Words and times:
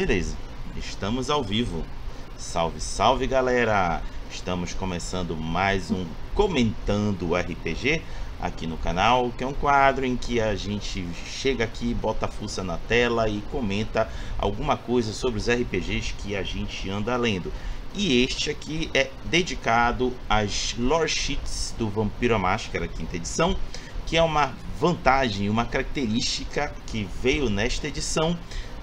Beleza, 0.00 0.34
estamos 0.78 1.28
ao 1.28 1.44
vivo. 1.44 1.84
Salve, 2.38 2.80
salve 2.80 3.26
galera! 3.26 4.00
Estamos 4.30 4.72
começando 4.72 5.36
mais 5.36 5.90
um 5.90 6.06
Comentando 6.34 7.34
RPG 7.34 8.00
aqui 8.40 8.66
no 8.66 8.78
canal, 8.78 9.30
que 9.36 9.44
é 9.44 9.46
um 9.46 9.52
quadro 9.52 10.06
em 10.06 10.16
que 10.16 10.40
a 10.40 10.54
gente 10.54 11.06
chega 11.26 11.64
aqui, 11.64 11.92
bota 11.92 12.24
a 12.24 12.30
fuça 12.30 12.64
na 12.64 12.78
tela 12.78 13.28
e 13.28 13.42
comenta 13.52 14.08
alguma 14.38 14.74
coisa 14.74 15.12
sobre 15.12 15.38
os 15.38 15.50
RPGs 15.50 16.14
que 16.14 16.34
a 16.34 16.42
gente 16.42 16.88
anda 16.88 17.14
lendo. 17.18 17.52
E 17.94 18.24
este 18.24 18.48
aqui 18.48 18.90
é 18.94 19.10
dedicado 19.26 20.14
às 20.30 20.74
lore 20.78 21.10
sheets 21.10 21.74
do 21.76 21.90
Vampiro 21.90 22.34
à 22.34 22.38
Máscara, 22.38 22.88
quinta 22.88 23.16
edição, 23.16 23.54
que 24.06 24.16
é 24.16 24.22
uma 24.22 24.54
vantagem, 24.80 25.50
uma 25.50 25.66
característica 25.66 26.72
que 26.86 27.06
veio 27.22 27.50
nesta 27.50 27.86
edição 27.86 28.34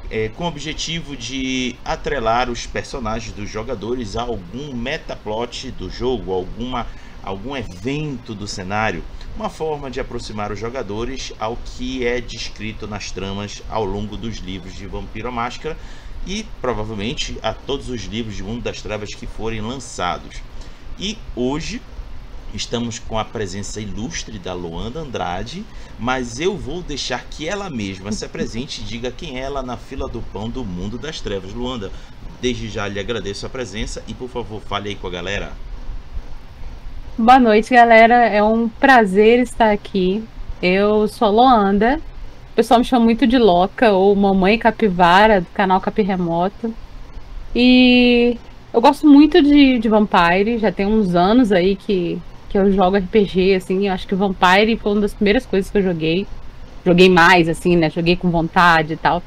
é, 0.10 0.30
com 0.30 0.46
o 0.46 0.48
objetivo 0.48 1.16
de 1.16 1.76
atrelar 1.84 2.50
os 2.50 2.66
personagens 2.66 3.34
dos 3.34 3.50
jogadores 3.50 4.16
a 4.16 4.22
algum 4.22 4.74
metaplot 4.74 5.72
do 5.72 5.90
jogo, 5.90 6.32
alguma, 6.32 6.88
algum 7.24 7.56
evento 7.56 8.34
do 8.34 8.48
cenário, 8.48 9.04
uma 9.36 9.50
forma 9.50 9.92
de 9.92 10.00
aproximar 10.00 10.52
os 10.52 10.60
jogadores 10.60 11.34
ao 11.40 11.58
que 11.58 12.06
é 12.06 12.22
descrito 12.22 12.88
nas 12.88 13.12
tramas 13.12 13.62
ao 13.70 13.84
longo 13.84 14.16
dos 14.16 14.38
livros 14.38 14.76
de 14.76 14.88
Vampiro 14.88 15.28
à 15.28 15.32
Máscara 15.32 15.78
e 16.26 16.46
provavelmente 16.62 17.38
a 17.44 17.54
todos 17.54 17.90
os 17.90 18.04
livros 18.06 18.36
de 18.36 18.44
Mundo 18.44 18.62
das 18.62 18.82
Trevas 18.82 19.14
que 19.14 19.28
forem 19.28 19.62
lançados. 19.62 20.42
E 21.00 21.18
hoje 21.36 21.82
Estamos 22.54 22.98
com 22.98 23.20
a 23.20 23.26
presença 23.26 23.80
ilustre 23.82 24.40
da 24.40 24.54
Luanda 24.54 25.02
Andrade, 25.02 25.66
mas 26.00 26.40
eu 26.40 26.56
vou 26.56 26.82
deixar 26.82 27.24
que 27.26 27.48
ela 27.48 27.70
mesma 27.70 28.12
se 28.12 28.26
apresente 28.26 28.82
e 28.82 28.84
diga 28.84 29.12
quem 29.12 29.38
é 29.38 29.42
ela 29.42 29.62
na 29.62 29.76
fila 29.76 30.08
do 30.08 30.22
pão 30.34 30.50
do 30.50 30.64
mundo 30.64 30.98
das 30.98 31.20
trevas. 31.20 31.54
Luanda, 31.54 31.92
desde 32.42 32.70
já 32.70 32.88
lhe 32.88 33.00
agradeço 33.00 33.46
a 33.46 33.50
presença 33.50 34.04
e 34.08 34.14
por 34.14 34.30
favor 34.30 34.62
fale 34.62 34.90
aí 34.90 34.96
com 34.96 35.08
a 35.08 35.12
galera. 35.12 35.52
Boa 37.18 37.40
noite, 37.40 37.74
galera. 37.74 38.28
É 38.28 38.42
um 38.42 38.70
prazer 38.70 39.40
estar 39.40 39.72
aqui. 39.72 40.24
Eu 40.62 41.08
sou 41.08 41.28
a 41.28 41.32
Luanda. 41.32 42.00
O 42.52 42.56
pessoal 42.56 42.80
me 42.80 42.86
chama 42.86 43.06
muito 43.06 43.28
de 43.28 43.38
Loca 43.38 43.92
ou 43.92 44.16
Mamãe 44.16 44.58
Capivara 44.58 45.42
do 45.42 45.48
canal 45.48 45.82
Capi 45.82 46.02
Remoto. 46.02 46.74
E 47.56 48.38
eu 48.74 48.80
gosto 48.80 49.08
muito 49.08 49.42
de, 49.42 49.80
de 49.80 49.90
Vampire, 49.90 50.60
já 50.60 50.72
tem 50.72 50.86
uns 50.86 51.16
anos 51.16 51.52
aí 51.52 51.76
que 51.76 52.22
eu 52.58 52.72
jogo 52.72 52.98
RPG, 52.98 53.56
assim, 53.56 53.88
acho 53.88 54.08
que 54.08 54.14
o 54.14 54.18
Vampire 54.18 54.78
foi 54.78 54.92
uma 54.92 55.02
das 55.02 55.14
primeiras 55.14 55.46
coisas 55.46 55.70
que 55.70 55.78
eu 55.78 55.84
joguei. 55.84 56.28
Joguei 56.86 57.10
mais, 57.10 57.50
assim, 57.50 57.76
né? 57.76 57.90
Joguei 57.90 58.16
com 58.16 58.30
vontade 58.30 58.94
e 58.94 58.98
tal. 58.98 59.22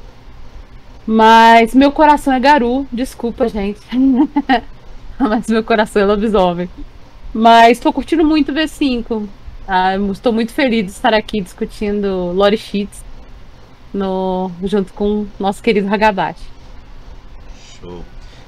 Mas 1.05 1.73
meu 1.73 1.91
coração 1.91 2.33
é 2.33 2.39
Garu, 2.39 2.87
desculpa, 2.91 3.47
gente. 3.47 3.79
Mas 5.19 5.47
meu 5.47 5.63
coração 5.63 6.01
é 6.01 6.05
lobisomem. 6.05 6.69
Mas 7.33 7.77
estou 7.77 7.93
curtindo 7.93 8.25
muito 8.25 8.51
o 8.51 8.55
V5. 8.55 9.27
Ah, 9.67 9.95
estou 10.11 10.33
muito 10.33 10.51
feliz 10.51 10.85
de 10.85 10.91
estar 10.91 11.13
aqui 11.13 11.39
discutindo 11.39 12.31
Lore 12.33 12.57
Sheets 12.57 13.03
no, 13.93 14.51
junto 14.63 14.93
com 14.93 15.27
nosso 15.39 15.61
querido 15.61 15.93
Hagabashi. 15.93 16.49
Show. 17.79 18.03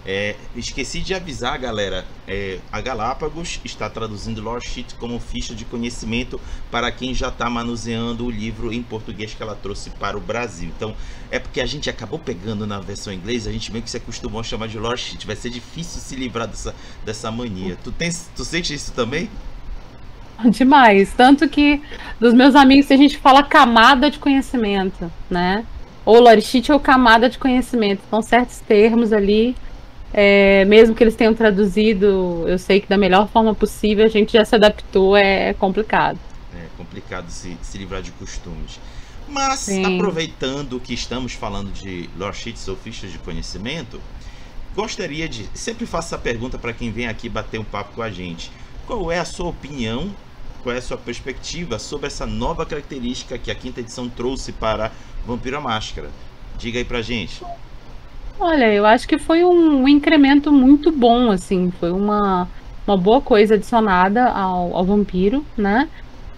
É, 0.05 0.35
esqueci 0.55 0.99
de 0.99 1.13
avisar, 1.13 1.57
galera. 1.57 2.05
É, 2.27 2.59
a 2.71 2.81
Galápagos 2.81 3.59
está 3.63 3.89
traduzindo 3.89 4.41
Lore 4.41 4.65
Sheet 4.65 4.95
como 4.95 5.17
ficha 5.19 5.55
de 5.55 5.63
conhecimento 5.63 6.39
para 6.69 6.91
quem 6.91 7.13
já 7.13 7.29
está 7.29 7.49
manuseando 7.49 8.25
o 8.25 8.29
livro 8.31 8.73
em 8.73 8.83
português 8.83 9.33
que 9.33 9.41
ela 9.41 9.55
trouxe 9.55 9.89
para 9.91 10.17
o 10.17 10.21
Brasil. 10.21 10.69
Então, 10.75 10.93
é 11.31 11.39
porque 11.39 11.61
a 11.61 11.65
gente 11.65 11.89
acabou 11.89 12.19
pegando 12.19 12.67
na 12.67 12.79
versão 12.79 13.13
inglesa, 13.13 13.49
a 13.49 13.53
gente 13.53 13.71
meio 13.71 13.83
que 13.83 13.89
se 13.89 13.97
acostumou 13.97 14.41
a 14.41 14.43
chamar 14.43 14.67
de 14.67 14.77
Lore 14.77 14.97
Sheet. 14.97 15.25
Vai 15.25 15.37
ser 15.37 15.49
difícil 15.49 16.01
se 16.01 16.15
livrar 16.15 16.47
dessa, 16.47 16.75
dessa 17.05 17.31
mania. 17.31 17.77
Tu, 17.81 17.91
tens, 17.91 18.29
tu 18.35 18.43
sente 18.43 18.73
isso 18.73 18.91
também? 18.91 19.29
Demais. 20.45 21.13
Tanto 21.15 21.47
que 21.47 21.81
dos 22.19 22.33
meus 22.33 22.55
amigos 22.55 22.91
a 22.91 22.97
gente 22.97 23.17
fala 23.17 23.41
camada 23.41 24.11
de 24.11 24.19
conhecimento, 24.19 25.09
né? 25.29 25.65
Ou 26.05 26.19
Lore 26.19 26.41
Sheet 26.41 26.69
ou 26.73 26.79
camada 26.79 27.29
de 27.29 27.37
conhecimento. 27.37 28.01
Então, 28.05 28.21
certos 28.21 28.59
termos 28.59 29.13
ali 29.13 29.55
é, 30.13 30.63
mesmo 30.65 30.93
que 30.93 31.03
eles 31.03 31.15
tenham 31.15 31.33
traduzido, 31.33 32.45
eu 32.47 32.59
sei 32.59 32.79
que 32.79 32.87
da 32.87 32.97
melhor 32.97 33.27
forma 33.27 33.55
possível, 33.55 34.05
a 34.05 34.09
gente 34.09 34.33
já 34.33 34.45
se 34.45 34.53
adaptou, 34.53 35.17
é 35.17 35.53
complicado. 35.53 36.19
É 36.55 36.67
complicado 36.77 37.29
se, 37.29 37.57
se 37.63 37.77
livrar 37.79 38.03
de 38.03 38.11
costumes. 38.11 38.79
Mas, 39.27 39.61
Sim. 39.61 39.95
aproveitando 39.95 40.79
que 40.79 40.93
estamos 40.93 41.33
falando 41.33 41.71
de 41.71 42.07
lore 42.15 42.35
sheets 42.35 42.67
ou 42.67 42.75
fichas 42.75 43.11
de 43.11 43.17
conhecimento, 43.17 43.99
gostaria 44.75 45.27
de. 45.27 45.49
Sempre 45.55 45.87
faço 45.87 46.09
essa 46.09 46.17
pergunta 46.19 46.59
para 46.59 46.73
quem 46.73 46.91
vem 46.91 47.07
aqui 47.07 47.27
bater 47.27 47.59
um 47.59 47.63
papo 47.63 47.95
com 47.95 48.03
a 48.03 48.11
gente. 48.11 48.51
Qual 48.85 49.11
é 49.11 49.17
a 49.17 49.25
sua 49.25 49.47
opinião, 49.47 50.13
qual 50.61 50.75
é 50.75 50.77
a 50.77 50.81
sua 50.81 50.97
perspectiva 50.97 51.79
sobre 51.79 52.05
essa 52.05 52.27
nova 52.27 52.65
característica 52.65 53.37
que 53.37 53.49
a 53.49 53.55
quinta 53.55 53.79
edição 53.79 54.07
trouxe 54.07 54.51
para 54.51 54.91
Vampiro 55.25 55.57
à 55.57 55.61
Máscara? 55.61 56.11
Diga 56.59 56.77
aí 56.77 56.85
pra 56.85 57.01
gente. 57.01 57.41
Olha, 58.39 58.71
eu 58.73 58.85
acho 58.85 59.07
que 59.07 59.17
foi 59.17 59.43
um, 59.43 59.87
incremento 59.87 60.51
muito 60.51 60.91
bom, 60.91 61.31
assim, 61.31 61.71
foi 61.79 61.91
uma, 61.91 62.47
uma 62.85 62.97
boa 62.97 63.21
coisa 63.21 63.55
adicionada 63.55 64.25
ao, 64.25 64.75
ao 64.75 64.83
vampiro, 64.83 65.45
né? 65.57 65.87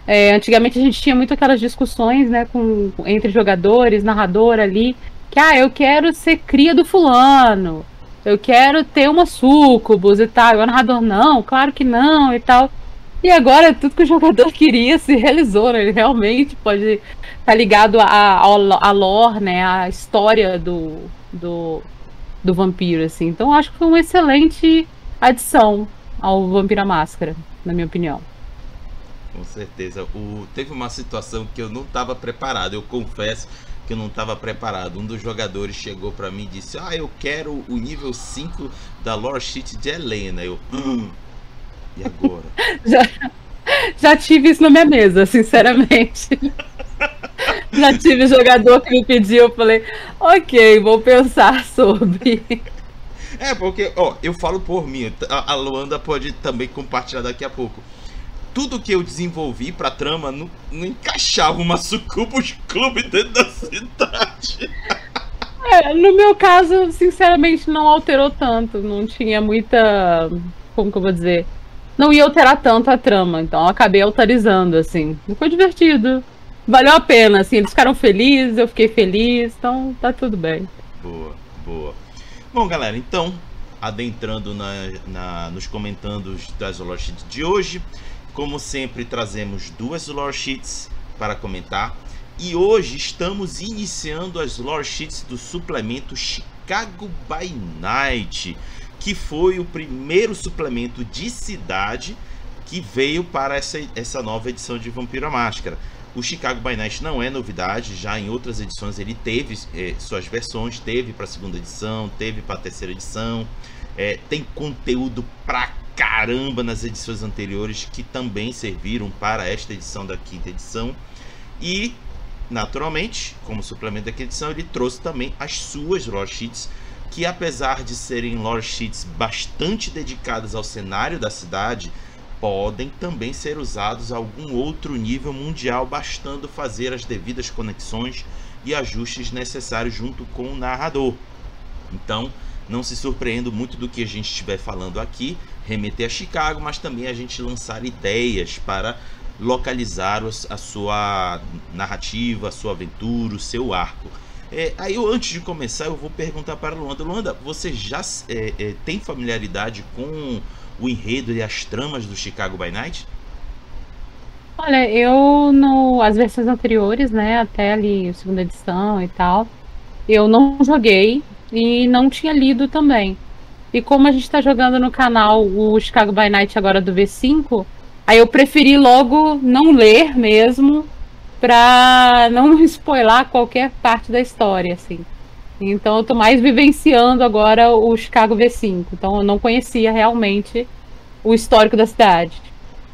É, 0.07 0.35
antigamente 0.35 0.77
a 0.77 0.81
gente 0.81 1.01
tinha 1.01 1.15
muito 1.15 1.33
aquelas 1.33 1.59
discussões, 1.59 2.29
né, 2.29 2.45
com, 2.45 2.91
entre 3.05 3.31
jogadores, 3.31 4.03
narrador 4.03 4.59
ali, 4.59 4.95
que 5.31 5.39
ah, 5.39 5.57
eu 5.57 5.69
quero 5.69 6.13
ser 6.13 6.37
cria 6.37 6.75
do 6.75 6.85
fulano, 6.85 7.83
eu 8.23 8.37
quero 8.37 8.83
ter 8.83 9.09
uma 9.09 9.25
sucubus 9.25 10.19
e 10.19 10.27
tal. 10.27 10.55
E 10.55 10.57
o 10.57 10.65
narrador, 10.65 11.01
não, 11.01 11.41
claro 11.41 11.71
que 11.73 11.83
não 11.83 12.33
e 12.33 12.39
tal. 12.39 12.69
E 13.23 13.31
agora 13.31 13.73
tudo 13.73 13.95
que 13.95 14.03
o 14.03 14.05
jogador 14.05 14.51
queria 14.53 14.97
se 14.99 15.15
realizou, 15.15 15.73
né? 15.73 15.81
Ele 15.81 15.91
realmente 15.91 16.55
pode 16.57 16.83
estar 16.83 17.01
tá 17.45 17.55
ligado 17.55 17.99
a 17.99 18.91
lore, 18.91 19.39
né? 19.39 19.65
A 19.65 19.89
história 19.89 20.59
do, 20.59 20.99
do, 21.35 21.81
do 22.43 22.53
vampiro, 22.53 23.03
assim. 23.03 23.27
Então 23.27 23.53
acho 23.53 23.71
que 23.71 23.77
foi 23.77 23.87
uma 23.87 23.99
excelente 23.99 24.87
adição 25.19 25.87
ao 26.19 26.47
Vampiro 26.47 26.81
à 26.81 26.85
Máscara, 26.85 27.35
na 27.63 27.73
minha 27.73 27.85
opinião. 27.85 28.21
Com 29.33 29.43
certeza. 29.43 30.03
O, 30.15 30.47
teve 30.55 30.71
uma 30.71 30.89
situação 30.89 31.47
que 31.53 31.61
eu 31.61 31.69
não 31.69 31.81
estava 31.81 32.15
preparado, 32.15 32.73
eu 32.73 32.81
confesso 32.81 33.47
que 33.85 33.93
eu 33.93 33.97
não 33.97 34.07
estava 34.07 34.35
preparado. 34.35 34.99
Um 34.99 35.05
dos 35.05 35.21
jogadores 35.21 35.75
chegou 35.75 36.11
para 36.11 36.31
mim 36.31 36.43
e 36.43 36.47
disse: 36.47 36.77
Ah, 36.79 36.95
eu 36.95 37.09
quero 37.19 37.63
o 37.67 37.77
nível 37.77 38.13
5 38.13 38.71
da 39.03 39.13
lore 39.13 39.41
sheet 39.41 39.77
de 39.77 39.89
Helena. 39.89 40.43
Eu, 40.43 40.57
hum, 40.73 41.09
e 41.97 42.03
agora? 42.03 42.45
já, 42.85 43.01
já 43.97 44.17
tive 44.17 44.49
isso 44.49 44.61
na 44.61 44.69
minha 44.69 44.85
mesa, 44.85 45.25
sinceramente. 45.25 46.29
Já 47.71 47.97
tive 47.97 48.27
jogador 48.27 48.81
que 48.81 48.89
me 48.89 49.03
pediu, 49.03 49.43
eu 49.43 49.55
falei, 49.55 49.83
ok, 50.19 50.79
vou 50.79 51.01
pensar 51.01 51.65
sobre. 51.65 52.43
É, 53.39 53.53
porque, 53.53 53.91
ó, 53.95 54.15
eu 54.23 54.33
falo 54.33 54.59
por 54.59 54.87
mim, 54.87 55.11
a 55.29 55.55
Luanda 55.55 55.99
pode 55.99 56.31
também 56.31 56.67
compartilhar 56.67 57.21
daqui 57.21 57.43
a 57.43 57.49
pouco. 57.49 57.81
Tudo 58.53 58.79
que 58.79 58.93
eu 58.93 59.03
desenvolvi 59.03 59.73
pra 59.73 59.91
trama 59.91 60.31
não, 60.31 60.49
não 60.71 60.85
encaixava 60.85 61.61
uma 61.61 61.75
sucubus 61.75 62.55
clube 62.67 63.03
dentro 63.03 63.31
da 63.31 63.45
cidade. 63.45 64.69
É, 65.65 65.93
no 65.93 66.15
meu 66.15 66.33
caso, 66.33 66.91
sinceramente, 66.93 67.69
não 67.69 67.85
alterou 67.87 68.29
tanto. 68.29 68.77
Não 68.77 69.05
tinha 69.05 69.41
muita. 69.41 70.29
Como 70.73 70.89
que 70.89 70.97
eu 70.97 71.01
vou 71.01 71.11
dizer? 71.11 71.45
Não 71.97 72.13
ia 72.13 72.23
alterar 72.23 72.61
tanto 72.61 72.89
a 72.89 72.97
trama, 72.97 73.41
então 73.41 73.61
eu 73.61 73.67
acabei 73.67 74.01
autorizando, 74.01 74.75
assim. 74.75 75.19
Foi 75.37 75.49
divertido 75.49 76.23
valeu 76.67 76.93
a 76.93 76.99
pena, 76.99 77.41
assim, 77.41 77.57
eles 77.57 77.69
ficaram 77.69 77.93
felizes, 77.93 78.57
eu 78.57 78.67
fiquei 78.67 78.87
feliz, 78.87 79.53
então 79.57 79.95
tá 80.01 80.11
tudo 80.11 80.35
bem. 80.35 80.67
Boa, 81.01 81.35
boa. 81.65 81.95
Bom, 82.53 82.67
galera, 82.67 82.97
então, 82.97 83.33
adentrando 83.81 84.53
na, 84.53 84.71
na, 85.07 85.51
nos 85.51 85.67
comentandos 85.67 86.47
das 86.57 86.79
lore 86.79 86.99
sheets 86.99 87.25
de 87.29 87.43
hoje, 87.43 87.81
como 88.33 88.59
sempre, 88.59 89.05
trazemos 89.05 89.69
duas 89.69 90.07
lore 90.07 90.33
sheets 90.33 90.89
para 91.17 91.35
comentar. 91.35 91.95
E 92.37 92.55
hoje 92.55 92.97
estamos 92.97 93.61
iniciando 93.61 94.39
as 94.39 94.57
lore 94.57 94.83
sheets 94.83 95.21
do 95.21 95.37
suplemento 95.37 96.15
Chicago 96.15 97.09
by 97.29 97.49
Night, 97.79 98.57
que 98.99 99.15
foi 99.15 99.59
o 99.59 99.65
primeiro 99.65 100.35
suplemento 100.35 101.05
de 101.05 101.29
cidade 101.29 102.17
que 102.65 102.81
veio 102.81 103.23
para 103.23 103.55
essa, 103.55 103.79
essa 103.95 104.21
nova 104.21 104.49
edição 104.49 104.77
de 104.77 104.89
Vampiro 104.89 105.27
à 105.27 105.29
Máscara. 105.29 105.77
O 106.15 106.23
Chicago 106.23 106.61
by 106.61 106.77
Night 106.77 107.03
não 107.03 107.21
é 107.21 107.29
novidade, 107.29 107.93
já 107.93 108.17
em 108.17 108.29
outras 108.29 108.61
edições 108.61 108.97
ele 108.99 109.13
teve 109.13 109.59
é, 109.73 109.95
suas 109.99 110.25
versões, 110.25 110.79
teve 110.79 111.11
para 111.11 111.25
a 111.25 111.27
segunda 111.27 111.57
edição, 111.57 112.09
teve 112.17 112.41
para 112.41 112.55
a 112.55 112.57
terceira 112.57 112.93
edição, 112.93 113.45
é, 113.97 114.17
tem 114.29 114.47
conteúdo 114.55 115.25
pra 115.45 115.73
caramba 115.93 116.63
nas 116.63 116.85
edições 116.85 117.21
anteriores 117.21 117.87
que 117.91 118.01
também 118.01 118.53
serviram 118.53 119.09
para 119.11 119.45
esta 119.45 119.73
edição 119.73 120.05
da 120.05 120.15
quinta 120.15 120.49
edição. 120.49 120.95
E, 121.61 121.93
naturalmente, 122.49 123.35
como 123.43 123.61
suplemento 123.61 124.05
da 124.05 124.11
quinta 124.13 124.23
edição, 124.23 124.51
ele 124.51 124.63
trouxe 124.63 125.01
também 125.01 125.33
as 125.37 125.59
suas 125.59 126.05
lore 126.05 126.29
sheets 126.29 126.69
que 127.11 127.25
apesar 127.25 127.83
de 127.83 127.95
serem 127.95 128.35
lore 128.35 128.61
sheets 128.61 129.05
bastante 129.17 129.89
dedicadas 129.89 130.53
ao 130.53 130.63
cenário 130.63 131.17
da 131.17 131.29
cidade, 131.29 131.91
podem 132.39 132.89
também 132.99 133.33
ser 133.33 133.57
usados 133.57 134.11
a 134.11 134.17
algum 134.17 134.53
outro 134.53 134.95
nível 134.95 135.33
mundial, 135.33 135.85
bastando 135.85 136.47
fazer 136.47 136.93
as 136.93 137.05
devidas 137.05 137.49
conexões 137.49 138.25
e 138.63 138.73
ajustes 138.73 139.31
necessários 139.31 139.93
junto 139.93 140.25
com 140.33 140.51
o 140.51 140.57
narrador. 140.57 141.13
Então, 141.93 142.31
não 142.67 142.81
se 142.81 142.95
surpreenda 142.95 143.51
muito 143.51 143.77
do 143.77 143.87
que 143.87 144.03
a 144.03 144.07
gente 144.07 144.25
estiver 144.25 144.57
falando 144.57 144.99
aqui, 144.99 145.37
remeter 145.65 146.07
a 146.07 146.09
Chicago, 146.09 146.59
mas 146.59 146.77
também 146.77 147.07
a 147.07 147.13
gente 147.13 147.41
lançar 147.41 147.85
ideias 147.85 148.57
para 148.57 148.97
localizar 149.39 150.23
a 150.49 150.57
sua 150.57 151.41
narrativa, 151.73 152.49
a 152.49 152.51
sua 152.51 152.71
aventura, 152.71 153.35
o 153.35 153.39
seu 153.39 153.73
arco. 153.73 154.09
É, 154.51 154.73
aí 154.77 154.95
eu, 154.95 155.11
antes 155.11 155.31
de 155.31 155.41
começar, 155.41 155.85
eu 155.85 155.95
vou 155.95 156.09
perguntar 156.09 156.55
para 156.55 156.75
a 156.75 156.79
Luanda. 156.79 157.03
Luanda, 157.03 157.33
você 157.33 157.73
já 157.73 158.01
é, 158.29 158.53
é, 158.57 158.75
tem 158.85 158.99
familiaridade 158.99 159.83
com 159.95 160.41
o 160.79 160.89
enredo 160.89 161.31
e 161.31 161.41
as 161.41 161.65
tramas 161.65 162.05
do 162.05 162.15
Chicago 162.15 162.57
by 162.57 162.71
Night? 162.71 163.07
Olha, 164.57 164.89
eu 164.89 165.51
no 165.51 166.01
as 166.01 166.15
versões 166.15 166.47
anteriores, 166.47 167.11
né, 167.11 167.39
até 167.39 167.73
ali 167.73 168.13
segunda 168.13 168.41
edição 168.41 169.01
e 169.01 169.07
tal, 169.07 169.47
eu 170.07 170.27
não 170.27 170.57
joguei 170.61 171.21
e 171.51 171.87
não 171.87 172.09
tinha 172.09 172.31
lido 172.33 172.67
também. 172.67 173.17
E 173.73 173.81
como 173.81 174.07
a 174.07 174.11
gente 174.11 174.23
está 174.23 174.39
jogando 174.41 174.79
no 174.79 174.89
canal 174.89 175.45
o 175.45 175.79
Chicago 175.79 176.11
by 176.11 176.29
Night 176.29 176.57
agora 176.57 176.79
do 176.79 176.93
V5, 176.93 177.65
aí 178.07 178.17
eu 178.17 178.27
preferi 178.27 178.77
logo 178.77 179.35
não 179.41 179.71
ler 179.71 180.15
mesmo 180.17 180.85
para 181.41 182.29
não 182.31 182.57
spoiler 182.63 183.25
qualquer 183.25 183.71
parte 183.81 184.11
da 184.11 184.19
história, 184.19 184.73
assim. 184.73 185.05
Então 185.59 185.97
eu 185.97 186.03
tô 186.03 186.13
mais 186.13 186.41
vivenciando 186.41 187.23
agora 187.23 187.71
o 187.71 187.95
Chicago 187.95 188.35
V5. 188.35 188.85
Então 188.91 189.17
eu 189.17 189.23
não 189.23 189.39
conhecia 189.39 189.91
realmente 189.91 190.67
o 191.23 191.33
histórico 191.33 191.77
da 191.77 191.85
cidade. 191.85 192.41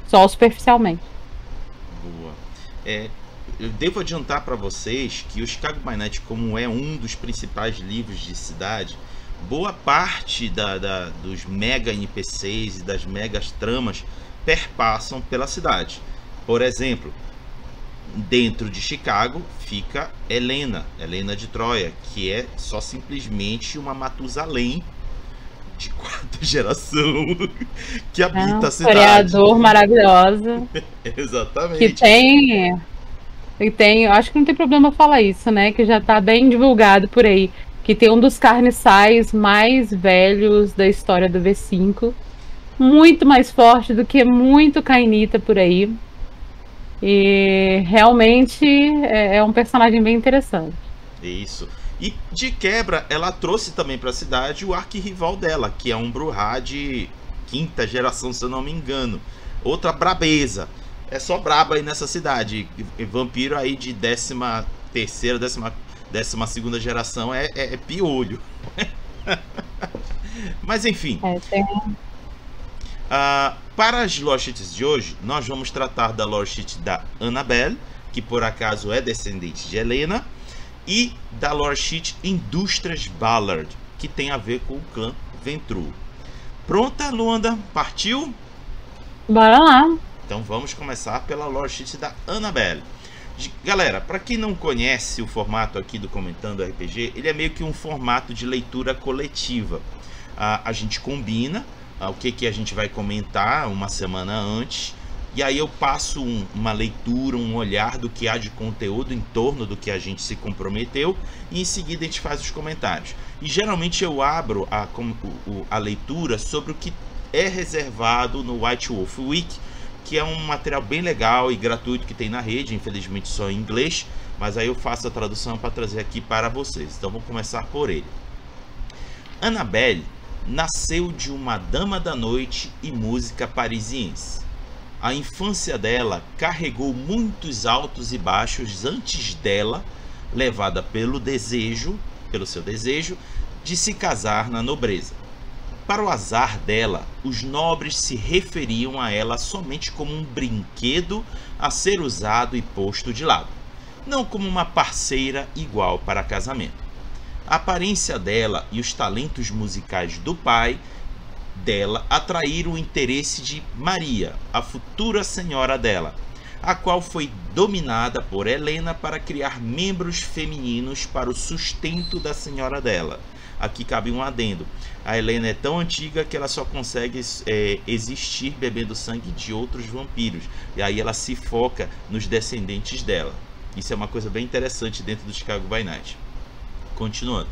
Só 0.07 0.27
superficialmente. 0.27 1.01
Boa. 2.03 2.33
É, 2.85 3.09
eu 3.59 3.69
devo 3.69 3.99
adiantar 3.99 4.43
para 4.43 4.55
vocês 4.55 5.25
que 5.29 5.41
o 5.41 5.47
Chicago 5.47 5.79
by 5.79 5.95
Night, 5.95 6.21
como 6.21 6.57
é 6.57 6.67
um 6.67 6.97
dos 6.97 7.15
principais 7.15 7.77
livros 7.77 8.19
de 8.19 8.35
cidade, 8.35 8.97
boa 9.49 9.73
parte 9.73 10.49
da, 10.49 10.77
da, 10.77 11.09
dos 11.23 11.45
mega 11.45 11.91
NPCs 11.91 12.79
e 12.79 12.83
das 12.83 13.05
megas 13.05 13.51
tramas 13.51 14.03
perpassam 14.45 15.21
pela 15.21 15.47
cidade. 15.47 16.01
Por 16.45 16.61
exemplo, 16.61 17.13
dentro 18.15 18.69
de 18.69 18.81
Chicago 18.81 19.41
fica 19.59 20.11
Helena, 20.29 20.85
Helena 20.99 21.35
de 21.35 21.47
Troia, 21.47 21.93
que 22.13 22.31
é 22.31 22.45
só 22.57 22.81
simplesmente 22.81 23.79
uma 23.79 23.93
Matusalém 23.93 24.83
de 25.77 25.89
quarta 25.95 26.37
geração 26.41 27.37
que 28.13 28.21
habita 28.21 28.65
é 28.65 28.67
a 28.67 28.71
cidade. 28.71 28.99
Historiador 28.99 29.59
maravilhoso. 29.59 30.67
Exatamente. 31.17 31.79
Que 31.79 31.93
tem. 31.93 32.81
E 33.59 33.69
tem, 33.69 34.07
acho 34.07 34.31
que 34.31 34.39
não 34.39 34.45
tem 34.45 34.55
problema 34.55 34.91
falar 34.91 35.21
isso, 35.21 35.51
né? 35.51 35.71
Que 35.71 35.85
já 35.85 35.99
está 35.99 36.19
bem 36.19 36.49
divulgado 36.49 37.07
por 37.07 37.25
aí. 37.25 37.51
Que 37.83 37.93
tem 37.93 38.09
um 38.09 38.19
dos 38.19 38.37
carniçais 38.37 39.31
mais 39.31 39.91
velhos 39.91 40.73
da 40.73 40.87
história 40.87 41.29
do 41.29 41.39
V5. 41.39 42.13
Muito 42.79 43.25
mais 43.25 43.51
forte 43.51 43.93
do 43.93 44.03
que 44.03 44.23
muito 44.23 44.81
Cainita 44.81 45.39
por 45.39 45.59
aí. 45.59 45.93
E 47.01 47.83
realmente 47.87 48.65
é, 48.65 49.37
é 49.37 49.43
um 49.43 49.51
personagem 49.51 50.01
bem 50.01 50.15
interessante. 50.15 50.75
Isso. 51.21 51.67
E 51.99 52.13
de 52.31 52.51
quebra, 52.51 53.05
ela 53.09 53.31
trouxe 53.31 53.71
também 53.71 53.97
para 53.97 54.09
a 54.09 54.13
cidade 54.13 54.65
o 54.65 54.73
arquirrival 54.73 55.35
dela, 55.35 55.73
que 55.77 55.91
é 55.91 55.95
um 55.95 56.09
Bruhá 56.09 56.59
de 56.59 57.07
quinta 57.47 57.85
geração, 57.85 58.33
se 58.33 58.43
eu 58.43 58.49
não 58.49 58.61
me 58.61 58.71
engano. 58.71 59.21
Outra 59.63 59.91
brabeza. 59.91 60.67
É 61.11 61.19
só 61.19 61.37
braba 61.37 61.75
aí 61.75 61.81
nessa 61.83 62.07
cidade. 62.07 62.67
E 62.97 63.05
vampiro 63.05 63.57
aí 63.57 63.75
de 63.75 63.93
décima 63.93 64.65
terceira, 64.93 65.37
décima, 65.37 65.73
décima 66.09 66.47
segunda 66.47 66.79
geração 66.79 67.33
é, 67.33 67.47
é, 67.53 67.73
é 67.73 67.77
piolho. 67.77 68.39
Mas 70.63 70.85
enfim. 70.85 71.19
É, 71.21 71.39
tem... 71.49 71.63
Uh, 71.63 73.55
para 73.81 74.03
as 74.03 74.19
lore 74.19 74.39
sheets 74.39 74.75
de 74.75 74.85
hoje, 74.85 75.17
nós 75.23 75.47
vamos 75.47 75.71
tratar 75.71 76.11
da 76.11 76.23
lore 76.23 76.45
sheet 76.45 76.77
da 76.81 77.03
Annabelle, 77.19 77.75
que 78.13 78.21
por 78.21 78.43
acaso 78.43 78.91
é 78.91 79.01
descendente 79.01 79.67
de 79.67 79.75
Helena, 79.75 80.23
e 80.87 81.15
da 81.31 81.51
lore 81.51 81.75
sheet 81.75 82.15
Indústrias 82.23 83.07
Ballard, 83.07 83.67
que 83.97 84.07
tem 84.07 84.29
a 84.29 84.37
ver 84.37 84.61
com 84.67 84.75
o 84.75 84.83
clã 84.93 85.15
Ventru. 85.43 85.91
Pronta, 86.67 87.09
Luanda? 87.09 87.57
Partiu? 87.73 88.31
Bora 89.27 89.57
lá. 89.57 89.97
Então 90.27 90.43
vamos 90.43 90.75
começar 90.75 91.21
pela 91.21 91.47
lore 91.47 91.71
sheet 91.71 91.97
da 91.97 92.13
Annabelle. 92.27 92.83
Galera, 93.65 93.99
para 93.99 94.19
quem 94.19 94.37
não 94.37 94.53
conhece 94.53 95.23
o 95.23 95.27
formato 95.27 95.79
aqui 95.79 95.97
do 95.97 96.07
Comentando 96.07 96.63
RPG, 96.63 97.13
ele 97.15 97.27
é 97.27 97.33
meio 97.33 97.49
que 97.49 97.63
um 97.63 97.73
formato 97.73 98.31
de 98.31 98.45
leitura 98.45 98.93
coletiva. 98.93 99.77
Uh, 99.77 100.61
a 100.65 100.71
gente 100.71 100.99
combina 100.99 101.61
ah, 101.61 101.80
o 102.09 102.13
que, 102.13 102.31
que 102.31 102.47
a 102.47 102.51
gente 102.51 102.73
vai 102.73 102.89
comentar 102.89 103.67
uma 103.67 103.89
semana 103.89 104.37
antes. 104.37 104.95
E 105.33 105.41
aí 105.41 105.57
eu 105.57 105.67
passo 105.67 106.21
um, 106.21 106.45
uma 106.53 106.73
leitura, 106.73 107.37
um 107.37 107.55
olhar 107.55 107.97
do 107.97 108.09
que 108.09 108.27
há 108.27 108.37
de 108.37 108.49
conteúdo 108.49 109.13
em 109.13 109.21
torno 109.33 109.65
do 109.65 109.77
que 109.77 109.89
a 109.89 109.97
gente 109.97 110.21
se 110.21 110.35
comprometeu 110.35 111.15
e 111.49 111.61
em 111.61 111.65
seguida 111.65 112.03
a 112.03 112.05
gente 112.05 112.19
faz 112.19 112.41
os 112.41 112.51
comentários. 112.51 113.15
E 113.41 113.47
geralmente 113.47 114.03
eu 114.03 114.21
abro 114.21 114.67
a, 114.69 114.87
a 115.69 115.77
leitura 115.77 116.37
sobre 116.37 116.73
o 116.73 116.75
que 116.75 116.91
é 117.31 117.47
reservado 117.47 118.43
no 118.43 118.65
White 118.65 118.89
Wolf 118.89 119.19
Week, 119.19 119.47
que 120.03 120.17
é 120.17 120.23
um 120.23 120.37
material 120.41 120.81
bem 120.81 121.01
legal 121.01 121.49
e 121.49 121.55
gratuito 121.55 122.05
que 122.05 122.13
tem 122.13 122.27
na 122.27 122.41
rede, 122.41 122.75
infelizmente 122.75 123.29
só 123.29 123.49
em 123.49 123.55
inglês, 123.55 124.05
mas 124.37 124.57
aí 124.57 124.67
eu 124.67 124.75
faço 124.75 125.07
a 125.07 125.11
tradução 125.11 125.57
para 125.57 125.71
trazer 125.71 126.01
aqui 126.01 126.19
para 126.19 126.49
vocês. 126.49 126.95
Então 126.97 127.09
vamos 127.09 127.25
começar 127.25 127.63
por 127.67 127.89
ele. 127.89 128.05
Annabelle 129.41 130.03
nasceu 130.47 131.11
de 131.11 131.31
uma 131.31 131.57
dama 131.57 131.99
da 131.99 132.15
noite 132.15 132.71
e 132.81 132.91
música 132.91 133.47
parisiense. 133.47 134.41
A 135.01 135.13
infância 135.13 135.77
dela 135.77 136.23
carregou 136.37 136.93
muitos 136.93 137.65
altos 137.65 138.13
e 138.13 138.17
baixos 138.17 138.85
antes 138.85 139.33
dela, 139.35 139.83
levada 140.33 140.81
pelo 140.81 141.19
desejo, 141.19 141.97
pelo 142.31 142.45
seu 142.45 142.61
desejo 142.61 143.17
de 143.63 143.75
se 143.75 143.93
casar 143.93 144.49
na 144.49 144.63
nobreza. 144.63 145.13
Para 145.87 146.03
o 146.03 146.09
azar 146.09 146.57
dela, 146.59 147.05
os 147.23 147.43
nobres 147.43 147.97
se 147.97 148.15
referiam 148.15 148.99
a 148.99 149.11
ela 149.11 149.37
somente 149.37 149.91
como 149.91 150.13
um 150.13 150.23
brinquedo 150.23 151.25
a 151.59 151.69
ser 151.69 151.99
usado 151.99 152.55
e 152.55 152.61
posto 152.61 153.13
de 153.13 153.25
lado, 153.25 153.49
não 154.07 154.23
como 154.23 154.47
uma 154.47 154.65
parceira 154.65 155.47
igual 155.55 155.99
para 155.99 156.23
casamento. 156.23 156.90
A 157.51 157.55
aparência 157.55 158.17
dela 158.17 158.65
e 158.71 158.79
os 158.79 158.93
talentos 158.93 159.51
musicais 159.51 160.17
do 160.17 160.33
pai 160.33 160.79
dela 161.53 162.05
atraíram 162.09 162.71
o 162.71 162.77
interesse 162.77 163.41
de 163.41 163.61
Maria, 163.77 164.37
a 164.53 164.61
futura 164.61 165.21
senhora 165.21 165.77
dela, 165.77 166.15
a 166.63 166.73
qual 166.73 167.01
foi 167.01 167.29
dominada 167.53 168.21
por 168.21 168.47
Helena 168.47 168.93
para 168.93 169.19
criar 169.19 169.59
membros 169.59 170.21
femininos 170.21 171.05
para 171.05 171.29
o 171.29 171.35
sustento 171.35 172.21
da 172.21 172.33
senhora 172.33 172.79
dela. 172.79 173.19
Aqui 173.59 173.83
cabe 173.83 174.09
um 174.11 174.21
adendo. 174.21 174.65
A 175.03 175.17
Helena 175.17 175.47
é 175.49 175.53
tão 175.53 175.77
antiga 175.77 176.23
que 176.23 176.37
ela 176.37 176.47
só 176.47 176.63
consegue 176.63 177.19
é, 177.45 177.79
existir 177.85 178.51
bebendo 178.51 178.95
sangue 178.95 179.29
de 179.29 179.51
outros 179.51 179.85
vampiros. 179.87 180.45
E 180.77 180.81
aí 180.81 181.01
ela 181.01 181.11
se 181.11 181.35
foca 181.35 181.89
nos 182.09 182.27
descendentes 182.27 183.03
dela. 183.03 183.35
Isso 183.75 183.91
é 183.91 183.95
uma 183.97 184.07
coisa 184.07 184.29
bem 184.29 184.45
interessante 184.45 185.03
dentro 185.03 185.25
do 185.25 185.33
Chicago 185.33 185.67
by 185.67 185.83
Night. 185.83 186.15
Continuando. 187.01 187.47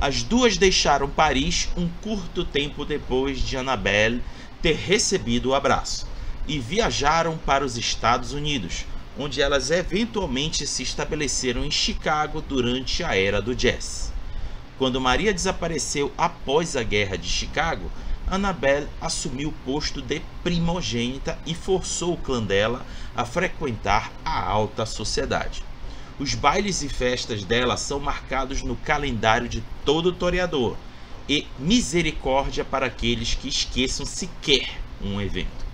As 0.00 0.24
duas 0.24 0.56
deixaram 0.56 1.08
Paris 1.08 1.68
um 1.76 1.88
curto 2.02 2.44
tempo 2.44 2.84
depois 2.84 3.38
de 3.38 3.56
Annabelle 3.56 4.20
ter 4.60 4.74
recebido 4.74 5.50
o 5.50 5.54
abraço 5.54 6.04
e 6.48 6.58
viajaram 6.58 7.38
para 7.38 7.64
os 7.64 7.76
Estados 7.76 8.32
Unidos, 8.32 8.84
onde 9.16 9.40
elas 9.40 9.70
eventualmente 9.70 10.66
se 10.66 10.82
estabeleceram 10.82 11.64
em 11.64 11.70
Chicago 11.70 12.40
durante 12.42 13.04
a 13.04 13.16
era 13.16 13.40
do 13.40 13.54
jazz. 13.54 14.12
Quando 14.80 15.00
Maria 15.00 15.32
desapareceu 15.32 16.10
após 16.18 16.74
a 16.74 16.82
Guerra 16.82 17.16
de 17.16 17.28
Chicago, 17.28 17.88
Annabelle 18.28 18.88
assumiu 19.00 19.50
o 19.50 19.64
posto 19.64 20.02
de 20.02 20.20
primogênita 20.42 21.38
e 21.46 21.54
forçou 21.54 22.14
o 22.14 22.18
clã 22.18 22.42
dela 22.42 22.84
a 23.14 23.24
frequentar 23.24 24.10
a 24.24 24.42
alta 24.42 24.84
sociedade. 24.84 25.62
Os 26.22 26.36
bailes 26.36 26.84
e 26.84 26.88
festas 26.88 27.42
dela 27.42 27.76
são 27.76 27.98
marcados 27.98 28.62
no 28.62 28.76
calendário 28.76 29.48
de 29.48 29.60
todo 29.84 30.12
toreador 30.12 30.76
e 31.28 31.48
misericórdia 31.58 32.64
para 32.64 32.86
aqueles 32.86 33.34
que 33.34 33.48
esqueçam 33.48 34.06
sequer 34.06 34.68
um 35.02 35.20
evento. 35.20 35.66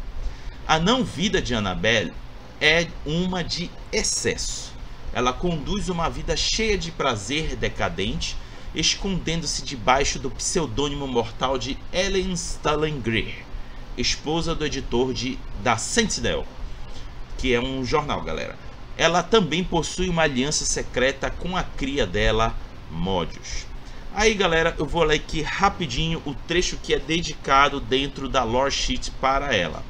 A 0.67 0.78
não 0.78 1.05
vida 1.05 1.43
de 1.43 1.55
Annabelle 1.55 2.14
é 2.62 2.87
uma 3.05 3.45
de 3.45 3.71
excesso. 3.93 4.73
Ela 5.12 5.35
conduz 5.35 5.90
uma 5.90 6.09
vida 6.09 6.35
cheia 6.35 6.78
de 6.78 6.90
prazer 6.90 7.55
decadente 7.55 8.35
escondendo-se 8.75 9.62
debaixo 9.62 10.19
do 10.19 10.31
pseudônimo 10.31 11.07
mortal 11.07 11.59
de 11.59 11.76
Ellen 11.93 12.33
Stalin 12.33 12.99
Greer, 13.02 13.45
esposa 13.99 14.55
do 14.55 14.64
editor 14.64 15.12
de 15.12 15.38
da 15.62 15.76
Sentinel, 15.76 16.47
que 17.37 17.52
é 17.52 17.61
um 17.61 17.85
jornal, 17.85 18.23
galera. 18.23 18.68
Ela 18.99 19.23
também 19.23 19.62
possui 19.62 20.09
uma 20.09 20.23
aliança 20.23 20.64
secreta 20.64 21.31
com 21.31 21.57
a 21.57 21.62
cria 21.62 22.05
dela, 22.05 22.52
Modius. 22.90 23.64
Aí, 24.12 24.35
galera, 24.35 24.75
eu 24.76 24.85
vou 24.85 25.05
ler 25.05 25.14
aqui 25.14 25.40
rapidinho 25.40 26.21
o 26.26 26.35
trecho 26.35 26.76
que 26.83 26.93
é 26.93 26.99
dedicado 26.99 27.78
dentro 27.78 28.28
da 28.28 28.43
lore 28.43 28.73
sheet 28.73 29.12
para 29.12 29.55
ela. 29.55 29.85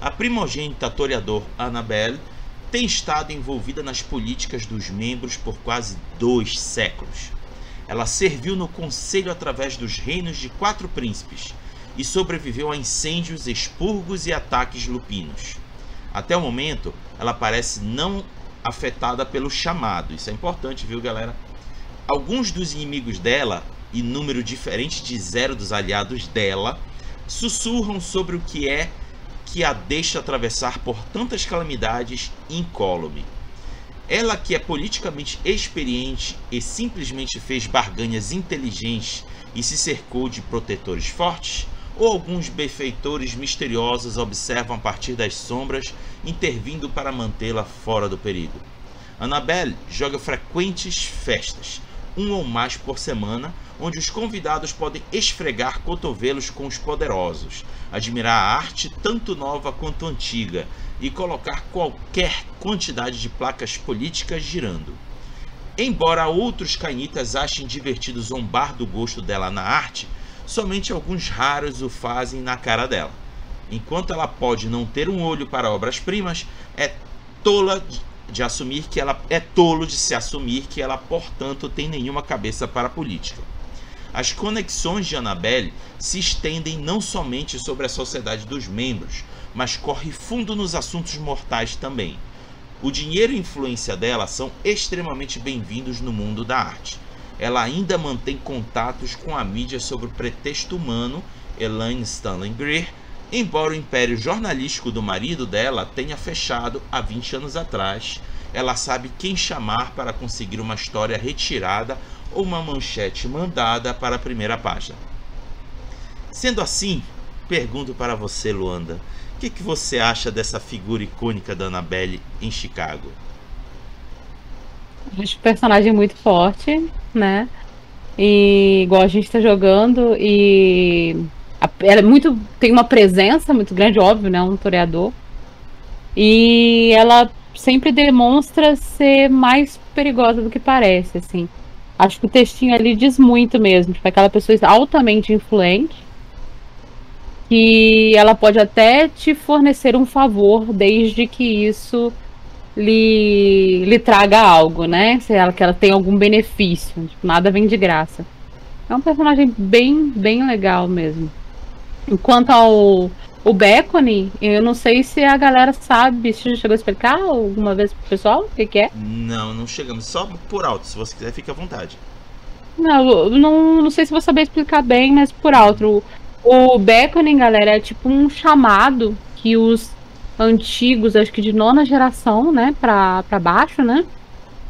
A 0.00 0.10
primogênita 0.10 0.90
toreador 0.90 1.44
Annabelle 1.56 2.18
tem 2.72 2.84
estado 2.84 3.30
envolvida 3.30 3.84
nas 3.84 4.02
políticas 4.02 4.66
dos 4.66 4.90
membros 4.90 5.36
por 5.36 5.56
quase 5.58 5.96
dois 6.18 6.58
séculos. 6.58 7.30
Ela 7.86 8.04
serviu 8.04 8.56
no 8.56 8.66
conselho 8.66 9.30
através 9.30 9.76
dos 9.76 9.98
reinos 9.98 10.38
de 10.38 10.48
quatro 10.48 10.88
príncipes 10.88 11.54
e 11.96 12.04
sobreviveu 12.04 12.72
a 12.72 12.76
incêndios, 12.76 13.46
expurgos 13.46 14.26
e 14.26 14.32
ataques 14.32 14.88
lupinos. 14.88 15.56
Até 16.12 16.36
o 16.36 16.40
momento, 16.40 16.92
ela 17.22 17.32
parece 17.32 17.80
não 17.80 18.24
afetada 18.64 19.24
pelo 19.24 19.48
chamado. 19.48 20.12
Isso 20.12 20.28
é 20.28 20.32
importante, 20.32 20.84
viu, 20.84 21.00
galera? 21.00 21.36
Alguns 22.08 22.50
dos 22.50 22.72
inimigos 22.72 23.20
dela, 23.20 23.62
e 23.92 24.02
número 24.02 24.42
diferente 24.42 25.04
de 25.04 25.16
zero 25.20 25.54
dos 25.54 25.72
aliados 25.72 26.26
dela, 26.26 26.80
sussurram 27.28 28.00
sobre 28.00 28.34
o 28.34 28.40
que 28.40 28.68
é 28.68 28.90
que 29.46 29.62
a 29.62 29.72
deixa 29.72 30.18
atravessar 30.18 30.80
por 30.80 30.96
tantas 31.12 31.44
calamidades 31.44 32.32
incólume. 32.50 33.24
Ela 34.08 34.36
que 34.36 34.54
é 34.54 34.58
politicamente 34.58 35.38
experiente 35.44 36.36
e 36.50 36.60
simplesmente 36.60 37.38
fez 37.38 37.68
barganhas 37.68 38.32
inteligentes 38.32 39.24
e 39.54 39.62
se 39.62 39.78
cercou 39.78 40.28
de 40.28 40.40
protetores 40.40 41.06
fortes, 41.06 41.68
ou 41.96 42.12
alguns 42.12 42.48
benfeitores 42.48 43.34
misteriosos 43.34 44.16
observam 44.16 44.76
a 44.76 44.78
partir 44.78 45.12
das 45.12 45.34
sombras, 45.34 45.94
intervindo 46.24 46.88
para 46.88 47.12
mantê-la 47.12 47.64
fora 47.64 48.08
do 48.08 48.16
perigo. 48.16 48.60
Annabelle 49.20 49.76
joga 49.88 50.18
frequentes 50.18 51.04
festas, 51.04 51.80
um 52.16 52.32
ou 52.32 52.44
mais 52.44 52.76
por 52.76 52.98
semana, 52.98 53.54
onde 53.80 53.98
os 53.98 54.10
convidados 54.10 54.72
podem 54.72 55.02
esfregar 55.12 55.80
cotovelos 55.80 56.50
com 56.50 56.66
os 56.66 56.78
poderosos, 56.78 57.64
admirar 57.90 58.36
a 58.36 58.56
arte 58.56 58.90
tanto 59.02 59.34
nova 59.34 59.72
quanto 59.72 60.06
antiga 60.06 60.66
e 61.00 61.10
colocar 61.10 61.64
qualquer 61.72 62.44
quantidade 62.60 63.20
de 63.20 63.28
placas 63.28 63.76
políticas 63.76 64.42
girando. 64.42 64.94
Embora 65.76 66.26
outros 66.26 66.76
cainitas 66.76 67.34
achem 67.34 67.66
divertido 67.66 68.20
zombar 68.20 68.74
do 68.74 68.86
gosto 68.86 69.22
dela 69.22 69.50
na 69.50 69.62
arte, 69.62 70.06
somente 70.46 70.92
alguns 70.92 71.28
raros 71.28 71.82
o 71.82 71.88
fazem 71.88 72.40
na 72.40 72.56
cara 72.56 72.86
dela. 72.86 73.12
Enquanto 73.70 74.12
ela 74.12 74.28
pode 74.28 74.68
não 74.68 74.84
ter 74.84 75.08
um 75.08 75.22
olho 75.22 75.46
para 75.46 75.70
obras-primas, 75.70 76.46
é 76.76 76.92
tola 77.42 77.84
de 78.30 78.42
assumir 78.42 78.84
que 78.90 79.00
ela 79.00 79.20
é 79.28 79.40
tolo 79.40 79.86
de 79.86 79.96
se 79.96 80.14
assumir 80.14 80.62
que 80.62 80.80
ela, 80.80 80.96
portanto, 80.96 81.68
tem 81.68 81.88
nenhuma 81.88 82.22
cabeça 82.22 82.66
para 82.66 82.86
a 82.86 82.90
política. 82.90 83.42
As 84.12 84.32
conexões 84.32 85.06
de 85.06 85.16
Annabelle 85.16 85.72
se 85.98 86.18
estendem 86.18 86.78
não 86.78 87.00
somente 87.00 87.58
sobre 87.58 87.86
a 87.86 87.88
sociedade 87.88 88.46
dos 88.46 88.66
membros, 88.66 89.24
mas 89.54 89.76
corre 89.76 90.12
fundo 90.12 90.54
nos 90.54 90.74
assuntos 90.74 91.16
mortais 91.16 91.76
também. 91.76 92.18
O 92.82 92.90
dinheiro 92.90 93.32
e 93.32 93.38
influência 93.38 93.96
dela 93.96 94.26
são 94.26 94.50
extremamente 94.64 95.38
bem-vindos 95.38 96.00
no 96.00 96.12
mundo 96.12 96.44
da 96.44 96.58
arte. 96.58 96.98
Ela 97.38 97.62
ainda 97.62 97.98
mantém 97.98 98.36
contatos 98.36 99.14
com 99.14 99.36
a 99.36 99.44
mídia 99.44 99.80
sobre 99.80 100.06
o 100.06 100.10
pretexto 100.10 100.76
humano, 100.76 101.22
Elaine 101.58 102.02
Stanley 102.02 102.50
Greer, 102.50 102.88
Embora 103.32 103.72
o 103.72 103.74
império 103.74 104.14
jornalístico 104.14 104.90
do 104.90 105.00
marido 105.00 105.46
dela 105.46 105.86
tenha 105.86 106.18
fechado 106.18 106.82
há 106.92 107.00
20 107.00 107.36
anos 107.36 107.56
atrás, 107.56 108.20
ela 108.52 108.76
sabe 108.76 109.10
quem 109.18 109.34
chamar 109.34 109.92
para 109.92 110.12
conseguir 110.12 110.60
uma 110.60 110.74
história 110.74 111.16
retirada 111.16 111.96
ou 112.30 112.42
uma 112.42 112.62
manchete 112.62 113.26
mandada 113.26 113.94
para 113.94 114.16
a 114.16 114.18
primeira 114.18 114.58
página. 114.58 114.98
Sendo 116.30 116.60
assim, 116.60 117.02
pergunto 117.48 117.94
para 117.94 118.14
você, 118.14 118.52
Luanda, 118.52 119.00
o 119.34 119.40
que, 119.40 119.48
que 119.48 119.62
você 119.62 119.98
acha 119.98 120.30
dessa 120.30 120.60
figura 120.60 121.02
icônica 121.02 121.54
da 121.54 121.66
Annabelle 121.66 122.20
em 122.38 122.50
Chicago? 122.50 123.10
Acho 125.18 125.36
o 125.38 125.40
personagem 125.40 125.90
muito 125.90 126.14
forte, 126.14 126.90
né? 127.14 127.48
E 128.18 128.82
igual 128.82 129.02
a 129.02 129.06
gente 129.06 129.24
está 129.24 129.40
jogando 129.40 130.14
e 130.18 131.16
ela 131.80 132.00
é 132.00 132.02
muito. 132.02 132.36
tem 132.58 132.70
uma 132.70 132.84
presença 132.84 133.52
muito 133.54 133.74
grande, 133.74 133.98
óbvio, 133.98 134.30
né? 134.30 134.42
Um 134.42 134.56
toreador. 134.56 135.12
E 136.16 136.92
ela 136.94 137.30
sempre 137.54 137.92
demonstra 137.92 138.76
ser 138.76 139.28
mais 139.28 139.78
perigosa 139.94 140.42
do 140.42 140.50
que 140.50 140.58
parece, 140.58 141.18
assim. 141.18 141.48
Acho 141.98 142.20
que 142.20 142.26
o 142.26 142.28
textinho 142.28 142.74
ali 142.74 142.94
diz 142.94 143.18
muito 143.18 143.60
mesmo. 143.60 143.94
Tipo, 143.94 144.08
aquela 144.08 144.28
pessoa 144.28 144.58
altamente 144.62 145.32
influente. 145.32 145.96
Que 147.48 148.16
ela 148.16 148.34
pode 148.34 148.58
até 148.58 149.08
te 149.08 149.34
fornecer 149.34 149.94
um 149.94 150.06
favor, 150.06 150.72
desde 150.72 151.26
que 151.26 151.66
isso 151.66 152.12
lhe, 152.76 153.84
lhe 153.84 153.98
traga 153.98 154.40
algo, 154.40 154.84
né? 154.84 155.20
Se 155.20 155.32
ela, 155.32 155.52
que 155.52 155.62
ela 155.62 155.74
tem 155.74 155.90
algum 155.90 156.16
benefício. 156.16 157.06
Tipo, 157.06 157.26
nada 157.26 157.50
vem 157.50 157.66
de 157.66 157.76
graça. 157.76 158.24
É 158.88 158.94
um 158.94 159.00
personagem 159.00 159.52
bem, 159.56 160.10
bem 160.10 160.46
legal 160.46 160.88
mesmo. 160.88 161.30
Enquanto 162.08 162.50
ao 162.50 163.10
o 163.44 163.52
Becone, 163.52 164.30
eu 164.40 164.62
não 164.62 164.72
sei 164.72 165.02
se 165.02 165.22
a 165.24 165.36
galera 165.36 165.72
sabe, 165.72 166.32
se 166.32 166.48
já 166.50 166.56
chegou 166.56 166.74
a 166.74 166.76
explicar 166.76 167.20
alguma 167.20 167.74
vez 167.74 167.92
pro 167.92 168.08
pessoal 168.08 168.42
o 168.42 168.54
que, 168.54 168.66
que 168.66 168.78
é. 168.78 168.90
Não, 168.94 169.52
não 169.52 169.66
chegamos. 169.66 170.06
Só 170.06 170.28
por 170.48 170.64
alto, 170.64 170.86
se 170.86 170.96
você 170.96 171.14
quiser, 171.14 171.32
fique 171.32 171.50
à 171.50 171.54
vontade. 171.54 171.98
Não, 172.78 173.28
não, 173.30 173.82
não 173.82 173.90
sei 173.90 174.06
se 174.06 174.12
vou 174.12 174.20
saber 174.20 174.42
explicar 174.42 174.82
bem, 174.82 175.12
mas 175.12 175.32
por 175.32 175.54
alto. 175.54 176.02
O, 176.44 176.74
o 176.74 176.78
Beckoning, 176.78 177.38
galera, 177.38 177.76
é 177.76 177.80
tipo 177.80 178.08
um 178.08 178.30
chamado 178.30 179.16
que 179.36 179.56
os 179.56 179.90
antigos, 180.42 181.16
acho 181.16 181.32
que 181.32 181.40
de 181.40 181.52
nona 181.52 181.84
geração, 181.84 182.52
né, 182.52 182.74
pra 182.80 183.24
baixo, 183.40 183.82
né, 183.82 184.04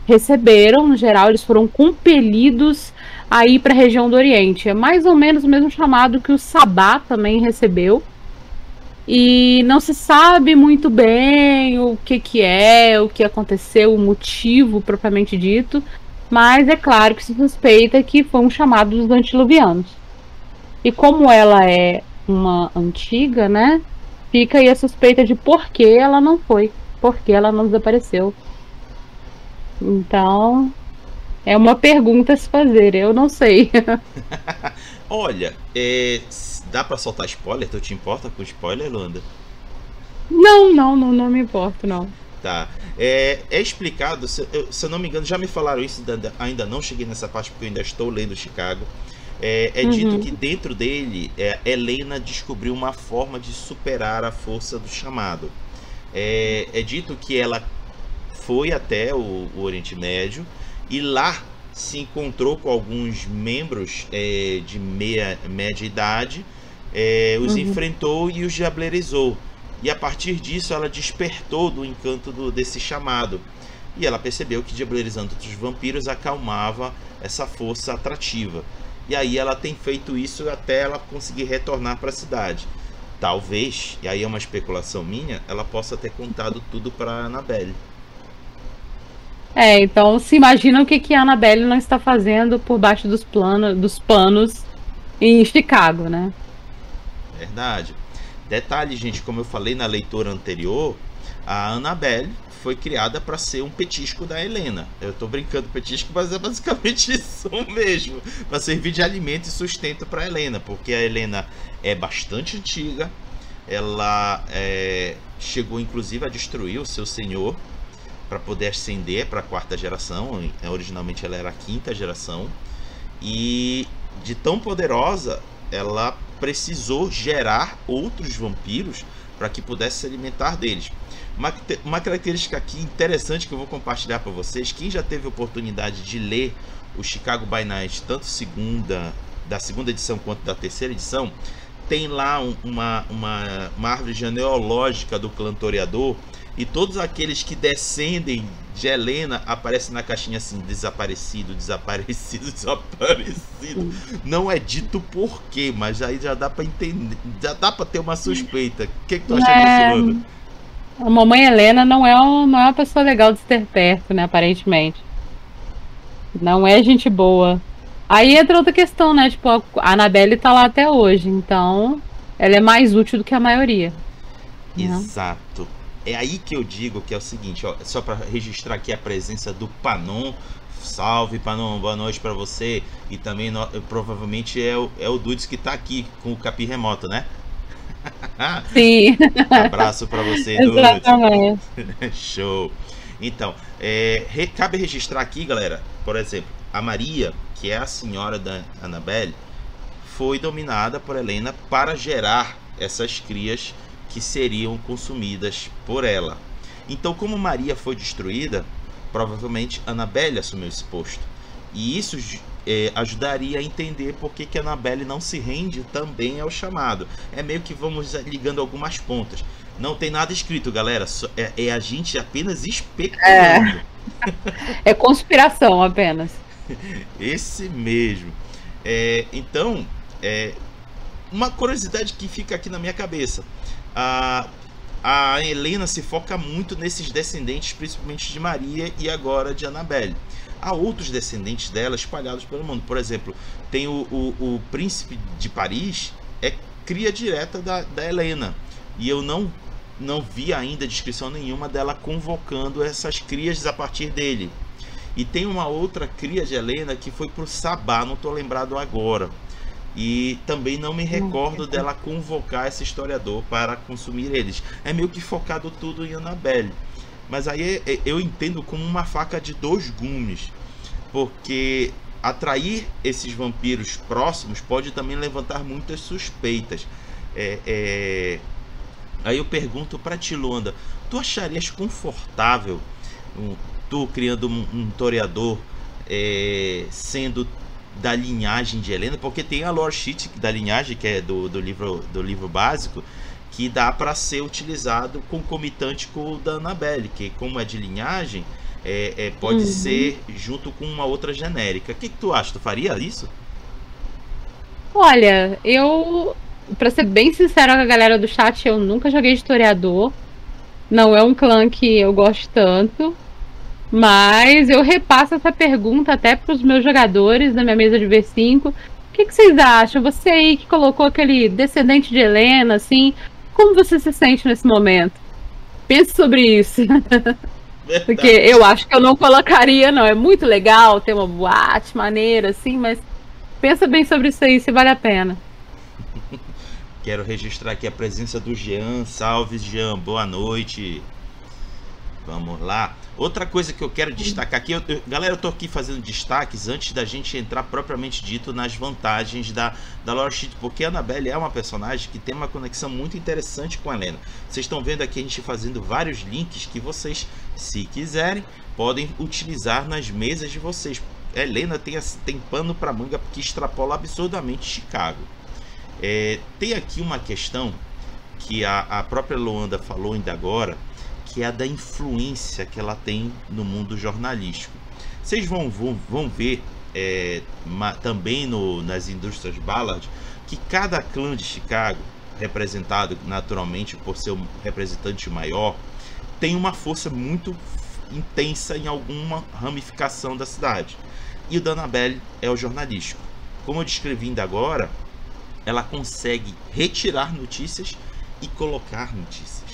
receberam, 0.06 0.86
no 0.86 0.96
geral, 0.96 1.28
eles 1.28 1.42
foram 1.42 1.66
compelidos 1.66 2.92
a 3.30 3.46
ir 3.46 3.60
para 3.60 3.72
a 3.72 3.76
região 3.76 4.10
do 4.10 4.16
Oriente. 4.16 4.68
É 4.68 4.74
mais 4.74 5.06
ou 5.06 5.14
menos 5.14 5.44
o 5.44 5.48
mesmo 5.48 5.70
chamado 5.70 6.20
que 6.20 6.32
o 6.32 6.38
Sabá 6.38 6.98
também 6.98 7.40
recebeu. 7.40 8.02
E 9.06 9.62
não 9.64 9.80
se 9.80 9.94
sabe 9.94 10.54
muito 10.54 10.88
bem 10.88 11.78
o 11.78 11.98
que, 12.04 12.20
que 12.20 12.40
é, 12.40 13.00
o 13.00 13.08
que 13.08 13.24
aconteceu, 13.24 13.94
o 13.94 13.98
motivo 13.98 14.80
propriamente 14.80 15.36
dito, 15.36 15.82
mas 16.30 16.68
é 16.68 16.76
claro 16.76 17.14
que 17.14 17.24
se 17.24 17.34
suspeita 17.34 18.02
que 18.02 18.22
foi 18.22 18.40
um 18.40 18.50
chamado 18.50 18.96
dos 18.96 19.10
antiluvianos. 19.10 19.86
E 20.84 20.92
como 20.92 21.30
ela 21.30 21.64
é 21.68 22.02
uma 22.28 22.70
antiga, 22.76 23.48
né? 23.48 23.80
Fica 24.32 24.58
aí 24.58 24.68
a 24.70 24.74
suspeita 24.74 25.24
de 25.24 25.34
por 25.34 25.68
que 25.68 25.84
ela 25.84 26.18
não 26.18 26.38
foi, 26.38 26.72
por 27.02 27.18
que 27.18 27.32
ela 27.32 27.52
não 27.52 27.66
desapareceu. 27.66 28.34
Então, 29.80 30.72
é 31.44 31.54
uma 31.54 31.74
pergunta 31.74 32.32
a 32.32 32.36
se 32.36 32.48
fazer, 32.48 32.94
eu 32.94 33.12
não 33.12 33.28
sei. 33.28 33.70
Olha, 35.10 35.54
é, 35.74 36.22
dá 36.70 36.82
para 36.82 36.96
soltar 36.96 37.26
spoiler? 37.26 37.68
Tu 37.68 37.78
te 37.78 37.92
importa 37.92 38.30
com 38.30 38.42
spoiler, 38.42 38.90
Luanda? 38.90 39.20
Não, 40.30 40.72
não, 40.72 40.96
não, 40.96 41.12
não 41.12 41.28
me 41.28 41.40
importo, 41.40 41.86
não. 41.86 42.08
Tá. 42.42 42.68
É, 42.98 43.40
é 43.50 43.60
explicado, 43.60 44.26
se 44.26 44.48
eu, 44.50 44.72
se 44.72 44.86
eu, 44.86 44.90
não 44.90 44.98
me 44.98 45.08
engano, 45.08 45.26
já 45.26 45.36
me 45.36 45.46
falaram 45.46 45.82
isso, 45.82 46.02
ainda 46.38 46.64
não 46.64 46.80
cheguei 46.80 47.04
nessa 47.04 47.28
parte 47.28 47.50
porque 47.50 47.66
eu 47.66 47.68
ainda 47.68 47.82
estou 47.82 48.08
lendo 48.08 48.34
Chicago. 48.34 48.86
É, 49.44 49.72
é 49.75 49.82
uhum. 49.82 49.90
dito 49.90 50.18
que 50.20 50.30
dentro 50.30 50.72
dele, 50.72 51.32
é, 51.37 51.58
Helena 51.64 52.20
descobriu 52.20 52.72
uma 52.72 52.92
forma 52.92 53.40
de 53.40 53.52
superar 53.52 54.25
a 54.25 54.30
força 54.30 54.78
do 54.78 54.88
chamado. 54.88 55.50
É, 56.14 56.68
é 56.72 56.80
dito 56.80 57.16
que 57.20 57.37
ela 57.37 57.66
foi 58.32 58.70
até 58.70 59.12
o, 59.12 59.49
o 59.56 59.62
Oriente 59.62 59.96
Médio 59.96 60.46
e 60.88 61.00
lá 61.00 61.42
se 61.72 61.99
encontrou 61.99 62.56
com 62.56 62.70
alguns 62.70 63.26
membros 63.26 64.06
é, 64.12 64.61
de 64.64 64.78
meia, 64.78 65.38
média 65.49 65.84
idade, 65.84 66.44
é, 66.94 67.37
os 67.40 67.54
uhum. 67.54 67.58
enfrentou 67.58 68.30
e 68.30 68.44
os 68.44 68.52
diablerizou. 68.52 69.37
E 69.82 69.90
a 69.90 69.96
partir 69.96 70.34
disso 70.34 70.72
ela 70.72 70.88
despertou 70.88 71.68
do 71.68 71.84
encanto 71.84 72.30
do, 72.30 72.52
desse 72.52 72.78
chamado. 72.78 73.40
E 73.96 74.06
ela 74.06 74.18
percebeu 74.18 74.62
que 74.62 74.72
diablerizando 74.72 75.32
outros 75.34 75.52
vampiros 75.54 76.06
acalmava 76.06 76.94
essa 77.20 77.46
força 77.46 77.94
atrativa. 77.94 78.64
E 79.09 79.16
aí 79.16 79.38
ela 79.38 79.54
tem 79.54 79.75
feito 79.75 80.16
isso 80.16 80.49
até 80.49 80.82
ela 80.82 80.99
conseguir 80.99 81.44
retornar 81.44 81.99
para 81.99 82.11
a 82.11 82.12
cidade. 82.12 82.66
Talvez, 83.21 83.99
e 84.02 84.09
aí 84.09 84.23
é 84.23 84.26
uma 84.26 84.38
especulação 84.38 85.04
minha, 85.04 85.40
ela 85.47 85.64
possa 85.64 85.97
ter 85.97 86.11
contado 86.11 86.62
tudo 86.71 86.90
para 86.90 87.11
Annabelle. 87.11 87.75
É, 89.54 89.80
então 89.80 90.18
se 90.18 90.35
imagina 90.35 90.82
o 90.82 90.87
que, 90.87 90.99
que 90.99 91.14
a 91.14 91.23
Annabelle 91.23 91.64
não 91.64 91.76
está 91.76 91.99
fazendo 91.99 92.59
por 92.59 92.78
baixo 92.78 93.06
dos, 93.06 93.23
planos, 93.23 93.78
dos 93.78 93.99
panos 93.99 94.64
em 95.21 95.44
Chicago, 95.44 96.09
né? 96.09 96.32
Verdade. 97.38 97.94
Detalhe, 98.49 98.97
gente, 98.97 99.23
como 99.23 99.40
eu 99.40 99.44
falei 99.44 99.75
na 99.75 99.87
leitura 99.87 100.30
anterior, 100.30 100.97
a 101.47 101.68
Annabelle 101.68 102.30
foi 102.62 102.76
criada 102.76 103.21
para 103.21 103.37
ser 103.37 103.62
um 103.62 103.69
petisco 103.69 104.25
da 104.25 104.42
Helena. 104.42 104.88
Eu 105.00 105.12
tô 105.12 105.26
brincando 105.26 105.69
petisco, 105.69 106.11
mas 106.14 106.33
é 106.33 106.38
basicamente 106.38 107.11
isso 107.12 107.50
mesmo, 107.73 108.23
para 108.49 108.61
servir 108.61 108.92
de 108.92 109.02
alimento 109.02 109.47
e 109.47 109.50
sustento 109.50 110.07
para 110.07 110.26
Helena, 110.26 110.61
porque 110.61 110.95
a 110.95 111.02
Helena 111.02 111.47
é 111.83 111.95
bastante 111.95 112.57
antiga. 112.57 113.11
Ela 113.66 114.45
é, 114.50 115.16
chegou 115.40 115.81
inclusive 115.81 116.25
a 116.25 116.28
destruir 116.28 116.81
o 116.81 116.87
seu 116.87 117.04
senhor 117.04 117.57
para 118.28 118.38
poder 118.38 118.69
ascender 118.69 119.26
para 119.26 119.40
a 119.40 119.42
quarta 119.42 119.76
geração. 119.76 120.49
Originalmente 120.71 121.26
ela 121.26 121.37
era 121.37 121.49
a 121.49 121.52
quinta 121.52 121.95
geração. 121.95 122.49
E 123.21 123.87
de 124.25 124.35
tão 124.35 124.59
poderosa, 124.59 125.42
ela 125.71 126.16
precisou 126.40 127.11
gerar 127.11 127.78
outros 127.87 128.37
vampiros 128.37 129.04
para 129.42 129.49
que 129.49 129.61
pudesse 129.61 129.99
se 129.99 130.06
alimentar 130.06 130.56
deles. 130.56 130.92
Uma, 131.37 131.52
uma 131.84 132.00
característica 132.00 132.56
aqui 132.56 132.78
interessante 132.80 133.49
que 133.49 133.52
eu 133.52 133.58
vou 133.58 133.66
compartilhar 133.66 134.20
para 134.20 134.30
vocês, 134.30 134.70
quem 134.70 134.88
já 134.88 135.02
teve 135.02 135.26
oportunidade 135.26 136.02
de 136.02 136.16
ler 136.16 136.54
o 136.96 137.02
Chicago 137.02 137.44
by 137.44 137.64
Night, 137.64 138.04
tanto 138.06 138.25
segunda 138.25 139.12
da 139.49 139.58
segunda 139.58 139.90
edição 139.90 140.16
quanto 140.16 140.44
da 140.44 140.54
terceira 140.54 140.94
edição, 140.94 141.32
tem 141.88 142.06
lá 142.06 142.40
um, 142.40 142.54
uma, 142.62 143.04
uma, 143.11 143.70
uma 143.76 143.88
árvore 143.88 144.14
genealógica 144.14 145.18
do 145.18 145.28
clã 145.28 145.52
Toreador 145.52 146.14
e 146.56 146.64
todos 146.64 146.99
aqueles 146.99 147.42
que 147.42 147.54
descendem 147.54 148.44
de 148.75 148.87
Helena 148.87 149.42
aparecem 149.47 149.94
na 149.94 150.02
caixinha 150.02 150.38
assim, 150.38 150.59
desaparecido, 150.61 151.54
desaparecido, 151.54 152.50
desaparecido. 152.52 153.92
Não 154.25 154.50
é 154.50 154.59
dito 154.59 155.00
por 155.00 155.42
quê, 155.50 155.73
mas 155.75 156.02
aí 156.02 156.18
já 156.21 156.35
dá 156.35 156.49
para 156.49 156.64
entender, 156.64 157.16
já 157.40 157.52
dá 157.54 157.71
para 157.71 157.85
ter 157.85 157.99
uma 157.99 158.16
suspeita. 158.16 158.85
O 158.85 158.88
que, 159.06 159.18
que 159.18 159.26
tu 159.26 159.35
acha 159.35 159.50
é... 159.50 159.90
disso, 159.90 160.06
Luna? 160.06 160.26
A 161.00 161.11
mamãe 161.11 161.44
Helena 161.44 161.85
não 161.85 162.06
é, 162.06 162.21
um, 162.21 162.47
não 162.47 162.59
é 162.59 162.64
uma 162.64 162.73
pessoa 162.73 163.04
legal 163.04 163.32
de 163.32 163.38
se 163.38 163.44
ter 163.44 163.64
perto, 163.66 164.12
né? 164.12 164.25
Aparentemente. 164.25 165.02
Não 166.40 166.66
é 166.66 166.82
gente 166.82 167.11
boa. 167.11 167.61
Aí 168.09 168.37
entra 168.37 168.59
outra 168.59 168.73
questão, 168.73 169.14
né? 169.14 169.30
Tipo, 169.30 169.64
a 169.76 169.92
Anabelle 169.92 170.37
tá 170.37 170.52
lá 170.52 170.66
até 170.66 170.88
hoje, 170.88 171.28
então 171.28 172.00
ela 172.38 172.56
é 172.56 172.61
mais 172.61 172.94
útil 172.94 173.18
do 173.18 173.25
que 173.25 173.35
a 173.35 173.40
maioria. 173.40 173.92
Né? 174.76 175.02
É 176.04 176.16
aí 176.16 176.38
que 176.38 176.56
eu 176.56 176.64
digo 176.64 177.00
que 177.00 177.14
é 177.14 177.16
o 177.16 177.21
seguinte, 177.21 177.64
ó, 177.64 177.76
só 177.85 178.00
para 178.00 178.16
registrar 178.16 178.75
aqui 178.75 178.92
a 178.92 178.99
presença 178.99 179.52
do 179.52 179.68
Panon. 179.68 180.32
Salve, 180.82 181.38
Panon, 181.38 181.78
boa 181.78 181.94
noite 181.94 182.18
para 182.18 182.32
você. 182.32 182.82
E 183.09 183.16
também 183.16 183.52
no, 183.52 183.64
provavelmente 183.82 184.61
é 184.61 184.76
o, 184.76 184.90
é 184.99 185.09
o 185.09 185.16
Dudes 185.16 185.47
que 185.47 185.56
tá 185.56 185.73
aqui 185.73 186.04
com 186.23 186.32
o 186.32 186.37
Capi 186.37 186.64
Remoto, 186.64 187.06
né? 187.06 187.25
Sim. 188.73 189.16
Abraço 189.49 190.09
para 190.09 190.23
você, 190.23 190.56
Exatamente. 190.61 191.62
Show. 192.12 192.73
Então, 193.21 193.54
é, 193.80 194.26
re, 194.28 194.49
cabe 194.49 194.76
registrar 194.76 195.21
aqui, 195.21 195.44
galera, 195.44 195.80
por 196.04 196.16
exemplo, 196.16 196.50
a 196.73 196.82
Maria, 196.82 197.32
que 197.54 197.71
é 197.71 197.76
a 197.76 197.87
senhora 197.87 198.40
da 198.40 198.62
Annabelle, 198.82 199.35
foi 200.16 200.40
dominada 200.40 200.99
por 200.99 201.14
Helena 201.14 201.54
para 201.71 201.94
gerar 201.94 202.59
essas 202.78 203.21
crias 203.21 203.73
que 204.12 204.21
seriam 204.21 204.76
consumidas 204.78 205.71
por 205.87 206.04
ela. 206.04 206.38
Então, 206.88 207.14
como 207.14 207.38
Maria 207.38 207.75
foi 207.75 207.97
destruída, 207.97 208.64
provavelmente 209.12 209.81
Annabelle 209.87 210.38
assumiu 210.38 210.69
esse 210.69 210.85
posto. 210.85 211.21
E 211.72 211.98
isso 211.98 212.18
é, 212.66 212.92
ajudaria 212.94 213.59
a 213.59 213.62
entender 213.62 214.14
por 214.14 214.33
que, 214.33 214.44
que 214.44 214.59
Annabelle 214.59 215.05
não 215.05 215.20
se 215.20 215.38
rende 215.38 215.85
também 215.92 216.40
ao 216.40 216.51
chamado. 216.51 217.09
É 217.35 217.42
meio 217.42 217.61
que 217.61 217.72
vamos 217.72 218.14
ligando 218.14 218.61
algumas 218.61 218.98
pontas. 218.98 219.44
Não 219.79 219.94
tem 219.94 220.11
nada 220.11 220.33
escrito, 220.33 220.70
galera. 220.70 221.07
É, 221.37 221.53
é 221.57 221.72
a 221.72 221.79
gente 221.79 222.18
apenas 222.18 222.66
especulando. 222.66 223.81
É, 224.85 224.90
é 224.90 224.94
conspiração 224.94 225.83
apenas. 225.83 226.33
Esse 227.18 227.68
mesmo. 227.68 228.33
É, 228.85 229.25
então, 229.33 229.87
é, 230.22 230.53
uma 231.31 231.51
curiosidade 231.51 232.12
que 232.12 232.29
fica 232.29 232.55
aqui 232.55 232.68
na 232.68 232.79
minha 232.79 232.92
cabeça 232.92 233.42
a, 233.94 234.48
a 235.02 235.44
Helena 235.44 235.87
se 235.87 236.02
foca 236.02 236.38
muito 236.38 236.76
nesses 236.76 237.11
descendentes, 237.11 237.72
principalmente 237.72 238.33
de 238.33 238.40
Maria 238.40 238.92
e 238.98 239.11
agora 239.11 239.55
de 239.55 239.66
Annabelle. 239.66 240.16
Há 240.61 240.72
outros 240.72 241.11
descendentes 241.11 241.70
dela 241.70 241.96
espalhados 241.96 242.44
pelo 242.44 242.62
mundo. 242.62 242.85
Por 242.87 242.96
exemplo, 242.96 243.35
tem 243.70 243.88
o, 243.88 244.07
o, 244.11 244.55
o 244.57 244.62
príncipe 244.70 245.18
de 245.38 245.48
Paris, 245.48 246.12
é 246.40 246.55
cria 246.87 247.12
direta 247.12 247.61
da, 247.61 247.83
da 247.83 248.09
Helena. 248.09 248.55
E 248.98 249.09
eu 249.09 249.22
não, 249.22 249.52
não 249.98 250.22
vi 250.22 250.52
ainda 250.52 250.87
descrição 250.87 251.31
nenhuma 251.31 251.68
dela 251.68 251.94
convocando 251.94 252.83
essas 252.83 253.18
crias 253.18 253.66
a 253.66 253.72
partir 253.72 254.11
dele. 254.11 254.50
E 255.16 255.24
tem 255.24 255.46
uma 255.46 255.66
outra 255.66 256.07
cria 256.07 256.46
de 256.46 256.55
Helena 256.55 256.96
que 256.96 257.11
foi 257.11 257.28
para 257.28 257.44
o 257.44 257.46
Sabá, 257.46 258.05
não 258.05 258.14
estou 258.14 258.33
lembrado 258.33 258.78
agora. 258.78 259.28
E 259.94 260.38
também 260.46 260.78
não 260.78 260.94
me 260.94 261.05
recordo 261.05 261.66
dela 261.66 261.92
convocar 261.92 262.66
esse 262.66 262.83
historiador 262.83 263.42
para 263.50 263.76
consumir 263.76 264.35
eles. 264.35 264.62
É 264.85 264.92
meio 264.92 265.09
que 265.09 265.20
focado 265.20 265.70
tudo 265.70 266.07
em 266.07 266.14
Annabelle. 266.14 266.72
Mas 267.28 267.46
aí 267.46 267.83
é, 267.87 267.92
é, 267.92 267.98
eu 268.05 268.20
entendo 268.20 268.62
como 268.62 268.85
uma 268.85 269.05
faca 269.05 269.40
de 269.40 269.52
dois 269.52 269.90
gumes. 269.90 270.50
Porque 271.12 271.92
atrair 272.22 272.87
esses 273.05 273.33
vampiros 273.33 273.96
próximos 273.96 274.61
pode 274.61 274.92
também 274.92 275.16
levantar 275.16 275.62
muitas 275.62 276.00
suspeitas. 276.00 276.87
É, 277.37 277.59
é... 277.66 278.38
Aí 279.24 279.37
eu 279.37 279.44
pergunto 279.44 279.98
para 279.98 280.16
ti, 280.16 280.35
Luanda, 280.35 280.74
tu 281.11 281.18
acharias 281.18 281.70
confortável 281.70 282.81
um, 283.38 283.55
tu 283.88 284.07
criando 284.09 284.48
um, 284.48 284.66
um 284.72 284.90
toreador 284.90 285.59
é, 286.09 286.87
sendo 286.90 287.46
da 288.00 288.14
linhagem 288.14 288.81
de 288.81 288.92
Helena, 288.92 289.18
porque 289.18 289.42
tem 289.42 289.64
a 289.64 289.70
lore 289.70 289.94
sheet 289.94 290.31
da 290.37 290.50
linhagem, 290.50 290.96
que 290.96 291.07
é 291.07 291.20
do, 291.20 291.48
do, 291.48 291.61
livro, 291.61 292.05
do 292.12 292.22
livro 292.22 292.48
básico, 292.48 293.02
que 293.50 293.68
dá 293.68 293.92
para 293.92 294.14
ser 294.14 294.42
utilizado 294.42 295.22
concomitante 295.31 296.09
com 296.09 296.33
o 296.33 296.38
da 296.38 296.52
Annabelle, 296.52 297.11
que 297.14 297.31
como 297.31 297.61
é 297.61 297.64
de 297.64 297.76
linhagem, 297.76 298.44
é, 298.85 299.14
é 299.16 299.33
pode 299.38 299.61
uhum. 299.61 299.66
ser 299.66 300.18
junto 300.35 300.72
com 300.72 300.85
uma 300.87 301.05
outra 301.05 301.33
genérica. 301.33 301.92
O 301.92 301.94
que, 301.94 302.09
que 302.09 302.16
tu 302.16 302.33
acha? 302.33 302.52
Tu 302.52 302.59
faria 302.59 302.98
isso? 302.98 303.28
Olha, 304.94 305.59
eu, 305.64 306.37
para 306.78 306.90
ser 306.90 307.05
bem 307.05 307.33
sincero 307.33 307.72
com 307.72 307.81
a 307.81 307.85
galera 307.85 308.18
do 308.18 308.28
chat, 308.28 308.66
eu 308.66 308.78
nunca 308.78 309.11
joguei 309.11 309.33
historiador. 309.33 310.12
Não 310.90 311.16
é 311.16 311.22
um 311.22 311.35
clã 311.35 311.68
que 311.68 311.98
eu 311.98 312.12
gosto 312.12 312.48
tanto. 312.52 313.16
Mas 313.92 314.70
eu 314.70 314.81
repasso 314.83 315.35
essa 315.35 315.52
pergunta 315.52 316.14
até 316.14 316.35
para 316.35 316.55
os 316.55 316.62
meus 316.62 316.83
jogadores 316.83 317.55
da 317.55 317.62
minha 317.62 317.76
mesa 317.76 317.98
de 317.98 318.07
V5. 318.07 318.68
O 318.68 318.74
que, 319.12 319.26
que, 319.26 319.35
vocês 319.35 319.59
acham? 319.59 320.02
Você 320.02 320.31
aí 320.31 320.57
que 320.57 320.66
colocou 320.66 321.05
aquele 321.05 321.46
descendente 321.46 322.09
de 322.09 322.16
Helena, 322.16 322.76
assim, 322.76 323.12
como 323.52 323.74
você 323.74 323.98
se 323.98 324.11
sente 324.11 324.48
nesse 324.48 324.66
momento? 324.66 325.12
Pense 325.87 326.14
sobre 326.14 326.40
isso. 326.40 326.81
Porque 328.07 328.26
eu 328.26 328.64
acho 328.64 328.88
que 328.88 328.94
eu 328.94 329.00
não 329.00 329.14
colocaria, 329.14 329.92
não. 329.92 330.07
É 330.07 330.14
muito 330.14 330.46
legal 330.46 330.98
ter 330.98 331.12
uma 331.12 331.26
boate 331.26 331.94
maneira, 331.94 332.48
assim, 332.48 332.78
mas 332.78 332.98
pensa 333.61 333.87
bem 333.87 334.05
sobre 334.05 334.28
isso 334.28 334.42
aí, 334.42 334.59
se 334.59 334.72
vale 334.72 334.88
a 334.88 334.96
pena. 334.96 335.37
Quero 337.05 337.22
registrar 337.22 337.72
aqui 337.72 337.87
a 337.87 337.92
presença 337.92 338.40
do 338.40 338.55
Jean. 338.55 339.05
Salve, 339.05 339.59
Jean. 339.59 339.98
Boa 339.98 340.24
noite. 340.24 341.02
Vamos 342.26 342.59
lá. 342.62 342.94
Outra 343.16 343.44
coisa 343.44 343.75
que 343.75 343.83
eu 343.83 343.90
quero 343.90 344.14
destacar 344.14 344.59
aqui, 344.59 344.72
eu, 344.72 344.83
eu, 344.88 345.03
galera, 345.07 345.35
eu 345.35 345.37
tô 345.37 345.48
aqui 345.48 345.68
fazendo 345.68 346.01
destaques 346.01 346.66
antes 346.66 346.92
da 346.92 347.05
gente 347.05 347.37
entrar 347.37 347.62
propriamente 347.64 348.25
dito 348.25 348.55
nas 348.55 348.75
vantagens 348.75 349.53
da, 349.53 349.77
da 350.03 350.14
Lore 350.14 350.33
Sheet, 350.33 350.57
porque 350.61 350.83
a 350.85 350.88
Annabelle 350.88 351.29
é 351.29 351.37
uma 351.37 351.51
personagem 351.51 352.09
que 352.11 352.18
tem 352.18 352.35
uma 352.35 352.48
conexão 352.48 352.88
muito 352.88 353.16
interessante 353.16 353.77
com 353.79 353.90
a 353.90 353.94
Helena. 353.94 354.18
Vocês 354.48 354.64
estão 354.64 354.83
vendo 354.83 355.03
aqui 355.03 355.20
a 355.20 355.22
gente 355.22 355.42
fazendo 355.42 355.83
vários 355.83 356.22
links 356.22 356.64
que 356.64 356.81
vocês, 356.81 357.27
se 357.55 357.85
quiserem, 357.85 358.44
podem 358.77 359.11
utilizar 359.18 359.87
nas 359.87 360.11
mesas 360.11 360.51
de 360.51 360.59
vocês. 360.59 361.03
Helena 361.35 361.79
tem, 361.79 361.98
tem 362.25 362.38
pano 362.51 362.75
para 362.75 362.92
manga 362.94 363.18
porque 363.18 363.40
extrapola 363.40 363.94
absurdamente 363.94 364.64
Chicago. 364.64 365.20
É, 366.03 366.40
tem 366.59 366.72
aqui 366.72 367.01
uma 367.03 367.18
questão 367.18 367.75
que 368.38 368.64
a, 368.64 368.81
a 368.81 369.03
própria 369.03 369.37
Luanda 369.37 369.79
falou 369.79 370.14
ainda 370.14 370.33
agora, 370.33 370.77
que 371.33 371.42
é 371.42 371.51
da 371.51 371.66
influência 371.66 372.66
que 372.66 372.79
ela 372.79 372.95
tem 372.95 373.33
no 373.49 373.64
mundo 373.64 373.97
jornalístico. 373.97 374.77
Vocês 375.23 375.47
vão, 375.47 375.71
vão, 375.71 375.99
vão 376.09 376.29
ver 376.29 376.62
é, 376.95 377.40
ma, 377.64 377.95
também 377.95 378.47
no, 378.47 378.83
nas 378.83 379.09
indústrias 379.09 379.57
Ballard 379.59 380.09
que 380.47 380.57
cada 380.68 381.01
clã 381.01 381.35
de 381.35 381.42
Chicago, 381.42 381.99
representado 382.38 383.16
naturalmente 383.27 383.97
por 383.97 384.16
seu 384.16 384.38
representante 384.62 385.31
maior, 385.31 385.75
tem 386.38 386.55
uma 386.55 386.75
força 386.75 387.09
muito 387.09 387.57
intensa 388.11 388.77
em 388.77 388.87
alguma 388.87 389.42
ramificação 389.55 390.37
da 390.37 390.45
cidade. 390.45 390.99
E 391.49 391.57
o 391.57 391.61
da 391.62 391.73
Annabelle 391.73 392.21
é 392.42 392.51
o 392.51 392.57
jornalístico. 392.57 393.21
Como 393.64 393.81
eu 393.81 393.85
descrevi 393.85 394.27
ainda 394.27 394.42
agora, 394.42 394.90
ela 395.64 395.83
consegue 395.83 396.55
retirar 396.73 397.33
notícias 397.33 397.97
e 398.42 398.49
colocar 398.49 399.14
notícias. 399.16 399.71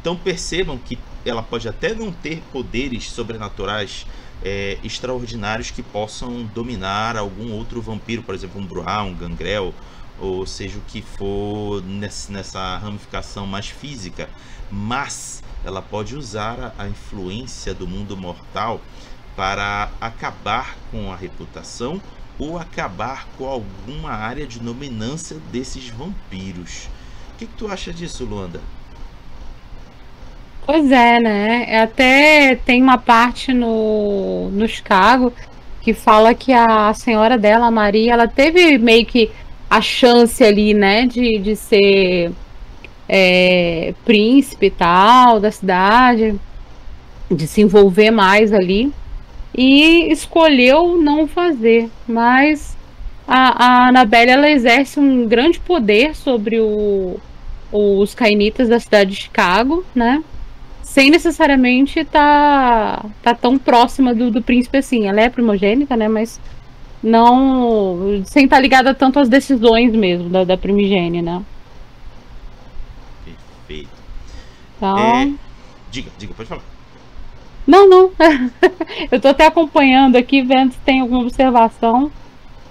Então 0.00 0.16
percebam 0.16 0.78
que 0.78 0.98
ela 1.24 1.42
pode 1.42 1.68
até 1.68 1.94
não 1.94 2.10
ter 2.10 2.42
poderes 2.52 3.10
sobrenaturais 3.10 4.06
é, 4.42 4.78
extraordinários 4.82 5.70
que 5.70 5.82
possam 5.82 6.44
dominar 6.54 7.16
algum 7.16 7.52
outro 7.52 7.82
vampiro, 7.82 8.22
por 8.22 8.34
exemplo, 8.34 8.60
um 8.60 8.66
Bruhá, 8.66 9.02
um 9.02 9.14
Gangrel, 9.14 9.74
ou 10.18 10.46
seja 10.46 10.78
o 10.78 10.82
que 10.82 11.02
for 11.02 11.82
nessa 11.82 12.78
ramificação 12.78 13.46
mais 13.46 13.68
física, 13.68 14.28
mas 14.70 15.42
ela 15.64 15.82
pode 15.82 16.16
usar 16.16 16.74
a 16.78 16.88
influência 16.88 17.74
do 17.74 17.86
mundo 17.86 18.16
mortal 18.16 18.80
para 19.36 19.90
acabar 20.00 20.76
com 20.90 21.12
a 21.12 21.16
reputação 21.16 22.00
ou 22.38 22.58
acabar 22.58 23.26
com 23.36 23.46
alguma 23.46 24.10
área 24.10 24.46
de 24.46 24.58
dominância 24.58 25.36
desses 25.52 25.88
vampiros. 25.88 26.88
O 27.34 27.38
que, 27.38 27.46
que 27.46 27.54
tu 27.54 27.68
acha 27.68 27.92
disso, 27.92 28.24
Luanda? 28.24 28.60
Pois 30.70 30.92
é, 30.92 31.18
né? 31.18 31.64
É 31.66 31.80
até 31.80 32.54
tem 32.54 32.80
uma 32.80 32.96
parte 32.96 33.52
no, 33.52 34.50
no 34.50 34.68
Chicago 34.68 35.32
que 35.82 35.92
fala 35.92 36.32
que 36.32 36.52
a 36.52 36.94
senhora 36.94 37.36
dela, 37.36 37.66
a 37.66 37.70
Maria, 37.72 38.12
ela 38.12 38.28
teve 38.28 38.78
meio 38.78 39.04
que 39.04 39.32
a 39.68 39.80
chance 39.80 40.44
ali, 40.44 40.72
né, 40.72 41.08
de, 41.08 41.38
de 41.40 41.56
ser 41.56 42.30
é, 43.08 43.94
príncipe 44.04 44.66
e 44.66 44.70
tal 44.70 45.40
da 45.40 45.50
cidade, 45.50 46.36
de 47.28 47.48
se 47.48 47.62
envolver 47.62 48.12
mais 48.12 48.52
ali, 48.52 48.92
e 49.52 50.08
escolheu 50.12 50.96
não 50.98 51.26
fazer. 51.26 51.90
Mas 52.06 52.76
a, 53.26 53.64
a 53.64 53.88
Annabelle 53.88 54.30
ela 54.30 54.48
exerce 54.48 55.00
um 55.00 55.26
grande 55.26 55.58
poder 55.58 56.14
sobre 56.14 56.60
o, 56.60 57.18
os 57.72 58.14
cainitas 58.14 58.68
da 58.68 58.78
cidade 58.78 59.10
de 59.10 59.16
Chicago, 59.16 59.84
né? 59.92 60.22
Sem 60.90 61.08
necessariamente 61.08 62.04
tá, 62.04 63.04
tá 63.22 63.32
tão 63.32 63.56
próxima 63.56 64.12
do, 64.12 64.28
do 64.28 64.42
príncipe 64.42 64.78
assim. 64.78 65.06
Ela 65.06 65.20
é 65.20 65.28
primogênita, 65.28 65.96
né? 65.96 66.08
Mas 66.08 66.40
não. 67.00 68.22
sem 68.24 68.44
estar 68.44 68.56
tá 68.56 68.62
ligada 68.62 68.92
tanto 68.92 69.20
às 69.20 69.28
decisões 69.28 69.94
mesmo 69.94 70.28
da, 70.28 70.42
da 70.42 70.56
primigênia, 70.56 71.22
né? 71.22 71.42
Perfeito. 73.24 73.88
Então... 74.76 74.98
É... 74.98 75.32
Diga, 75.92 76.10
diga, 76.18 76.34
pode 76.34 76.48
falar. 76.48 76.62
Não, 77.64 77.88
não. 77.88 78.10
Eu 79.12 79.20
tô 79.20 79.28
até 79.28 79.46
acompanhando 79.46 80.16
aqui, 80.16 80.42
vendo 80.42 80.72
se 80.72 80.78
tem 80.80 81.00
alguma 81.00 81.20
observação 81.20 82.10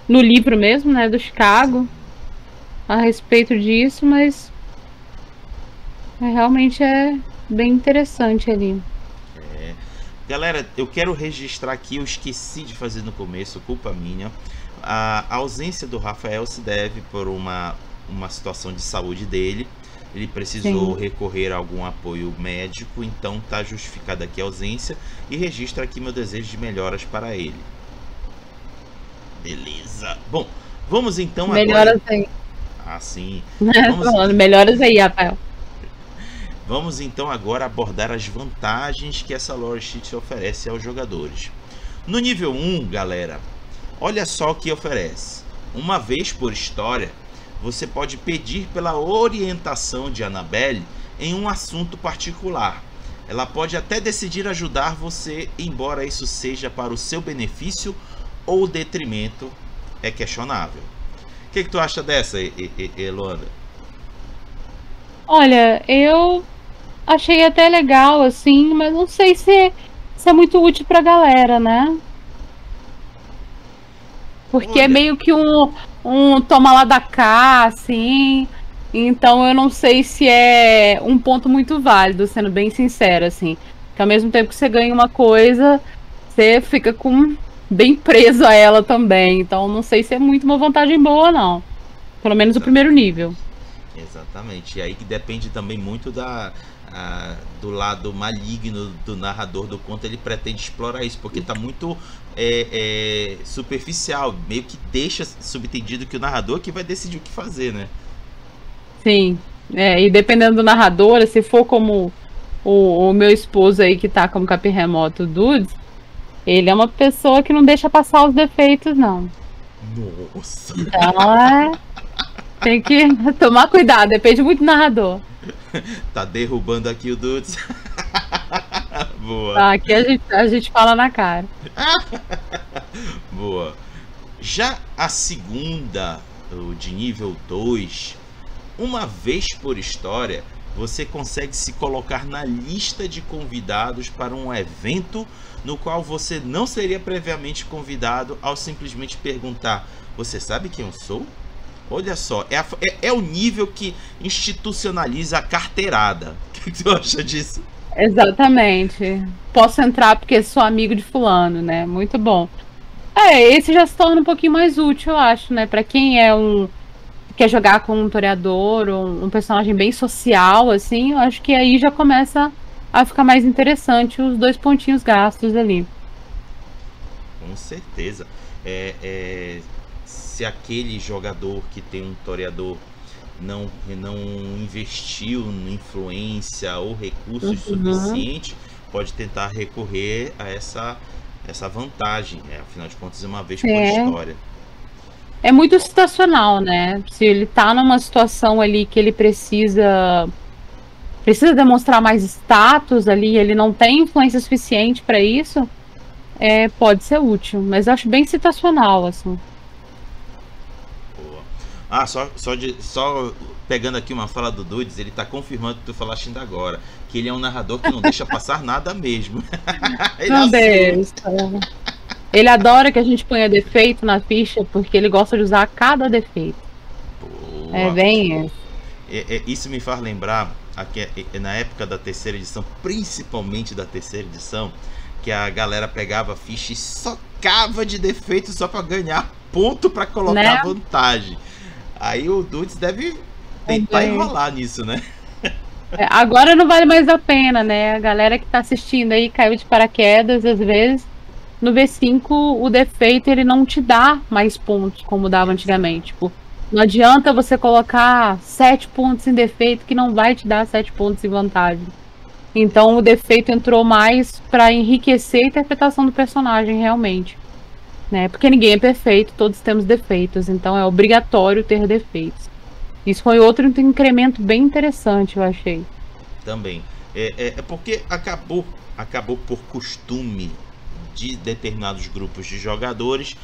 no 0.06 0.20
livro 0.20 0.58
mesmo, 0.58 0.92
né, 0.92 1.08
do 1.08 1.18
Chicago, 1.18 1.88
a 2.86 2.96
respeito 2.96 3.58
disso, 3.58 4.04
mas 4.04 4.52
é, 6.20 6.26
realmente 6.26 6.82
é, 6.82 7.16
bem 7.54 7.72
interessante 7.72 8.50
ali. 8.50 8.82
É. 9.54 9.74
Galera, 10.28 10.66
eu 10.76 10.86
quero 10.86 11.12
registrar 11.12 11.72
aqui, 11.72 11.96
eu 11.96 12.04
esqueci 12.04 12.62
de 12.62 12.74
fazer 12.74 13.02
no 13.02 13.12
começo, 13.12 13.60
culpa 13.66 13.92
minha. 13.92 14.30
A 14.82 15.24
ausência 15.34 15.86
do 15.86 15.98
Rafael 15.98 16.46
se 16.46 16.60
deve 16.60 17.02
por 17.10 17.28
uma, 17.28 17.74
uma 18.08 18.28
situação 18.30 18.72
de 18.72 18.80
saúde 18.80 19.26
dele. 19.26 19.66
Ele 20.14 20.26
precisou 20.26 20.96
Sim. 20.96 21.02
recorrer 21.02 21.52
a 21.52 21.56
algum 21.56 21.84
apoio 21.84 22.34
médico, 22.38 23.04
então 23.04 23.38
está 23.38 23.62
justificada 23.62 24.24
aqui 24.24 24.40
a 24.40 24.44
ausência 24.44 24.96
e 25.30 25.36
registra 25.36 25.84
aqui 25.84 26.00
meu 26.00 26.12
desejo 26.12 26.50
de 26.50 26.56
melhoras 26.56 27.04
para 27.04 27.36
ele. 27.36 27.54
Beleza. 29.42 30.18
Bom, 30.30 30.48
vamos 30.88 31.18
então 31.18 31.48
melhoras 31.48 31.70
agora. 31.70 32.00
Melhoras 32.10 32.28
aí. 32.28 32.40
Ah, 32.84 32.98
sim. 32.98 33.42
Vamos... 33.60 34.34
melhoras 34.34 34.80
aí, 34.80 34.98
Rafael. 34.98 35.38
Vamos 36.70 37.00
então 37.00 37.28
agora 37.28 37.64
abordar 37.64 38.12
as 38.12 38.28
vantagens 38.28 39.22
que 39.22 39.34
essa 39.34 39.54
lore 39.54 39.80
sheet 39.80 40.14
oferece 40.14 40.70
aos 40.70 40.80
jogadores. 40.80 41.50
No 42.06 42.20
nível 42.20 42.52
1, 42.52 42.86
galera, 42.86 43.40
olha 44.00 44.24
só 44.24 44.52
o 44.52 44.54
que 44.54 44.70
oferece. 44.70 45.42
Uma 45.74 45.98
vez 45.98 46.32
por 46.32 46.52
história, 46.52 47.10
você 47.60 47.88
pode 47.88 48.16
pedir 48.16 48.68
pela 48.72 48.96
orientação 48.96 50.12
de 50.12 50.22
Annabelle 50.22 50.84
em 51.18 51.34
um 51.34 51.48
assunto 51.48 51.98
particular. 51.98 52.80
Ela 53.28 53.46
pode 53.46 53.76
até 53.76 54.00
decidir 54.00 54.46
ajudar 54.46 54.94
você, 54.94 55.50
embora 55.58 56.04
isso 56.04 56.24
seja 56.24 56.70
para 56.70 56.94
o 56.94 56.96
seu 56.96 57.20
benefício 57.20 57.96
ou 58.46 58.68
detrimento, 58.68 59.50
é 60.00 60.12
questionável. 60.12 60.82
O 61.48 61.52
que, 61.52 61.64
que 61.64 61.70
tu 61.70 61.80
acha 61.80 62.00
dessa, 62.00 62.38
Eloana? 62.96 63.58
Olha, 65.26 65.82
eu 65.88 66.44
achei 67.14 67.44
até 67.44 67.68
legal, 67.68 68.22
assim, 68.22 68.72
mas 68.72 68.92
não 68.92 69.06
sei 69.06 69.34
se, 69.34 69.72
se 70.16 70.28
é 70.28 70.32
muito 70.32 70.62
útil 70.62 70.84
pra 70.86 71.00
galera, 71.00 71.58
né? 71.58 71.96
Porque 74.50 74.78
é 74.78 74.82
Olha. 74.82 74.84
é 74.84 74.88
meio 74.88 75.16
que 75.16 75.32
um, 75.32 75.72
um 76.04 76.40
toma 76.40 76.72
lá 76.72 76.84
da 76.84 77.00
cá, 77.00 77.64
assim. 77.64 78.46
Então 78.92 79.46
eu 79.46 79.54
não 79.54 79.70
sei 79.70 80.02
se 80.02 80.28
é 80.28 81.00
um 81.02 81.18
ponto 81.18 81.48
muito 81.48 81.80
válido, 81.80 82.26
sendo 82.26 82.50
bem 82.50 82.70
sincero, 82.70 83.24
assim. 83.24 83.56
Que 83.94 84.02
ao 84.02 84.08
mesmo 84.08 84.30
tempo 84.30 84.48
que 84.48 84.54
você 84.54 84.68
ganha 84.68 84.94
uma 84.94 85.08
coisa, 85.08 85.80
você 86.28 86.60
fica 86.60 86.92
com 86.92 87.36
bem 87.68 87.94
preso 87.94 88.44
a 88.44 88.54
ela 88.54 88.82
também. 88.82 89.40
Então 89.40 89.68
não 89.68 89.82
sei 89.82 90.02
se 90.02 90.14
é 90.14 90.18
muito 90.18 90.44
uma 90.44 90.58
vantagem 90.58 91.00
boa, 91.00 91.30
não. 91.32 91.62
Pelo 92.22 92.34
menos 92.34 92.56
o 92.56 92.60
primeiro 92.60 92.90
nível. 92.90 93.34
Exatamente. 93.96 94.78
E 94.78 94.82
aí 94.82 94.94
que 94.94 95.04
depende 95.04 95.48
também 95.50 95.78
muito 95.78 96.10
da, 96.10 96.52
ah, 96.92 97.36
do 97.60 97.70
lado 97.70 98.12
maligno 98.12 98.92
do 99.04 99.16
narrador 99.16 99.66
do 99.66 99.78
conto, 99.78 100.04
ele 100.04 100.16
pretende 100.16 100.60
explorar 100.60 101.04
isso, 101.04 101.18
porque 101.20 101.38
está 101.38 101.54
muito 101.54 101.96
é, 102.36 102.66
é, 102.72 103.36
superficial, 103.44 104.34
meio 104.48 104.62
que 104.62 104.78
deixa 104.92 105.24
subentendido 105.24 106.06
que 106.06 106.16
o 106.16 106.20
narrador 106.20 106.58
é 106.58 106.60
que 106.60 106.72
vai 106.72 106.82
decidir 106.82 107.18
o 107.18 107.20
que 107.20 107.30
fazer, 107.30 107.72
né? 107.72 107.88
Sim, 109.02 109.38
é, 109.74 110.02
e 110.02 110.10
dependendo 110.10 110.56
do 110.56 110.62
narrador, 110.62 111.26
se 111.26 111.42
for 111.42 111.64
como 111.64 112.12
o, 112.64 113.10
o 113.10 113.12
meu 113.12 113.30
esposo 113.30 113.82
aí 113.82 113.96
que 113.96 114.08
tá 114.08 114.28
como 114.28 114.46
capim 114.46 114.70
remoto, 114.70 115.26
Dudes, 115.26 115.74
ele 116.46 116.70
é 116.70 116.74
uma 116.74 116.88
pessoa 116.88 117.42
que 117.42 117.52
não 117.52 117.64
deixa 117.64 117.88
passar 117.88 118.26
os 118.26 118.34
defeitos, 118.34 118.96
não. 118.96 119.30
Nossa! 120.34 120.74
Então 120.76 121.38
é. 121.38 121.72
Tem 122.60 122.80
que 122.80 123.08
tomar 123.38 123.68
cuidado, 123.68 124.10
depende 124.10 124.42
muito 124.42 124.58
do 124.58 124.64
narrador. 124.64 125.20
tá 126.12 126.24
derrubando 126.24 126.88
aqui 126.88 127.10
o 127.10 127.16
Dudes. 127.16 127.56
Boa. 129.18 129.54
Tá, 129.54 129.72
aqui 129.72 129.92
a 129.92 130.02
gente, 130.02 130.22
a 130.32 130.46
gente 130.46 130.70
fala 130.70 130.94
na 130.94 131.10
cara. 131.10 131.46
Boa. 133.32 133.76
Já 134.40 134.78
a 134.96 135.08
segunda, 135.08 136.20
o 136.50 136.74
de 136.74 136.92
nível 136.92 137.36
2, 137.46 138.16
uma 138.78 139.06
vez 139.06 139.46
por 139.60 139.76
história, 139.78 140.42
você 140.76 141.04
consegue 141.04 141.54
se 141.54 141.72
colocar 141.74 142.24
na 142.24 142.44
lista 142.44 143.08
de 143.08 143.20
convidados 143.20 144.08
para 144.08 144.34
um 144.34 144.52
evento 144.54 145.26
no 145.64 145.76
qual 145.76 146.02
você 146.02 146.40
não 146.40 146.66
seria 146.66 146.98
previamente 146.98 147.64
convidado 147.64 148.38
ao 148.40 148.56
simplesmente 148.56 149.16
perguntar: 149.16 149.86
Você 150.16 150.40
sabe 150.40 150.68
quem 150.68 150.86
eu 150.86 150.92
sou? 150.92 151.26
Olha 151.90 152.14
só, 152.14 152.46
é, 152.48 152.56
a, 152.56 152.64
é, 152.80 153.08
é, 153.08 153.12
o 153.12 153.20
nível 153.20 153.66
que 153.66 153.94
institucionaliza 154.22 155.38
a 155.38 155.42
carteirada. 155.42 156.36
O 156.60 156.62
que, 156.62 156.70
que 156.72 156.84
tu 156.84 156.90
acha 156.90 157.24
disso? 157.24 157.62
Exatamente. 157.96 159.26
Posso 159.50 159.80
entrar 159.80 160.16
porque 160.16 160.42
sou 160.42 160.62
amigo 160.62 160.94
de 160.94 161.02
fulano, 161.02 161.62
né? 161.62 161.86
Muito 161.86 162.18
bom. 162.18 162.50
É, 163.16 163.40
esse 163.40 163.72
já 163.72 163.86
se 163.86 163.94
torna 163.94 164.20
um 164.20 164.24
pouquinho 164.24 164.52
mais 164.52 164.76
útil, 164.76 165.12
eu 165.12 165.18
acho, 165.18 165.54
né? 165.54 165.66
Para 165.66 165.82
quem 165.82 166.22
é 166.22 166.34
um 166.34 166.68
quer 167.34 167.48
jogar 167.48 167.80
com 167.80 167.98
um 167.98 168.10
toreador, 168.10 168.90
um, 168.90 169.24
um 169.24 169.30
personagem 169.30 169.74
bem 169.74 169.90
social, 169.90 170.70
assim, 170.70 171.12
eu 171.12 171.18
acho 171.18 171.40
que 171.40 171.54
aí 171.54 171.78
já 171.78 171.90
começa 171.90 172.52
a 172.92 173.04
ficar 173.06 173.24
mais 173.24 173.46
interessante 173.46 174.20
os 174.20 174.36
dois 174.36 174.58
pontinhos 174.58 175.02
gastos 175.02 175.56
ali. 175.56 175.86
Com 177.40 177.56
certeza. 177.56 178.26
É, 178.62 178.94
é, 179.02 179.60
se 180.10 180.44
aquele 180.44 180.98
jogador 180.98 181.62
que 181.70 181.80
tem 181.80 182.02
um 182.02 182.14
toreador 182.24 182.76
não, 183.40 183.70
não 183.86 184.16
investiu 184.16 185.42
em 185.42 185.74
influência 185.74 186.76
ou 186.78 186.94
recursos 186.94 187.66
uhum. 187.68 187.94
suficientes, 187.94 188.56
pode 188.90 189.12
tentar 189.12 189.48
recorrer 189.48 190.32
a 190.38 190.48
essa, 190.48 190.96
essa 191.46 191.68
vantagem. 191.68 192.40
Né? 192.48 192.60
Afinal 192.60 192.88
de 192.88 192.96
contas, 192.96 193.22
é 193.22 193.26
uma 193.26 193.42
vez 193.42 193.60
por 193.60 193.68
é. 193.68 194.04
história. 194.04 194.36
É 195.42 195.52
muito 195.52 195.78
situacional, 195.80 196.60
né? 196.60 197.02
Se 197.10 197.24
ele 197.24 197.46
tá 197.46 197.72
numa 197.72 197.98
situação 197.98 198.60
ali 198.60 198.84
que 198.84 198.98
ele 198.98 199.12
precisa 199.12 200.28
precisa 201.22 201.54
demonstrar 201.54 202.00
mais 202.00 202.22
status 202.22 203.06
ali, 203.06 203.36
ele 203.36 203.54
não 203.54 203.72
tem 203.72 204.00
influência 204.00 204.40
suficiente 204.40 205.02
para 205.02 205.20
isso, 205.20 205.68
é, 206.38 206.68
pode 206.68 207.04
ser 207.04 207.20
útil. 207.20 207.60
Mas 207.60 207.86
eu 207.86 207.92
acho 207.92 208.08
bem 208.08 208.24
situacional, 208.24 209.06
assim. 209.06 209.38
Ah, 211.90 212.06
só, 212.06 212.30
só, 212.36 212.54
de, 212.54 212.76
só 212.80 213.32
pegando 213.66 213.98
aqui 213.98 214.12
uma 214.12 214.28
fala 214.28 214.50
do 214.50 214.62
Dudes, 214.62 214.98
ele 214.98 215.10
tá 215.10 215.24
confirmando 215.24 215.78
que 215.80 215.86
tu 215.86 215.94
falaste 215.94 216.28
ainda 216.28 216.40
agora. 216.40 216.80
Que 217.08 217.18
ele 217.18 217.28
é 217.28 217.32
um 217.32 217.38
narrador 217.38 217.78
que 217.80 217.90
não 217.90 218.00
deixa 218.00 218.24
passar 218.24 218.62
nada 218.62 218.94
mesmo. 218.94 219.42
não 220.28 220.48
deixa. 220.48 221.12
Ele 222.32 222.48
adora 222.48 222.92
que 222.92 222.98
a 222.98 223.02
gente 223.02 223.24
ponha 223.24 223.48
defeito 223.48 224.06
na 224.06 224.20
ficha, 224.20 224.64
porque 224.72 224.96
ele 224.96 225.08
gosta 225.08 225.36
de 225.36 225.42
usar 225.42 225.66
cada 225.66 226.08
defeito. 226.08 226.58
Boa. 227.20 227.76
É 227.76 227.90
bem 227.90 228.50
é, 229.10 229.24
é, 229.28 229.42
isso 229.46 229.68
me 229.68 229.80
faz 229.80 230.00
lembrar 230.00 230.54
aqui, 230.76 231.00
é, 231.00 231.10
é, 231.34 231.38
na 231.40 231.52
época 231.54 231.84
da 231.84 231.98
terceira 231.98 232.38
edição, 232.38 232.64
principalmente 232.82 233.74
da 233.74 233.84
terceira 233.84 234.26
edição, 234.26 234.72
que 235.22 235.32
a 235.32 235.50
galera 235.50 235.88
pegava 235.88 236.34
a 236.34 236.36
ficha 236.36 236.72
e 236.72 236.76
socava 236.76 237.84
de 237.84 237.98
defeito 237.98 238.52
só 238.52 238.68
para 238.68 238.82
ganhar 238.82 239.30
ponto 239.52 239.90
para 239.90 240.06
colocar 240.06 240.34
né? 240.34 240.62
vantagem. 240.64 241.36
Aí 242.00 242.30
o 242.30 242.42
Dudes 242.42 242.76
deve 242.76 243.14
tentar 243.66 244.06
enrolar 244.06 244.52
nisso, 244.52 244.84
né? 244.86 245.02
É, 245.92 246.06
agora 246.08 246.56
não 246.56 246.66
vale 246.66 246.86
mais 246.86 247.08
a 247.08 247.18
pena, 247.18 247.62
né? 247.62 247.96
A 247.96 247.98
galera 247.98 248.38
que 248.38 248.46
tá 248.46 248.60
assistindo 248.60 249.12
aí 249.12 249.28
caiu 249.28 249.54
de 249.54 249.64
paraquedas, 249.64 250.44
às 250.44 250.58
vezes. 250.58 251.06
No 251.60 251.72
V5, 251.72 252.30
o 252.30 252.70
defeito 252.70 253.28
ele 253.28 253.44
não 253.44 253.66
te 253.66 253.82
dá 253.82 254.18
mais 254.30 254.56
pontos 254.56 255.02
como 255.02 255.28
dava 255.28 255.52
antigamente. 255.52 256.06
Tipo, 256.06 256.32
não 256.72 256.82
adianta 256.82 257.32
você 257.32 257.58
colocar 257.58 258.38
sete 258.40 258.88
pontos 258.88 259.26
em 259.26 259.34
defeito 259.34 259.84
que 259.84 259.94
não 259.94 260.14
vai 260.14 260.34
te 260.34 260.46
dar 260.46 260.66
sete 260.66 260.90
pontos 260.92 261.22
em 261.22 261.28
vantagem. 261.28 261.86
Então 262.54 262.96
o 262.96 263.02
defeito 263.02 263.52
entrou 263.52 263.84
mais 263.84 264.40
para 264.50 264.72
enriquecer 264.72 265.44
a 265.44 265.48
interpretação 265.48 266.06
do 266.06 266.12
personagem 266.12 266.78
realmente. 266.78 267.36
Né? 268.10 268.28
Porque 268.28 268.50
ninguém 268.50 268.72
é 268.72 268.78
perfeito, 268.78 269.32
todos 269.36 269.60
temos 269.60 269.84
defeitos, 269.84 270.48
então 270.48 270.76
é 270.76 270.84
obrigatório 270.84 271.62
ter 271.62 271.86
defeitos. 271.86 272.50
Isso 273.06 273.22
foi 273.22 273.38
outro 273.38 273.66
incremento 273.66 274.42
bem 274.42 274.62
interessante, 274.62 275.36
eu 275.36 275.42
achei. 275.42 275.84
Também. 276.44 276.82
É, 277.14 277.32
é, 277.38 277.46
é 277.58 277.62
porque 277.62 278.02
acabou, 278.10 278.64
acabou 278.96 279.36
por 279.36 279.58
costume 279.68 280.50
de 281.14 281.36
determinados 281.36 282.08
grupos 282.08 282.46
de 282.46 282.58
jogadores 282.58 283.36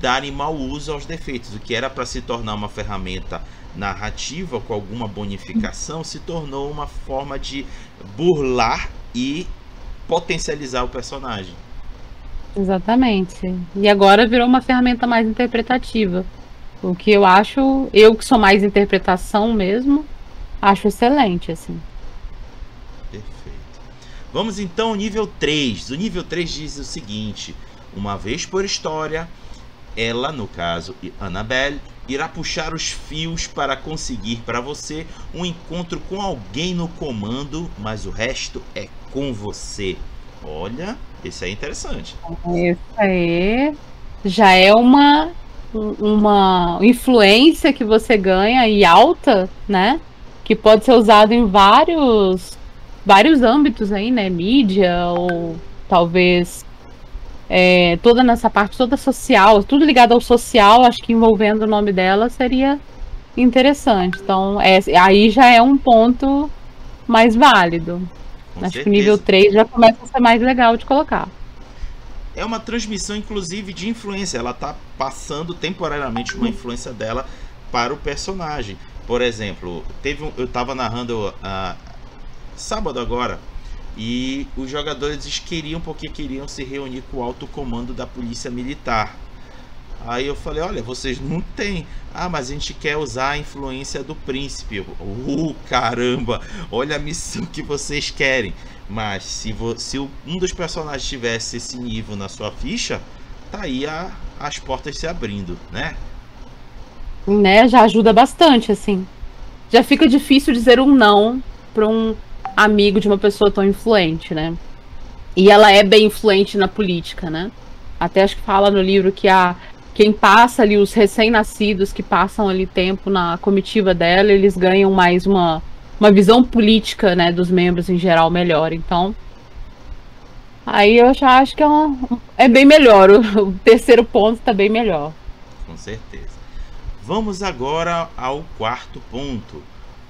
darem 0.00 0.30
mau 0.30 0.54
uso 0.54 0.92
aos 0.92 1.04
defeitos. 1.04 1.54
O 1.54 1.58
que 1.58 1.74
era 1.74 1.90
para 1.90 2.06
se 2.06 2.20
tornar 2.20 2.54
uma 2.54 2.68
ferramenta 2.68 3.42
narrativa 3.76 4.60
com 4.60 4.74
alguma 4.74 5.08
bonificação 5.08 6.04
se 6.04 6.18
tornou 6.20 6.70
uma 6.70 6.86
forma 6.86 7.38
de 7.38 7.66
burlar 8.16 8.90
e 9.14 9.46
potencializar 10.06 10.84
o 10.84 10.88
personagem. 10.88 11.54
Exatamente. 12.56 13.54
E 13.74 13.88
agora 13.88 14.26
virou 14.26 14.46
uma 14.46 14.60
ferramenta 14.60 15.06
mais 15.06 15.26
interpretativa. 15.26 16.24
O 16.82 16.94
que 16.94 17.10
eu 17.10 17.24
acho, 17.24 17.88
eu 17.92 18.14
que 18.14 18.24
sou 18.24 18.38
mais 18.38 18.62
interpretação 18.62 19.52
mesmo, 19.52 20.04
acho 20.60 20.88
excelente, 20.88 21.52
assim. 21.52 21.80
Perfeito. 23.10 23.80
Vamos 24.32 24.58
então 24.58 24.90
ao 24.90 24.94
nível 24.94 25.26
3. 25.26 25.90
O 25.90 25.94
nível 25.94 26.24
3 26.24 26.50
diz 26.50 26.78
o 26.78 26.84
seguinte: 26.84 27.54
uma 27.96 28.16
vez 28.16 28.44
por 28.44 28.64
história, 28.64 29.28
ela, 29.96 30.32
no 30.32 30.48
caso, 30.48 30.94
Annabelle, 31.20 31.80
irá 32.08 32.28
puxar 32.28 32.74
os 32.74 32.90
fios 32.90 33.46
para 33.46 33.76
conseguir 33.76 34.36
para 34.44 34.60
você 34.60 35.06
um 35.32 35.44
encontro 35.44 36.00
com 36.00 36.20
alguém 36.20 36.74
no 36.74 36.88
comando, 36.88 37.70
mas 37.78 38.06
o 38.06 38.10
resto 38.10 38.62
é 38.74 38.88
com 39.12 39.32
você. 39.32 39.96
Olha, 40.44 40.96
esse 41.24 41.44
é 41.44 41.50
interessante. 41.50 42.16
Isso 42.54 42.80
aí 42.96 43.74
já 44.24 44.52
é 44.52 44.72
uma 44.74 45.30
uma 45.74 46.78
influência 46.82 47.72
que 47.72 47.82
você 47.82 48.16
ganha 48.16 48.68
e 48.68 48.84
alta, 48.84 49.48
né? 49.66 50.00
Que 50.44 50.54
pode 50.54 50.84
ser 50.84 50.92
usado 50.92 51.32
em 51.32 51.46
vários 51.46 52.58
vários 53.06 53.42
âmbitos 53.42 53.90
aí, 53.90 54.10
né? 54.10 54.28
Mídia 54.28 55.06
ou 55.08 55.56
talvez 55.88 56.64
é, 57.48 57.98
toda 58.02 58.22
nessa 58.22 58.48
parte 58.48 58.76
toda 58.76 58.96
social, 58.96 59.62
tudo 59.62 59.84
ligado 59.84 60.12
ao 60.12 60.20
social, 60.20 60.84
acho 60.84 61.02
que 61.02 61.12
envolvendo 61.12 61.62
o 61.62 61.66
nome 61.66 61.92
dela 61.92 62.28
seria 62.28 62.78
interessante. 63.36 64.18
Então, 64.22 64.60
é, 64.60 64.78
aí 64.98 65.30
já 65.30 65.46
é 65.46 65.60
um 65.60 65.76
ponto 65.76 66.50
mais 67.06 67.34
válido. 67.34 68.00
Com 68.54 68.64
acho 68.64 68.72
certeza. 68.72 68.84
que 68.84 68.88
o 68.88 68.92
nível 68.92 69.18
3 69.18 69.52
já 69.52 69.64
começa 69.64 69.98
a 70.02 70.06
ser 70.06 70.20
mais 70.20 70.40
legal 70.42 70.76
de 70.76 70.84
colocar. 70.84 71.28
É 72.34 72.44
uma 72.44 72.58
transmissão, 72.58 73.14
inclusive, 73.14 73.72
de 73.72 73.88
influência. 73.88 74.38
Ela 74.38 74.52
está 74.52 74.74
passando 74.96 75.54
temporariamente 75.54 76.34
uma 76.34 76.48
influência 76.48 76.92
dela 76.92 77.26
para 77.70 77.92
o 77.92 77.96
personagem. 77.96 78.76
Por 79.06 79.20
exemplo, 79.20 79.84
teve 80.02 80.22
um, 80.22 80.32
eu 80.36 80.44
estava 80.44 80.74
narrando 80.74 81.28
uh, 81.28 81.76
sábado 82.56 83.00
agora 83.00 83.38
e 83.96 84.46
os 84.56 84.70
jogadores 84.70 85.38
queriam 85.40 85.80
porque 85.80 86.08
queriam 86.08 86.48
se 86.48 86.64
reunir 86.64 87.02
com 87.10 87.18
o 87.18 87.22
alto 87.22 87.46
comando 87.46 87.92
da 87.92 88.06
polícia 88.06 88.50
militar. 88.50 89.16
Aí 90.06 90.26
eu 90.26 90.34
falei, 90.34 90.62
olha, 90.62 90.82
vocês 90.82 91.20
não 91.20 91.40
têm. 91.40 91.86
Ah, 92.14 92.28
mas 92.28 92.50
a 92.50 92.52
gente 92.52 92.74
quer 92.74 92.96
usar 92.96 93.30
a 93.30 93.38
influência 93.38 94.02
do 94.02 94.14
príncipe. 94.14 94.80
Uh, 94.80 95.54
caramba, 95.68 96.40
olha 96.70 96.96
a 96.96 96.98
missão 96.98 97.44
que 97.44 97.62
vocês 97.62 98.10
querem. 98.10 98.52
Mas 98.88 99.22
se, 99.24 99.54
se 99.78 99.98
um 99.98 100.38
dos 100.38 100.52
personagens 100.52 101.08
tivesse 101.08 101.56
esse 101.56 101.78
nível 101.78 102.16
na 102.16 102.28
sua 102.28 102.50
ficha, 102.50 103.00
tá 103.50 103.62
aí 103.62 103.86
a, 103.86 104.10
as 104.38 104.58
portas 104.58 104.98
se 104.98 105.06
abrindo, 105.06 105.58
né? 105.70 105.96
Né, 107.26 107.68
já 107.68 107.82
ajuda 107.82 108.12
bastante, 108.12 108.72
assim. 108.72 109.06
Já 109.70 109.82
fica 109.82 110.08
difícil 110.08 110.52
dizer 110.52 110.80
um 110.80 110.92
não 110.92 111.42
para 111.72 111.86
um 111.86 112.14
amigo 112.56 113.00
de 113.00 113.06
uma 113.06 113.16
pessoa 113.16 113.50
tão 113.50 113.64
influente, 113.64 114.34
né? 114.34 114.54
E 115.34 115.50
ela 115.50 115.70
é 115.70 115.82
bem 115.82 116.06
influente 116.06 116.58
na 116.58 116.68
política, 116.68 117.30
né? 117.30 117.50
Até 117.98 118.22
acho 118.22 118.36
que 118.36 118.42
fala 118.42 118.70
no 118.70 118.82
livro 118.82 119.12
que 119.12 119.28
a 119.28 119.54
quem 119.94 120.12
passa 120.12 120.62
ali, 120.62 120.78
os 120.78 120.92
recém-nascidos 120.92 121.92
que 121.92 122.02
passam 122.02 122.48
ali 122.48 122.66
tempo 122.66 123.10
na 123.10 123.38
comitiva 123.38 123.92
dela, 123.92 124.32
eles 124.32 124.56
ganham 124.56 124.90
mais 124.90 125.26
uma, 125.26 125.62
uma 126.00 126.10
visão 126.10 126.42
política, 126.42 127.14
né, 127.14 127.30
dos 127.30 127.50
membros 127.50 127.90
em 127.90 127.98
geral 127.98 128.30
melhor. 128.30 128.72
Então, 128.72 129.14
aí 130.64 130.96
eu 130.96 131.12
já 131.12 131.38
acho 131.38 131.54
que 131.54 131.62
é, 131.62 131.66
uma, 131.66 132.18
é 132.38 132.48
bem 132.48 132.64
melhor. 132.64 133.10
O, 133.10 133.52
terceiro 133.64 134.02
ponto 134.02 134.38
está 134.38 134.52
bem 134.52 134.70
melhor. 134.70 135.12
Com 135.66 135.76
certeza. 135.76 136.32
Vamos 137.02 137.42
agora 137.42 138.08
ao 138.16 138.44
quarto 138.56 139.00
ponto. 139.10 139.62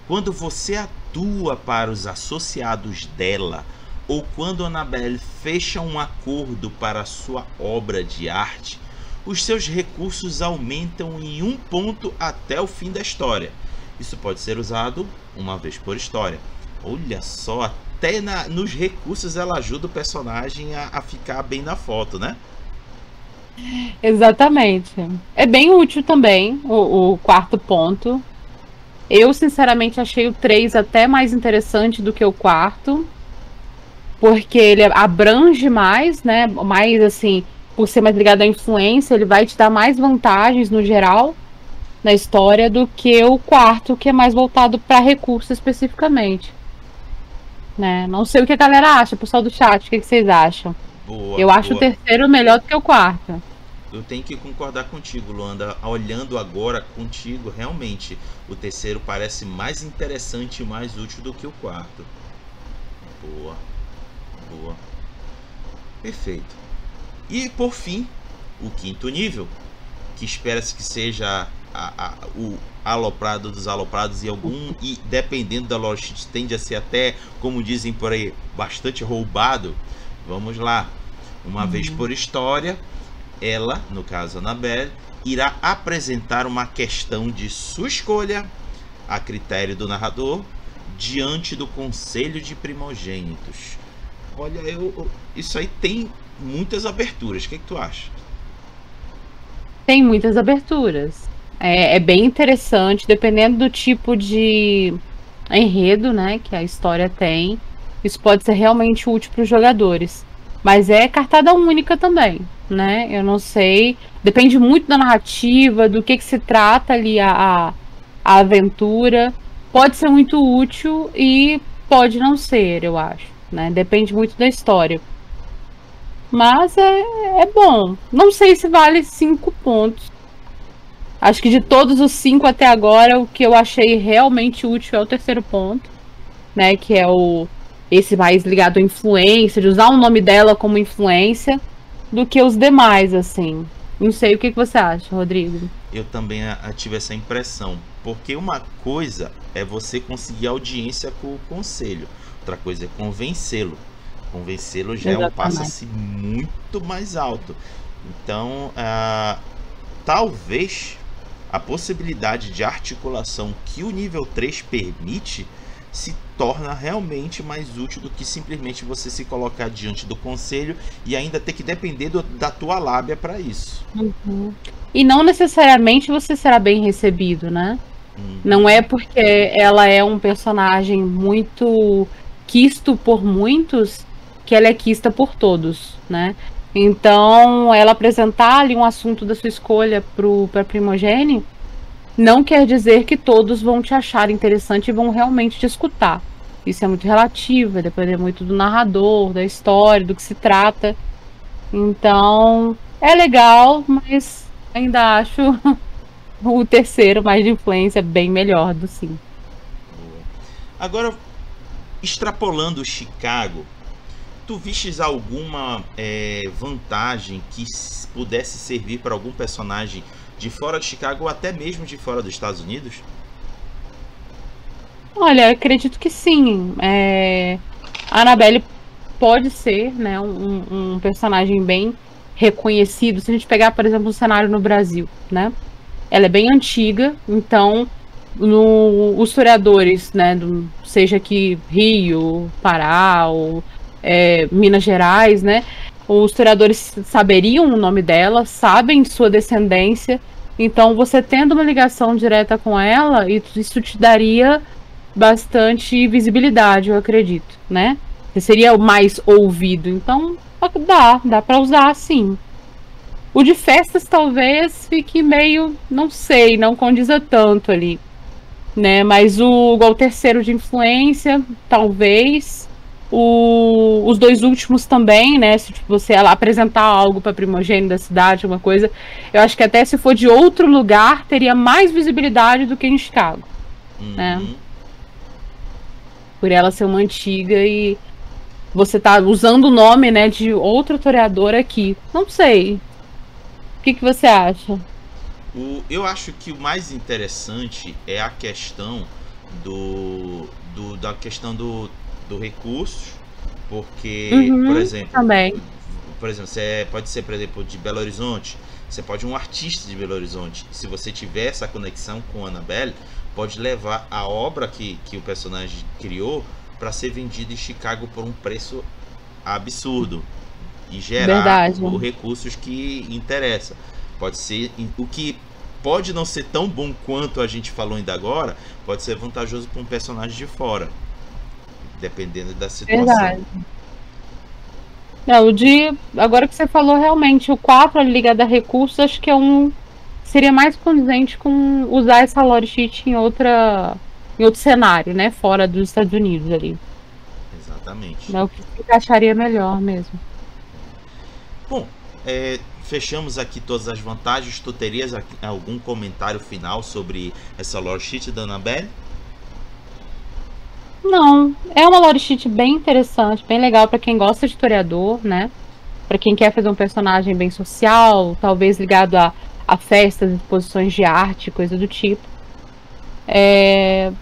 Quando 0.07 0.33
você 0.33 0.77
atua 0.77 1.57
para 1.57 1.91
os 1.91 2.07
associados 2.07 3.07
dela, 3.17 3.65
ou 4.07 4.25
quando 4.37 4.65
Annabelle 4.65 5.19
fecha 5.43 5.81
um 5.81 5.99
acordo 5.99 6.71
para 6.71 7.05
sua 7.05 7.47
obra 7.59 8.05
de 8.05 8.29
arte, 8.29 8.79
os 9.25 9.45
seus 9.45 9.69
recursos 9.69 10.43
aumentam 10.43 11.21
em 11.21 11.43
um 11.43 11.57
ponto 11.57 12.13
até 12.19 12.61
o 12.61 12.67
fim 12.67 12.91
da 12.91 13.01
história. 13.01 13.53
Isso 14.01 14.17
pode 14.17 14.41
ser 14.41 14.59
usado 14.59 15.07
uma 15.37 15.57
vez 15.57 15.79
por 15.79 15.97
história. 15.97 16.39
Olha 16.85 17.23
só, 17.23 17.73
até 17.97 18.21
na, 18.21 18.49
nos 18.49 18.73
recursos 18.73 19.37
ela 19.37 19.59
ajuda 19.59 19.87
o 19.87 19.91
personagem 19.91 20.75
a, 20.75 20.89
a 20.93 21.01
ficar 21.01 21.43
bem 21.43 21.63
na 21.63 21.77
foto, 21.77 22.19
né? 22.19 22.37
Exatamente. 24.03 24.93
É 25.37 25.47
bem 25.47 25.73
útil 25.73 26.03
também 26.03 26.61
o, 26.65 27.13
o 27.13 27.19
quarto 27.19 27.57
ponto. 27.57 28.21
Eu, 29.09 29.33
sinceramente, 29.35 30.01
achei 30.01 30.27
o 30.27 30.33
3 30.33 30.75
até 30.75 31.07
mais 31.07 31.33
interessante 31.33 32.01
do 32.01 32.13
que 32.13 32.25
o 32.25 32.33
quarto. 32.33 33.07
Porque 34.19 34.59
ele 34.59 34.85
abrange 34.85 35.69
mais, 35.69 36.23
né? 36.23 36.47
Mais 36.47 37.01
assim, 37.03 37.45
por 37.77 37.89
ser 37.89 38.01
mais 38.01 38.17
ligado 38.17 38.43
à 38.43 38.47
influência, 38.47 39.15
ele 39.15 39.25
vai 39.25 39.47
te 39.47 39.57
dar 39.57 39.71
mais 39.71 39.99
vantagens 39.99 40.71
no 40.71 40.85
geral 40.85 41.35
na 42.03 42.13
história 42.13 42.69
do 42.69 42.87
que 42.87 43.23
o 43.25 43.39
quarto, 43.39 43.97
que 43.97 44.09
é 44.09 44.13
mais 44.13 44.35
voltado 44.35 44.79
para 44.79 44.99
recursos 44.99 45.51
especificamente. 45.51 46.53
Né? 47.79 48.07
Não 48.09 48.25
sei 48.25 48.43
o 48.43 48.47
que 48.47 48.53
a 48.53 48.57
galera 48.57 48.97
acha, 48.97 49.17
pessoal 49.17 49.43
do 49.43 49.51
chat, 49.51 49.87
o 49.87 49.91
que, 49.91 50.03
vocês 50.03 50.29
acham? 50.29 50.75
Boa, 51.07 51.39
eu 51.39 51.51
acho 51.51 51.71
boa. 51.71 51.77
o 51.77 51.81
terceiro 51.81 52.29
melhor 52.29 52.59
do 52.59 52.67
que 52.67 52.75
o 52.75 52.81
quarto 52.81 53.41
eu 53.93 54.03
tenho 54.03 54.23
que 54.23 54.37
concordar 54.37 54.85
contigo, 54.85 55.33
Luanda. 55.33 55.77
Olhando 55.83 56.39
agora 56.39 56.81
contigo, 56.81 57.51
realmente 57.51 58.19
o 58.49 58.57
terceiro 58.57 58.99
parece 59.05 59.45
mais 59.45 59.83
interessante 59.83 60.63
e 60.63 60.67
mais 60.67 60.97
útil 60.97 61.23
do 61.23 61.35
que 61.35 61.47
o 61.47 61.53
quarto. 61.61 62.05
Boa, 63.21 63.55
boa, 64.51 64.75
perfeito. 66.03 66.62
E 67.29 67.49
por 67.51 67.73
fim, 67.73 68.07
o 68.61 68.71
quinto 68.71 69.09
nível, 69.09 69.49
que 70.17 70.25
espera-se 70.25 70.75
que 70.75 70.83
seja 70.83 71.49
a, 71.73 72.07
a, 72.07 72.15
o 72.37 72.59
aloprado 72.85 73.51
dos 73.51 73.69
aloprados 73.69 74.23
e 74.23 74.29
algum 74.29 74.75
e 74.83 74.99
dependendo 75.05 75.69
da 75.69 75.77
loja 75.77 76.13
tende 76.33 76.55
a 76.55 76.59
ser 76.59 76.77
até, 76.77 77.17
como 77.41 77.63
dizem 77.63 77.93
por 77.93 78.13
aí, 78.13 78.35
bastante 78.57 79.05
roubado. 79.05 79.75
Vamos 80.27 80.59
lá. 80.59 80.89
Uma 81.45 81.65
uhum. 81.65 81.71
vez 81.71 81.91
por 81.91 82.11
história, 82.11 82.79
ela, 83.41 83.81
no 83.91 84.05
caso 84.05 84.39
Annabelle, 84.39 84.93
irá 85.25 85.57
apresentar 85.63 86.47
uma 86.47 86.67
questão 86.67 87.31
de 87.31 87.49
sua 87.49 87.89
escolha 87.89 88.45
a 89.09 89.19
critério 89.19 89.75
do 89.75 89.89
narrador 89.89 90.45
diante 90.97 91.57
do 91.57 91.67
conselho 91.67 92.41
de 92.41 92.55
primogênitos. 92.55 93.77
Olha, 94.37 94.61
eu, 94.61 95.09
isso 95.35 95.59
aí 95.59 95.69
tem 95.81 96.11
muitas 96.43 96.85
aberturas. 96.85 97.45
O 97.45 97.49
que, 97.49 97.55
é 97.55 97.59
que 97.59 97.65
tu 97.65 97.79
acha? 97.79 98.11
Tem 99.87 100.03
muitas 100.03 100.37
aberturas. 100.37 101.29
É, 101.59 101.97
é, 101.97 102.01
bem 102.01 102.25
interessante, 102.25 103.07
dependendo 103.07 103.59
do 103.59 103.71
tipo 103.71 104.17
de 104.17 104.93
enredo, 105.51 106.13
né, 106.13 106.41
que 106.43 106.57
a 106.57 106.63
história 106.63 107.09
tem. 107.09 107.59
Isso 108.03 108.19
pode 108.19 108.43
ser 108.43 108.53
realmente 108.53 109.09
útil 109.09 109.31
para 109.33 109.43
os 109.43 109.49
jogadores. 109.49 110.25
Mas 110.63 110.91
é 110.91 111.09
cartada 111.09 111.55
única 111.55 111.97
também, 111.97 112.41
né? 112.71 113.09
Eu 113.11 113.23
não 113.23 113.39
sei. 113.39 113.97
Depende 114.23 114.59
muito 114.59 114.87
da 114.89 114.97
narrativa, 114.97 115.89
do 115.89 116.03
que, 116.03 116.17
que 116.17 116.25
se 116.25 116.39
trata 116.39 116.95
ali 116.95 117.19
a, 117.19 117.73
a, 118.25 118.39
aventura. 118.39 119.33
Pode 119.73 119.97
ser 119.97 120.09
muito 120.09 120.41
útil 120.41 121.11
e 121.15 121.61
pode 121.89 122.19
não 122.19 122.37
ser, 122.37 122.85
eu 122.85 122.97
acho. 122.97 123.27
Né? 123.51 123.71
Depende 123.71 124.15
muito 124.15 124.37
da 124.37 124.47
história. 124.47 125.01
Mas 126.33 126.79
é, 126.79 127.01
é 127.43 127.47
bom. 127.55 127.95
Não 128.11 128.33
sei 128.33 128.57
se 128.57 128.67
vale 128.67 129.05
cinco 129.05 129.53
pontos. 129.63 130.11
Acho 131.21 131.43
que 131.43 131.51
de 131.51 131.61
todos 131.61 132.01
os 132.01 132.11
cinco 132.11 132.47
até 132.47 132.67
agora, 132.67 133.21
o 133.21 133.27
que 133.27 133.45
eu 133.45 133.55
achei 133.55 133.97
realmente 133.97 134.67
útil 134.67 134.99
é 134.99 135.03
o 135.03 135.07
terceiro 135.07 135.43
ponto, 135.43 135.89
né? 136.57 136.75
Que 136.75 136.99
é 136.99 137.07
o 137.07 137.47
esse 137.91 138.17
mais 138.17 138.43
ligado 138.45 138.79
à 138.79 138.81
influência, 138.81 139.61
de 139.61 139.69
usar 139.69 139.91
o 139.91 139.99
nome 139.99 140.23
dela 140.23 140.57
como 140.57 140.79
influência, 140.79 141.61
do 142.11 142.25
que 142.25 142.43
os 142.43 142.57
demais, 142.57 143.13
assim. 143.13 143.67
Não 144.01 144.11
sei 144.11 144.35
o 144.35 144.39
que, 144.39 144.51
que 144.51 144.57
você 144.57 144.79
acha, 144.79 145.15
Rodrigo. 145.15 145.69
Eu 145.93 146.03
também 146.05 146.41
tive 146.75 146.97
essa 146.97 147.15
impressão. 147.15 147.79
Porque 148.03 148.35
uma 148.35 148.61
coisa 148.83 149.31
é 149.55 149.63
você 149.63 150.01
conseguir 150.01 150.47
audiência 150.47 151.13
com 151.21 151.29
o 151.29 151.41
conselho, 151.49 152.09
outra 152.41 152.57
coisa 152.57 152.87
é 152.87 152.89
convencê-lo. 152.97 153.77
Convencê-lo 154.33 154.97
já 154.97 155.11
Exatamente. 155.11 155.23
é 155.23 155.27
um 155.29 155.31
passo 155.31 155.63
assim, 155.63 155.87
muito 155.87 156.83
mais 156.85 157.17
alto. 157.17 157.55
Então, 158.09 158.71
uh, 158.71 159.39
talvez 160.05 160.97
a 161.53 161.61
possibilidade 161.61 162.51
de 162.51 162.65
articulação 162.65 163.55
que 163.67 163.85
o 163.85 163.91
nível 163.91 164.27
3 164.35 164.63
permite 164.63 165.47
se 165.93 166.17
torna 166.39 166.73
realmente 166.73 167.43
mais 167.43 167.77
útil 167.77 168.01
do 168.01 168.09
que 168.09 168.25
simplesmente 168.25 168.83
você 168.83 169.11
se 169.11 169.27
colocar 169.27 169.69
diante 169.69 170.07
do 170.07 170.17
conselho 170.17 170.75
e 171.05 171.15
ainda 171.15 171.39
ter 171.39 171.53
que 171.53 171.63
depender 171.63 172.09
do, 172.09 172.23
da 172.23 172.51
tua 172.51 172.79
lábia 172.79 173.15
para 173.15 173.39
isso. 173.39 173.85
Uhum. 173.95 174.55
E 174.95 175.05
não 175.05 175.23
necessariamente 175.23 176.11
você 176.11 176.35
será 176.35 176.59
bem 176.59 176.83
recebido, 176.83 177.51
né? 177.51 177.79
Uhum. 178.17 178.41
Não 178.43 178.69
é 178.69 178.81
porque 178.81 179.51
ela 179.55 179.87
é 179.87 180.03
um 180.03 180.19
personagem 180.19 181.03
muito 181.03 182.09
quisto 182.47 182.97
por 182.97 183.23
muitos 183.23 184.01
que 184.53 184.57
ela 184.57 184.69
é 184.69 184.75
quista 184.75 185.11
por 185.11 185.35
todos, 185.35 185.95
né? 186.11 186.37
Então, 186.75 187.73
ela 187.73 187.93
apresentar 187.93 188.59
ali 188.59 188.77
um 188.77 188.85
assunto 188.85 189.25
da 189.25 189.35
sua 189.35 189.49
escolha 189.49 190.05
para 190.53 190.63
Primogênio 190.63 191.43
não 192.19 192.45
quer 192.45 192.67
dizer 192.67 193.05
que 193.05 193.17
todos 193.17 193.63
vão 193.63 193.81
te 193.81 193.95
achar 193.95 194.29
interessante 194.29 194.89
e 194.89 194.93
vão 194.93 195.09
realmente 195.09 195.59
te 195.59 195.65
escutar. 195.65 196.21
Isso 196.67 196.85
é 196.85 196.89
muito 196.89 197.07
relativo, 197.07 197.73
vai 197.73 197.83
depender 197.83 198.19
muito 198.19 198.45
do 198.45 198.55
narrador, 198.55 199.33
da 199.33 199.43
história, 199.43 200.07
do 200.07 200.15
que 200.15 200.21
se 200.21 200.35
trata. 200.35 200.95
Então, 201.73 202.77
é 203.01 203.15
legal, 203.15 203.83
mas 203.89 204.45
ainda 204.75 205.17
acho 205.17 205.41
o 206.45 206.63
terceiro, 206.67 207.25
mais 207.25 207.43
de 207.43 207.49
influência, 207.49 208.03
bem 208.03 208.31
melhor 208.31 208.75
do 208.75 208.87
sim. 208.87 209.19
Agora, 210.79 211.15
extrapolando 212.03 212.85
Chicago, 212.85 213.65
tu 214.47 214.57
vistes 214.57 215.01
alguma 215.01 215.85
é, 215.97 216.43
vantagem 216.59 217.43
que 217.51 217.65
pudesse 218.13 218.59
servir 218.59 218.99
para 218.99 219.15
algum 219.15 219.33
personagem 219.33 220.03
de 220.39 220.51
fora 220.51 220.79
de 220.79 220.87
Chicago 220.87 221.25
ou 221.25 221.29
até 221.29 221.53
mesmo 221.53 221.87
de 221.87 221.97
fora 221.97 222.21
dos 222.21 222.33
Estados 222.33 222.61
Unidos? 222.61 223.03
Olha, 225.15 225.51
acredito 225.51 225.99
que 225.99 226.11
sim. 226.11 226.75
É... 226.81 227.59
A 228.11 228.23
Annabelle 228.23 228.65
pode 229.19 229.51
ser 229.51 229.93
né, 229.93 230.21
um, 230.21 230.95
um, 230.95 231.01
personagem 231.01 231.63
bem 231.63 231.95
reconhecido. 232.35 233.21
Se 233.21 233.31
a 233.31 233.35
gente 233.35 233.47
pegar, 233.47 233.71
por 233.71 233.87
exemplo, 233.87 234.09
um 234.09 234.13
cenário 234.13 234.49
no 234.49 234.59
Brasil, 234.59 235.09
né? 235.31 235.53
Ela 236.11 236.27
é 236.27 236.29
bem 236.29 236.49
antiga, 236.53 237.15
então 237.29 237.89
no, 238.37 239.15
os 239.19 239.29
historiadores, 239.31 240.13
né, 240.13 240.35
do, 240.35 240.69
seja 240.85 241.17
aqui 241.17 241.59
Rio, 241.71 242.51
Pará 242.61 243.29
ou 243.29 243.63
é, 244.03 244.49
Minas 244.51 244.83
Gerais, 244.83 245.43
né, 245.43 245.65
os 246.09 246.31
historiadores 246.31 246.97
saberiam 247.05 247.67
o 247.67 247.77
nome 247.77 248.03
dela, 248.03 248.45
sabem 248.45 249.05
sua 249.05 249.31
descendência, 249.31 250.21
então, 250.59 250.95
você 250.95 251.23
tendo 251.23 251.53
uma 251.53 251.63
ligação 251.63 252.15
direta 252.15 252.59
com 252.59 252.79
ela, 252.79 253.27
isso 253.31 253.81
te 253.81 253.99
daria 253.99 254.63
bastante 255.15 256.07
visibilidade, 256.07 256.91
eu 256.91 256.97
acredito, 256.97 257.59
né? 257.69 257.97
Você 258.33 258.41
seria 258.41 258.77
mais 258.77 259.21
ouvido. 259.27 259.89
Então, 259.89 260.37
dá, 260.87 261.21
dá 261.25 261.43
para 261.43 261.59
usar 261.59 261.95
sim. 261.95 262.37
O 263.35 263.43
de 263.43 263.55
festas 263.55 264.05
talvez 264.05 264.87
fique 264.89 265.23
meio, 265.23 265.75
não 265.91 266.11
sei, 266.11 266.57
não 266.59 266.77
condiza 266.77 267.19
tanto 267.19 267.73
ali, 267.73 267.99
né? 268.77 269.03
Mas 269.03 269.41
o 269.41 269.79
o 269.81 269.95
terceiro 269.95 270.45
de 270.45 270.53
influência, 270.53 271.41
talvez. 271.69 272.69
O, 273.15 274.05
os 274.07 274.19
dois 274.19 274.43
últimos 274.43 274.87
também, 274.87 275.39
né? 275.39 275.59
Se 275.59 275.71
tipo, 275.71 275.87
você 275.87 276.15
apresentar 276.15 276.83
algo 276.83 277.21
para 277.21 277.35
primogênito 277.35 277.91
da 277.91 277.99
cidade, 277.99 278.47
uma 278.47 278.59
coisa, 278.59 278.91
eu 279.35 279.43
acho 279.43 279.55
que 279.55 279.63
até 279.63 279.85
se 279.85 279.99
for 279.99 280.15
de 280.15 280.27
outro 280.27 280.67
lugar 280.67 281.27
teria 281.27 281.55
mais 281.55 281.93
visibilidade 281.93 282.65
do 282.65 282.75
que 282.75 282.87
em 282.87 282.97
Chicago, 282.97 283.47
né? 284.01 284.39
uhum. 284.39 284.45
né? 284.45 284.55
Por 286.41 286.51
ela 286.51 286.71
ser 286.71 286.87
uma 286.87 286.99
antiga 286.99 287.65
e 287.67 287.99
você 288.75 288.99
tá 288.99 289.19
usando 289.19 289.67
o 289.67 289.71
nome, 289.71 290.11
né, 290.11 290.29
de 290.29 290.53
outro 290.53 290.99
toreador 290.99 291.55
aqui. 291.55 291.97
Não 292.13 292.29
sei. 292.29 292.81
O 293.79 293.83
que, 293.83 293.95
que 293.95 294.01
você 294.01 294.27
acha? 294.27 294.81
O, 295.55 295.83
eu 295.91 296.07
acho 296.07 296.33
que 296.33 296.51
o 296.51 296.57
mais 296.59 296.91
interessante 296.91 297.95
é 298.07 298.21
a 298.21 298.31
questão 298.31 299.07
do, 299.63 300.49
do 300.75 300.97
da 300.97 301.13
questão 301.13 301.55
do 301.55 301.91
do 302.33 302.39
recurso, 302.39 303.13
porque, 303.69 304.31
uhum, 304.33 304.67
por 304.67 304.77
exemplo, 304.77 305.13
também. 305.13 305.55
por 306.19 306.29
exemplo, 306.29 306.49
você 306.49 306.87
pode 306.91 307.09
ser, 307.09 307.23
por 307.23 307.35
exemplo, 307.35 307.63
de 307.63 307.77
Belo 307.79 308.01
Horizonte, 308.01 308.57
você 308.89 309.03
pode 309.03 309.27
um 309.27 309.35
artista 309.37 309.89
de 309.89 309.95
Belo 309.95 310.15
Horizonte. 310.15 310.67
Se 310.71 310.87
você 310.87 311.13
tiver 311.13 311.47
essa 311.47 311.69
conexão 311.69 312.23
com 312.33 312.45
a 312.45 312.49
Annabelle, 312.49 312.95
pode 313.35 313.59
levar 313.59 314.07
a 314.11 314.27
obra 314.27 314.67
que, 314.69 314.99
que 315.07 315.17
o 315.17 315.21
personagem 315.21 315.85
criou 316.01 316.45
para 316.79 316.93
ser 316.93 317.11
vendida 317.11 317.53
em 317.53 317.57
Chicago 317.57 318.09
por 318.09 318.25
um 318.25 318.33
preço 318.33 318.85
absurdo 319.45 320.23
e 320.91 321.01
gerar 321.01 321.71
os 321.71 322.01
recursos 322.01 322.55
que 322.57 323.07
interessa. 323.09 323.75
Pode 324.19 324.37
ser 324.37 324.71
o 324.99 325.07
que 325.07 325.39
pode 325.83 326.13
não 326.13 326.25
ser 326.25 326.45
tão 326.45 326.69
bom 326.69 326.95
quanto 327.05 327.41
a 327.41 327.47
gente 327.47 327.71
falou 327.71 327.97
ainda 327.97 328.15
agora, 328.15 328.57
pode 328.87 329.03
ser 329.03 329.17
vantajoso 329.17 329.67
para 329.69 329.83
um 329.83 329.85
personagem 329.85 330.37
de 330.37 330.47
fora 330.47 330.89
dependendo 332.03 332.53
da 332.55 332.69
situação. 332.69 333.07
Verdade. 333.07 333.43
Não, 335.25 335.47
o 335.47 335.53
de. 335.53 335.97
Agora 336.17 336.49
que 336.49 336.55
você 336.55 336.67
falou, 336.67 336.99
realmente, 336.99 337.53
o 337.53 337.57
4 337.57 338.03
ligado 338.03 338.41
a 338.41 338.45
recursos, 338.45 338.99
acho 338.99 339.21
que 339.21 339.31
é 339.31 339.35
um. 339.35 339.73
Seria 340.25 340.51
mais 340.51 340.75
condizente 340.77 341.39
com 341.39 341.85
usar 341.85 342.21
essa 342.21 342.43
lore 342.43 342.67
sheet 342.67 343.09
em 343.09 343.17
outra. 343.17 343.97
em 344.39 344.45
outro 344.45 344.61
cenário, 344.61 345.15
né? 345.15 345.31
Fora 345.31 345.69
dos 345.69 345.89
Estados 345.89 346.13
Unidos 346.13 346.51
ali. 346.51 346.77
Exatamente. 347.61 348.35
É 348.35 348.43
o 348.43 348.49
que 348.49 348.63
encaixaria 348.81 349.35
melhor 349.35 349.81
mesmo. 349.81 350.19
Bom, 351.69 351.87
é, 352.27 352.59
fechamos 352.83 353.39
aqui 353.39 353.61
todas 353.61 353.89
as 353.89 354.01
vantagens. 354.01 354.59
Tu 354.59 354.73
terias 354.73 355.13
algum 355.41 355.79
comentário 355.79 356.41
final 356.41 356.83
sobre 356.83 357.33
essa 357.57 357.79
lore 357.79 358.01
sheet 358.01 358.33
da 358.33 358.43
Annabelle? 358.43 358.89
Não, 361.05 361.55
é 361.75 361.87
uma 361.87 361.99
lore 361.99 362.19
sheet 362.19 362.49
bem 362.49 362.75
interessante, 362.75 363.45
bem 363.47 363.61
legal 363.61 363.89
para 363.89 363.99
quem 363.99 364.17
gosta 364.17 364.47
de 364.47 364.53
historiador, 364.53 365.21
né? 365.25 365.51
Para 366.07 366.19
quem 366.19 366.37
quer 366.37 366.53
fazer 366.53 366.69
um 366.69 366.75
personagem 366.75 367.35
bem 367.35 367.51
social, 367.51 368.37
talvez 368.41 368.79
ligado 368.79 369.17
a, 369.17 369.33
a 369.67 369.77
festas, 369.77 370.33
exposições 370.33 370.93
de 370.93 371.05
arte, 371.05 371.51
coisa 371.51 371.77
do 371.77 371.89
tipo. 371.89 372.23
É, 373.27 374.13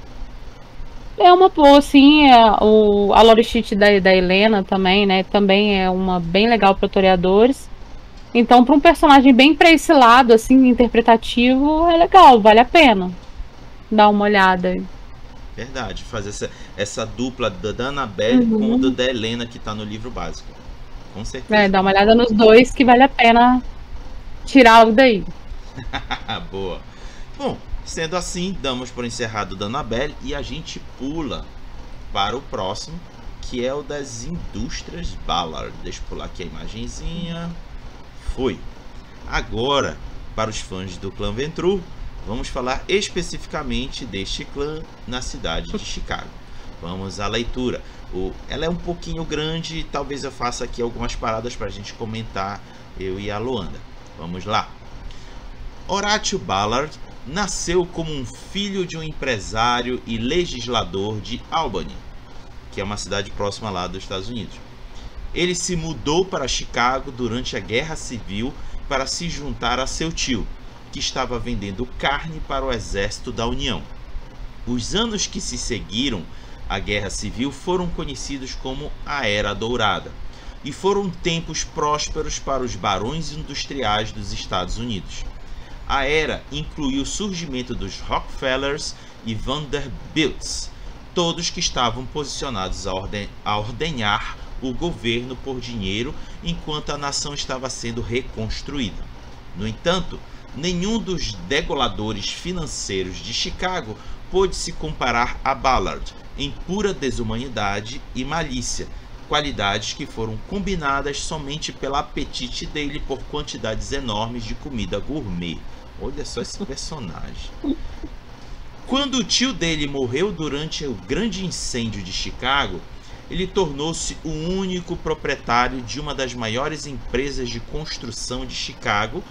é 1.18 1.32
uma 1.32 1.50
boa, 1.50 1.78
assim, 1.78 2.30
é, 2.30 2.50
o, 2.62 3.12
a 3.12 3.20
lore 3.20 3.44
sheet 3.44 3.74
da, 3.74 3.98
da 3.98 4.14
Helena 4.14 4.64
também, 4.64 5.04
né? 5.04 5.22
Também 5.24 5.78
é 5.80 5.90
uma 5.90 6.18
bem 6.18 6.48
legal 6.48 6.74
para 6.74 6.88
toreadores. 6.88 7.68
Então, 8.32 8.64
para 8.64 8.74
um 8.74 8.80
personagem 8.80 9.34
bem 9.34 9.54
para 9.54 9.70
esse 9.70 9.92
lado, 9.92 10.32
assim, 10.32 10.68
interpretativo, 10.68 11.86
é 11.90 11.96
legal, 11.96 12.40
vale 12.40 12.60
a 12.60 12.64
pena 12.64 13.10
dar 13.90 14.08
uma 14.08 14.24
olhada. 14.24 14.76
Verdade, 15.56 16.04
fazer 16.04 16.30
essa, 16.30 16.50
essa 16.76 17.04
dupla 17.04 17.50
da, 17.50 17.72
da 17.72 17.86
Annabelle 17.86 18.44
uhum. 18.44 18.80
com 18.80 18.86
a 18.86 18.90
da 18.90 19.04
Helena 19.04 19.46
que 19.46 19.58
tá 19.58 19.74
no 19.74 19.84
livro 19.84 20.10
básico. 20.10 20.48
Com 21.12 21.24
certeza. 21.24 21.62
É, 21.62 21.68
dá 21.68 21.80
uma 21.80 21.90
olhada 21.90 22.14
nos 22.14 22.30
dois 22.30 22.72
que 22.72 22.84
vale 22.84 23.02
a 23.02 23.08
pena 23.08 23.62
tirar 24.46 24.76
algo 24.76 24.92
daí. 24.92 25.24
Boa. 26.50 26.80
Bom, 27.36 27.56
sendo 27.84 28.16
assim, 28.16 28.56
damos 28.60 28.90
por 28.90 29.04
encerrado 29.04 29.56
da 29.56 29.66
Annabelle 29.66 30.14
e 30.22 30.34
a 30.34 30.42
gente 30.42 30.80
pula 30.98 31.44
para 32.12 32.36
o 32.36 32.42
próximo, 32.42 32.98
que 33.42 33.64
é 33.64 33.74
o 33.74 33.82
das 33.82 34.24
indústrias 34.24 35.16
Ballard. 35.26 35.72
Deixa 35.82 36.00
eu 36.00 36.04
pular 36.08 36.26
aqui 36.26 36.42
a 36.42 36.46
imagenzinha. 36.46 37.50
Foi. 38.34 38.58
Agora, 39.26 39.96
para 40.34 40.50
os 40.50 40.58
fãs 40.58 40.96
do 40.96 41.10
clã 41.10 41.32
Ventru, 41.32 41.82
vamos 42.26 42.48
falar 42.48 42.84
especificamente 42.88 44.04
deste 44.04 44.44
clã 44.44 44.82
na 45.06 45.22
cidade 45.22 45.70
de 45.70 45.78
Chicago. 45.78 46.28
Vamos 46.80 47.20
à 47.20 47.26
leitura. 47.26 47.82
O, 48.12 48.32
ela 48.48 48.64
é 48.64 48.68
um 48.68 48.76
pouquinho 48.76 49.24
grande, 49.24 49.86
talvez 49.90 50.24
eu 50.24 50.32
faça 50.32 50.64
aqui 50.64 50.82
algumas 50.82 51.14
paradas 51.14 51.54
para 51.54 51.66
a 51.66 51.70
gente 51.70 51.92
comentar, 51.94 52.60
eu 52.98 53.20
e 53.20 53.30
a 53.30 53.38
Luanda. 53.38 53.78
Vamos 54.18 54.44
lá. 54.44 54.68
Horatio 55.86 56.38
Ballard 56.38 56.98
nasceu 57.26 57.86
como 57.86 58.12
um 58.12 58.24
filho 58.24 58.86
de 58.86 58.96
um 58.96 59.02
empresário 59.02 60.02
e 60.06 60.16
legislador 60.18 61.20
de 61.20 61.40
Albany, 61.50 61.94
que 62.72 62.80
é 62.80 62.84
uma 62.84 62.96
cidade 62.96 63.30
próxima 63.30 63.70
lá 63.70 63.86
dos 63.86 64.02
Estados 64.02 64.28
Unidos. 64.28 64.56
Ele 65.34 65.54
se 65.54 65.76
mudou 65.76 66.24
para 66.24 66.48
Chicago 66.48 67.12
durante 67.12 67.56
a 67.56 67.60
Guerra 67.60 67.94
Civil 67.94 68.52
para 68.88 69.06
se 69.06 69.28
juntar 69.28 69.78
a 69.78 69.86
seu 69.86 70.10
tio, 70.10 70.46
que 70.92 70.98
estava 70.98 71.38
vendendo 71.38 71.86
carne 71.98 72.40
para 72.46 72.64
o 72.64 72.72
exército 72.72 73.32
da 73.32 73.46
União. 73.46 73.82
Os 74.66 74.94
anos 74.94 75.26
que 75.26 75.40
se 75.40 75.56
seguiram 75.56 76.22
à 76.68 76.78
Guerra 76.78 77.10
Civil 77.10 77.50
foram 77.50 77.88
conhecidos 77.88 78.54
como 78.54 78.92
a 79.04 79.26
Era 79.26 79.54
Dourada 79.54 80.12
e 80.64 80.72
foram 80.72 81.08
tempos 81.08 81.64
prósperos 81.64 82.38
para 82.38 82.62
os 82.62 82.76
barões 82.76 83.32
industriais 83.32 84.12
dos 84.12 84.32
Estados 84.32 84.78
Unidos. 84.78 85.24
A 85.88 86.04
era 86.04 86.44
incluiu 86.52 87.02
o 87.02 87.06
surgimento 87.06 87.74
dos 87.74 87.98
Rockefellers 88.00 88.94
e 89.26 89.34
Vanderbilts, 89.34 90.70
todos 91.14 91.50
que 91.50 91.58
estavam 91.58 92.06
posicionados 92.06 92.86
a, 92.86 92.94
orden 92.94 93.28
a 93.44 93.58
ordenhar 93.58 94.36
o 94.62 94.72
governo 94.72 95.34
por 95.36 95.58
dinheiro 95.60 96.14
enquanto 96.44 96.90
a 96.90 96.98
nação 96.98 97.34
estava 97.34 97.68
sendo 97.68 98.02
reconstruída. 98.02 99.02
No 99.56 99.66
entanto, 99.66 100.20
nenhum 100.56 100.98
dos 100.98 101.34
degoladores 101.48 102.28
financeiros 102.28 103.18
de 103.18 103.32
Chicago 103.32 103.96
pôde 104.30 104.56
se 104.56 104.72
comparar 104.72 105.38
a 105.44 105.54
Ballard 105.54 106.14
em 106.38 106.50
pura 106.66 106.94
desumanidade 106.94 108.00
e 108.14 108.24
malícia, 108.24 108.86
qualidades 109.28 109.92
que 109.92 110.06
foram 110.06 110.36
combinadas 110.48 111.20
somente 111.20 111.72
pelo 111.72 111.96
apetite 111.96 112.66
dele 112.66 113.00
por 113.06 113.18
quantidades 113.24 113.92
enormes 113.92 114.44
de 114.44 114.54
comida 114.54 114.98
gourmet. 114.98 115.58
Olha 116.00 116.24
só 116.24 116.40
esse 116.40 116.58
personagem. 116.64 117.50
Quando 118.86 119.18
o 119.18 119.24
tio 119.24 119.52
dele 119.52 119.86
morreu 119.86 120.32
durante 120.32 120.84
o 120.84 120.94
grande 120.94 121.44
incêndio 121.44 122.02
de 122.02 122.12
Chicago, 122.12 122.80
ele 123.30 123.46
tornou-se 123.46 124.16
o 124.24 124.30
único 124.30 124.96
proprietário 124.96 125.80
de 125.82 126.00
uma 126.00 126.12
das 126.12 126.34
maiores 126.34 126.86
empresas 126.86 127.48
de 127.48 127.60
construção 127.60 128.44
de 128.44 128.54
Chicago 128.54 129.22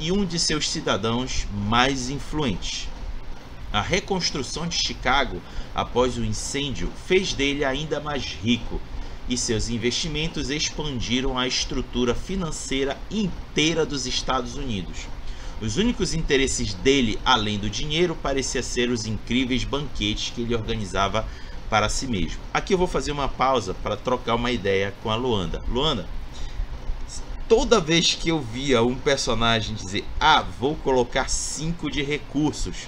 e 0.00 0.10
um 0.10 0.24
de 0.24 0.38
seus 0.38 0.68
cidadãos 0.68 1.46
mais 1.52 2.08
influentes. 2.08 2.88
A 3.70 3.82
reconstrução 3.82 4.66
de 4.66 4.74
Chicago 4.74 5.40
após 5.74 6.16
o 6.16 6.24
incêndio 6.24 6.90
fez 7.06 7.34
dele 7.34 7.64
ainda 7.64 8.00
mais 8.00 8.24
rico 8.24 8.80
e 9.28 9.36
seus 9.36 9.68
investimentos 9.68 10.50
expandiram 10.50 11.38
a 11.38 11.46
estrutura 11.46 12.14
financeira 12.14 12.98
inteira 13.10 13.84
dos 13.86 14.06
Estados 14.06 14.56
Unidos. 14.56 15.06
Os 15.60 15.76
únicos 15.76 16.14
interesses 16.14 16.72
dele, 16.72 17.18
além 17.24 17.58
do 17.58 17.68
dinheiro, 17.68 18.16
parecia 18.20 18.62
ser 18.62 18.88
os 18.88 19.04
incríveis 19.04 19.62
banquetes 19.62 20.32
que 20.34 20.40
ele 20.40 20.54
organizava 20.54 21.28
para 21.68 21.88
si 21.90 22.06
mesmo. 22.06 22.40
Aqui 22.52 22.72
eu 22.72 22.78
vou 22.78 22.88
fazer 22.88 23.12
uma 23.12 23.28
pausa 23.28 23.74
para 23.74 23.96
trocar 23.96 24.34
uma 24.34 24.50
ideia 24.50 24.94
com 25.02 25.10
a 25.10 25.14
Luanda. 25.14 25.62
Luanda, 25.68 26.08
toda 27.50 27.80
vez 27.80 28.14
que 28.14 28.28
eu 28.28 28.38
via 28.38 28.80
um 28.80 28.94
personagem 28.94 29.74
dizer, 29.74 30.04
ah, 30.20 30.44
vou 30.60 30.76
colocar 30.76 31.28
5 31.28 31.90
de 31.90 32.00
recursos, 32.00 32.86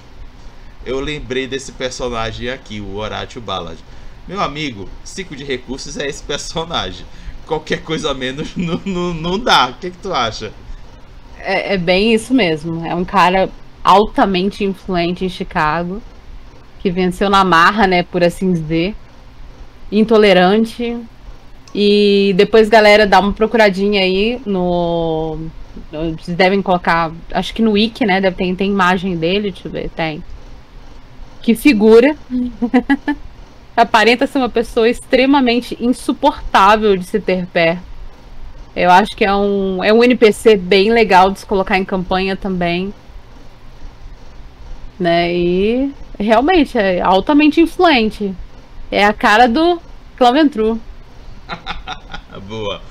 eu 0.85 1.01
lembrei 1.01 1.45
desse 1.45 1.73
personagem 1.73 2.49
aqui, 2.49 2.79
o 2.79 2.95
Horatio 2.95 3.41
Ballard. 3.41 3.83
Meu 4.25 4.39
amigo, 4.39 4.87
5 5.03 5.35
de 5.35 5.43
recursos 5.43 5.97
é 5.97 6.07
esse 6.07 6.23
personagem. 6.23 7.05
Qualquer 7.45 7.81
coisa 7.83 8.13
menos 8.13 8.55
não, 8.55 8.79
não, 8.85 9.13
não 9.13 9.37
dá. 9.37 9.67
O 9.67 9.73
que, 9.73 9.91
que 9.91 9.97
tu 9.97 10.13
acha? 10.13 10.53
É, 11.39 11.73
é 11.73 11.77
bem 11.77 12.13
isso 12.13 12.33
mesmo. 12.33 12.85
É 12.85 12.95
um 12.95 13.03
cara 13.03 13.49
altamente 13.83 14.63
influente 14.63 15.25
em 15.25 15.29
Chicago, 15.29 16.01
que 16.79 16.89
venceu 16.89 17.29
na 17.29 17.43
marra, 17.43 17.85
né, 17.85 18.01
por 18.03 18.23
assim 18.23 18.53
dizer. 18.53 18.95
Intolerante, 19.91 20.97
e 21.73 22.33
depois, 22.37 22.69
galera, 22.69 23.07
dá 23.07 23.19
uma 23.19 23.33
procuradinha 23.33 24.01
aí 24.01 24.39
no. 24.45 25.39
Vocês 25.91 26.37
devem 26.37 26.61
colocar. 26.61 27.11
Acho 27.31 27.53
que 27.53 27.61
no 27.61 27.71
Wiki, 27.71 28.05
né? 28.05 28.21
Deve 28.21 28.35
ter, 28.35 28.55
tem 28.55 28.69
imagem 28.69 29.17
dele, 29.17 29.51
deixa 29.51 29.67
eu 29.67 29.71
ver. 29.71 29.89
Tem. 29.89 30.23
Que 31.41 31.55
figura. 31.55 32.15
Aparenta 33.75 34.27
ser 34.27 34.37
uma 34.37 34.49
pessoa 34.49 34.87
extremamente 34.87 35.75
insuportável 35.79 36.95
de 36.95 37.05
se 37.05 37.19
ter 37.19 37.47
perto. 37.47 37.81
Eu 38.75 38.91
acho 38.91 39.15
que 39.15 39.25
é 39.25 39.33
um, 39.33 39.83
é 39.83 39.91
um 39.91 40.03
NPC 40.03 40.55
bem 40.55 40.91
legal 40.91 41.31
de 41.31 41.39
se 41.39 41.45
colocar 41.45 41.77
em 41.77 41.85
campanha 41.85 42.35
também. 42.35 42.93
Né? 44.99 45.33
E 45.33 45.91
realmente 46.19 46.77
é 46.77 47.01
altamente 47.01 47.59
influente. 47.59 48.33
É 48.91 49.03
a 49.03 49.13
cara 49.13 49.47
do 49.47 49.81
Claventru. 50.15 50.79
Boa. 52.47 52.81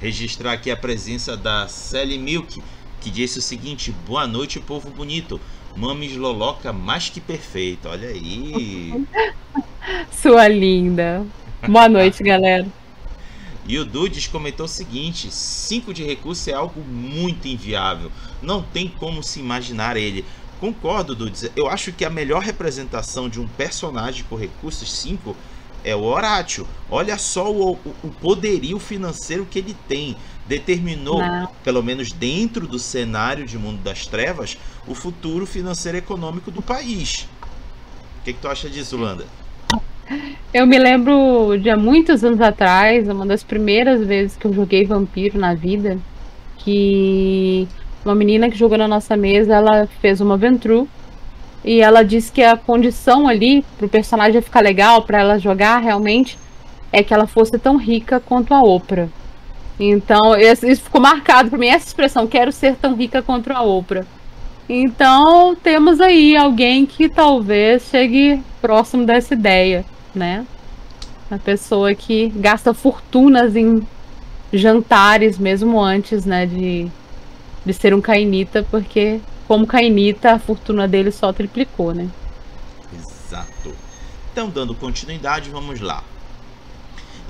Registrar 0.00 0.52
aqui 0.52 0.70
a 0.70 0.76
presença 0.76 1.36
da 1.36 1.68
Sally 1.68 2.18
Milk, 2.18 2.62
que 3.00 3.10
disse 3.10 3.38
o 3.38 3.42
seguinte: 3.42 3.94
Boa 4.06 4.26
noite, 4.26 4.60
povo 4.60 4.90
bonito. 4.90 5.40
Mames 5.76 6.16
Loloca 6.16 6.72
mais 6.72 7.08
que 7.08 7.20
perfeita. 7.20 7.88
Olha 7.88 8.08
aí. 8.08 9.06
Sua 10.12 10.48
linda. 10.48 11.24
Boa 11.66 11.88
noite, 11.88 12.22
galera. 12.24 12.66
E 13.66 13.78
o 13.78 13.84
Dudes 13.84 14.26
comentou 14.26 14.66
o 14.66 14.68
seguinte: 14.68 15.30
5 15.30 15.94
de 15.94 16.02
recurso 16.02 16.50
é 16.50 16.52
algo 16.52 16.80
muito 16.80 17.46
inviável. 17.46 18.10
Não 18.40 18.62
tem 18.62 18.88
como 18.88 19.22
se 19.22 19.40
imaginar 19.40 19.96
ele. 19.96 20.24
Concordo, 20.60 21.14
Dudes. 21.14 21.50
Eu 21.56 21.68
acho 21.68 21.92
que 21.92 22.04
a 22.04 22.10
melhor 22.10 22.42
representação 22.42 23.28
de 23.28 23.40
um 23.40 23.48
personagem 23.48 24.24
com 24.28 24.36
recursos 24.36 24.92
5 24.92 25.36
é 25.84 25.94
o 25.94 26.02
Horácio. 26.02 26.66
Olha 26.90 27.18
só 27.18 27.50
o, 27.50 27.72
o 27.72 28.08
poderio 28.20 28.78
financeiro 28.78 29.46
que 29.48 29.58
ele 29.58 29.76
tem. 29.88 30.16
Determinou, 30.46 31.20
Não. 31.20 31.48
pelo 31.62 31.82
menos 31.82 32.12
dentro 32.12 32.66
do 32.66 32.78
cenário 32.78 33.46
de 33.46 33.56
mundo 33.56 33.82
das 33.82 34.06
trevas, 34.06 34.58
o 34.86 34.94
futuro 34.94 35.46
financeiro 35.46 35.98
e 35.98 36.00
econômico 36.00 36.50
do 36.50 36.60
país. 36.60 37.28
O 38.20 38.24
que, 38.24 38.32
que 38.32 38.40
tu 38.40 38.48
acha 38.48 38.68
disso, 38.68 38.96
Landa? 38.96 39.24
Eu 40.52 40.66
me 40.66 40.78
lembro 40.78 41.56
de 41.58 41.70
há 41.70 41.76
muitos 41.76 42.22
anos 42.24 42.40
atrás, 42.40 43.08
uma 43.08 43.24
das 43.24 43.42
primeiras 43.42 44.04
vezes 44.04 44.36
que 44.36 44.46
eu 44.46 44.52
joguei 44.52 44.84
vampiro 44.84 45.38
na 45.38 45.54
vida, 45.54 45.98
que 46.58 47.66
uma 48.04 48.14
menina 48.14 48.50
que 48.50 48.58
jogou 48.58 48.76
na 48.76 48.88
nossa 48.88 49.16
mesa, 49.16 49.54
ela 49.54 49.88
fez 50.00 50.20
uma 50.20 50.36
Ventru 50.36 50.88
e 51.64 51.80
ela 51.80 52.02
disse 52.02 52.30
que 52.30 52.42
a 52.42 52.56
condição 52.56 53.28
ali 53.28 53.64
pro 53.78 53.88
personagem 53.88 54.40
ficar 54.40 54.60
legal, 54.60 55.02
para 55.02 55.20
ela 55.20 55.38
jogar 55.38 55.78
realmente, 55.78 56.38
é 56.92 57.02
que 57.02 57.14
ela 57.14 57.26
fosse 57.26 57.58
tão 57.58 57.76
rica 57.76 58.20
quanto 58.20 58.52
a 58.52 58.62
Oprah. 58.62 59.08
Então, 59.78 60.36
isso 60.36 60.82
ficou 60.82 61.00
marcado 61.00 61.50
para 61.50 61.58
mim, 61.58 61.68
essa 61.68 61.86
expressão, 61.86 62.26
quero 62.26 62.52
ser 62.52 62.76
tão 62.76 62.94
rica 62.94 63.22
quanto 63.22 63.52
a 63.52 63.62
Oprah. 63.62 64.04
Então, 64.68 65.54
temos 65.54 66.00
aí 66.00 66.36
alguém 66.36 66.86
que 66.86 67.08
talvez 67.08 67.82
chegue 67.90 68.42
próximo 68.60 69.04
dessa 69.04 69.34
ideia, 69.34 69.84
né? 70.14 70.46
Uma 71.30 71.38
pessoa 71.38 71.94
que 71.94 72.28
gasta 72.36 72.74
fortunas 72.74 73.56
em 73.56 73.82
jantares 74.52 75.38
mesmo 75.38 75.80
antes, 75.80 76.26
né, 76.26 76.44
de 76.44 76.90
de 77.64 77.72
ser 77.72 77.94
um 77.94 78.00
Cainita, 78.00 78.66
porque 78.70 79.20
como 79.46 79.66
Cainita 79.66 80.32
a 80.32 80.38
fortuna 80.38 80.86
dele 80.88 81.10
só 81.10 81.32
triplicou, 81.32 81.94
né? 81.94 82.08
Exato. 82.92 83.74
Então, 84.32 84.48
dando 84.48 84.74
continuidade, 84.74 85.50
vamos 85.50 85.80
lá. 85.80 86.02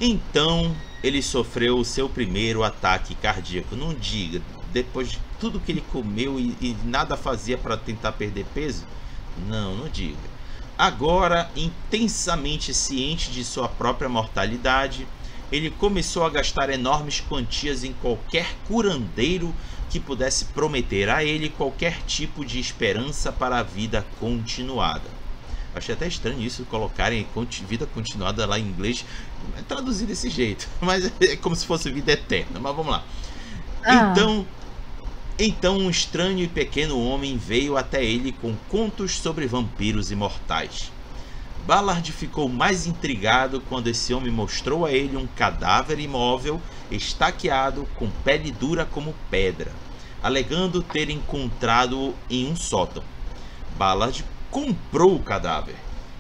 Então, 0.00 0.74
ele 1.02 1.22
sofreu 1.22 1.78
o 1.78 1.84
seu 1.84 2.08
primeiro 2.08 2.62
ataque 2.62 3.14
cardíaco. 3.14 3.76
Não 3.76 3.94
diga, 3.94 4.40
depois 4.72 5.10
de 5.10 5.18
tudo 5.40 5.60
que 5.60 5.72
ele 5.72 5.84
comeu 5.92 6.38
e, 6.38 6.56
e 6.60 6.76
nada 6.84 7.16
fazia 7.16 7.58
para 7.58 7.76
tentar 7.76 8.12
perder 8.12 8.46
peso? 8.54 8.84
Não, 9.48 9.76
não 9.76 9.88
diga. 9.88 10.32
Agora, 10.78 11.50
intensamente 11.54 12.72
ciente 12.72 13.30
de 13.30 13.44
sua 13.44 13.68
própria 13.68 14.08
mortalidade, 14.08 15.06
ele 15.50 15.70
começou 15.70 16.24
a 16.24 16.30
gastar 16.30 16.70
enormes 16.70 17.20
quantias 17.20 17.84
em 17.84 17.92
qualquer 17.92 18.56
curandeiro 18.66 19.54
que 19.92 20.00
pudesse 20.00 20.46
prometer 20.46 21.10
a 21.10 21.22
ele 21.22 21.50
qualquer 21.50 21.98
tipo 22.06 22.46
de 22.46 22.58
esperança 22.58 23.30
para 23.30 23.58
a 23.58 23.62
vida 23.62 24.06
continuada. 24.18 25.04
Achei 25.74 25.94
até 25.94 26.06
estranho 26.06 26.40
isso, 26.40 26.64
colocarem 26.64 27.26
vida 27.68 27.86
continuada 27.86 28.46
lá 28.46 28.58
em 28.58 28.62
inglês, 28.64 29.04
é 29.54 29.60
traduzir 29.60 30.06
desse 30.06 30.30
jeito, 30.30 30.66
mas 30.80 31.12
é 31.20 31.36
como 31.36 31.54
se 31.54 31.66
fosse 31.66 31.90
vida 31.90 32.12
eterna. 32.12 32.58
Mas 32.58 32.74
vamos 32.74 32.90
lá. 32.90 33.04
Ah. 33.84 34.12
Então, 34.12 34.46
então 35.38 35.76
um 35.76 35.90
estranho 35.90 36.42
e 36.42 36.48
pequeno 36.48 36.98
homem 36.98 37.36
veio 37.36 37.76
até 37.76 38.02
ele 38.02 38.32
com 38.32 38.56
contos 38.70 39.18
sobre 39.18 39.46
vampiros 39.46 40.10
imortais. 40.10 40.90
Ballard 41.66 42.10
ficou 42.12 42.48
mais 42.48 42.86
intrigado 42.86 43.60
quando 43.68 43.88
esse 43.88 44.14
homem 44.14 44.32
mostrou 44.32 44.86
a 44.86 44.90
ele 44.90 45.18
um 45.18 45.26
cadáver 45.26 46.00
imóvel, 46.00 46.62
estaqueado, 46.90 47.86
com 47.94 48.10
pele 48.24 48.50
dura 48.50 48.84
como 48.84 49.14
pedra, 49.30 49.70
alegando 50.22 50.82
ter 50.82 51.10
encontrado-o 51.10 52.14
em 52.30 52.50
um 52.50 52.56
sótão. 52.56 53.02
Ballard 53.76 54.24
comprou 54.50 55.16
o 55.16 55.22
cadáver, 55.22 55.74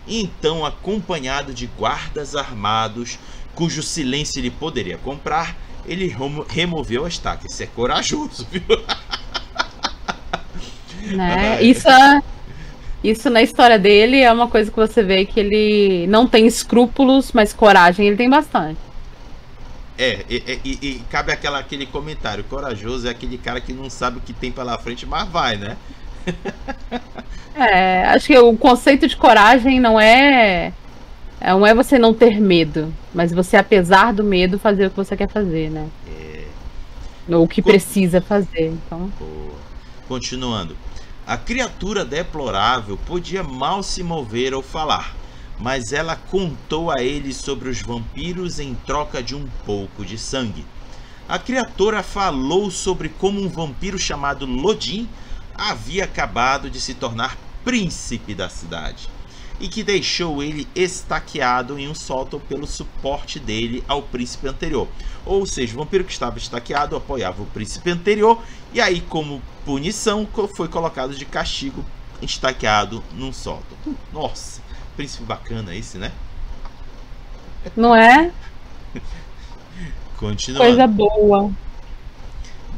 então, 0.06 0.64
acompanhado 0.64 1.54
de 1.54 1.66
guardas 1.66 2.34
armados, 2.34 3.18
cujo 3.54 3.82
silêncio 3.82 4.40
ele 4.40 4.50
poderia 4.50 4.98
comprar, 4.98 5.56
ele 5.86 6.14
removeu 6.48 7.04
a 7.04 7.08
estaca. 7.08 7.46
Isso 7.46 7.62
é 7.62 7.66
corajoso, 7.66 8.46
viu? 8.50 8.62
Né? 11.04 11.60
Isso 11.60 11.88
é 11.90 12.22
isso 13.02 13.28
na 13.28 13.42
história 13.42 13.78
dele 13.78 14.20
é 14.20 14.32
uma 14.32 14.46
coisa 14.46 14.70
que 14.70 14.76
você 14.76 15.02
vê 15.02 15.24
que 15.24 15.40
ele 15.40 16.06
não 16.06 16.26
tem 16.26 16.46
escrúpulos, 16.46 17.32
mas 17.32 17.52
coragem 17.52 18.06
ele 18.06 18.16
tem 18.16 18.30
bastante. 18.30 18.78
É, 19.98 20.24
e, 20.28 20.60
e, 20.64 20.78
e, 20.82 21.02
cabe 21.10 21.32
aquela, 21.32 21.58
aquele 21.58 21.86
comentário: 21.86 22.44
corajoso 22.44 23.06
é 23.06 23.10
aquele 23.10 23.36
cara 23.36 23.60
que 23.60 23.72
não 23.72 23.90
sabe 23.90 24.18
o 24.18 24.20
que 24.20 24.32
tem 24.32 24.50
pela 24.50 24.78
frente, 24.78 25.04
mas 25.06 25.28
vai, 25.28 25.56
né? 25.56 25.76
é, 27.54 28.04
acho 28.06 28.26
que 28.26 28.38
o 28.38 28.56
conceito 28.56 29.06
de 29.06 29.16
coragem 29.16 29.80
não 29.80 30.00
é. 30.00 30.72
Não 31.40 31.66
é 31.66 31.74
você 31.74 31.98
não 31.98 32.14
ter 32.14 32.40
medo, 32.40 32.94
mas 33.12 33.32
você, 33.32 33.56
apesar 33.56 34.12
do 34.12 34.22
medo, 34.22 34.60
fazer 34.60 34.86
o 34.86 34.90
que 34.90 34.96
você 34.96 35.16
quer 35.16 35.28
fazer, 35.28 35.70
né? 35.70 35.88
É. 36.08 36.44
Ou 37.34 37.44
o 37.44 37.48
que 37.48 37.60
Con... 37.60 37.70
precisa 37.70 38.20
fazer. 38.20 38.68
Então... 38.68 39.10
Continuando. 40.06 40.76
A 41.26 41.36
criatura 41.36 42.04
deplorável 42.04 42.96
podia 42.96 43.42
mal 43.42 43.82
se 43.82 44.02
mover 44.02 44.54
ou 44.54 44.62
falar, 44.62 45.14
mas 45.58 45.92
ela 45.92 46.16
contou 46.16 46.90
a 46.90 47.02
ele 47.02 47.32
sobre 47.32 47.68
os 47.68 47.80
vampiros 47.80 48.58
em 48.58 48.74
troca 48.74 49.22
de 49.22 49.34
um 49.34 49.46
pouco 49.64 50.04
de 50.04 50.18
sangue. 50.18 50.64
A 51.28 51.38
criatura 51.38 52.02
falou 52.02 52.70
sobre 52.70 53.08
como 53.08 53.40
um 53.40 53.48
vampiro 53.48 53.98
chamado 53.98 54.44
Lodin 54.44 55.08
havia 55.54 56.04
acabado 56.04 56.68
de 56.68 56.80
se 56.80 56.94
tornar 56.94 57.36
príncipe 57.64 58.34
da 58.34 58.48
cidade 58.48 59.08
e 59.60 59.68
que 59.68 59.84
deixou 59.84 60.42
ele 60.42 60.66
estaqueado 60.74 61.78
em 61.78 61.88
um 61.88 61.94
sótão 61.94 62.40
pelo 62.40 62.66
suporte 62.66 63.38
dele 63.38 63.84
ao 63.86 64.02
príncipe 64.02 64.48
anterior. 64.48 64.88
Ou 65.24 65.46
seja, 65.46 65.74
o 65.74 65.78
vampiro 65.78 66.04
que 66.04 66.12
estava 66.12 66.38
estaqueado 66.38 66.96
apoiava 66.96 67.42
o 67.42 67.46
príncipe 67.46 67.90
anterior 67.90 68.42
e 68.74 68.80
aí, 68.80 69.00
como 69.02 69.40
punição, 69.64 70.26
foi 70.56 70.66
colocado 70.66 71.14
de 71.14 71.24
castigo 71.24 71.84
estaqueado 72.20 73.02
num 73.14 73.32
sótão. 73.32 73.76
Nossa, 74.12 74.61
príncipe 74.96 75.24
bacana 75.24 75.74
esse, 75.74 75.98
né? 75.98 76.12
Não 77.76 77.94
é? 77.94 78.32
Continuando. 80.18 80.64
Coisa 80.64 80.86
boa. 80.86 81.50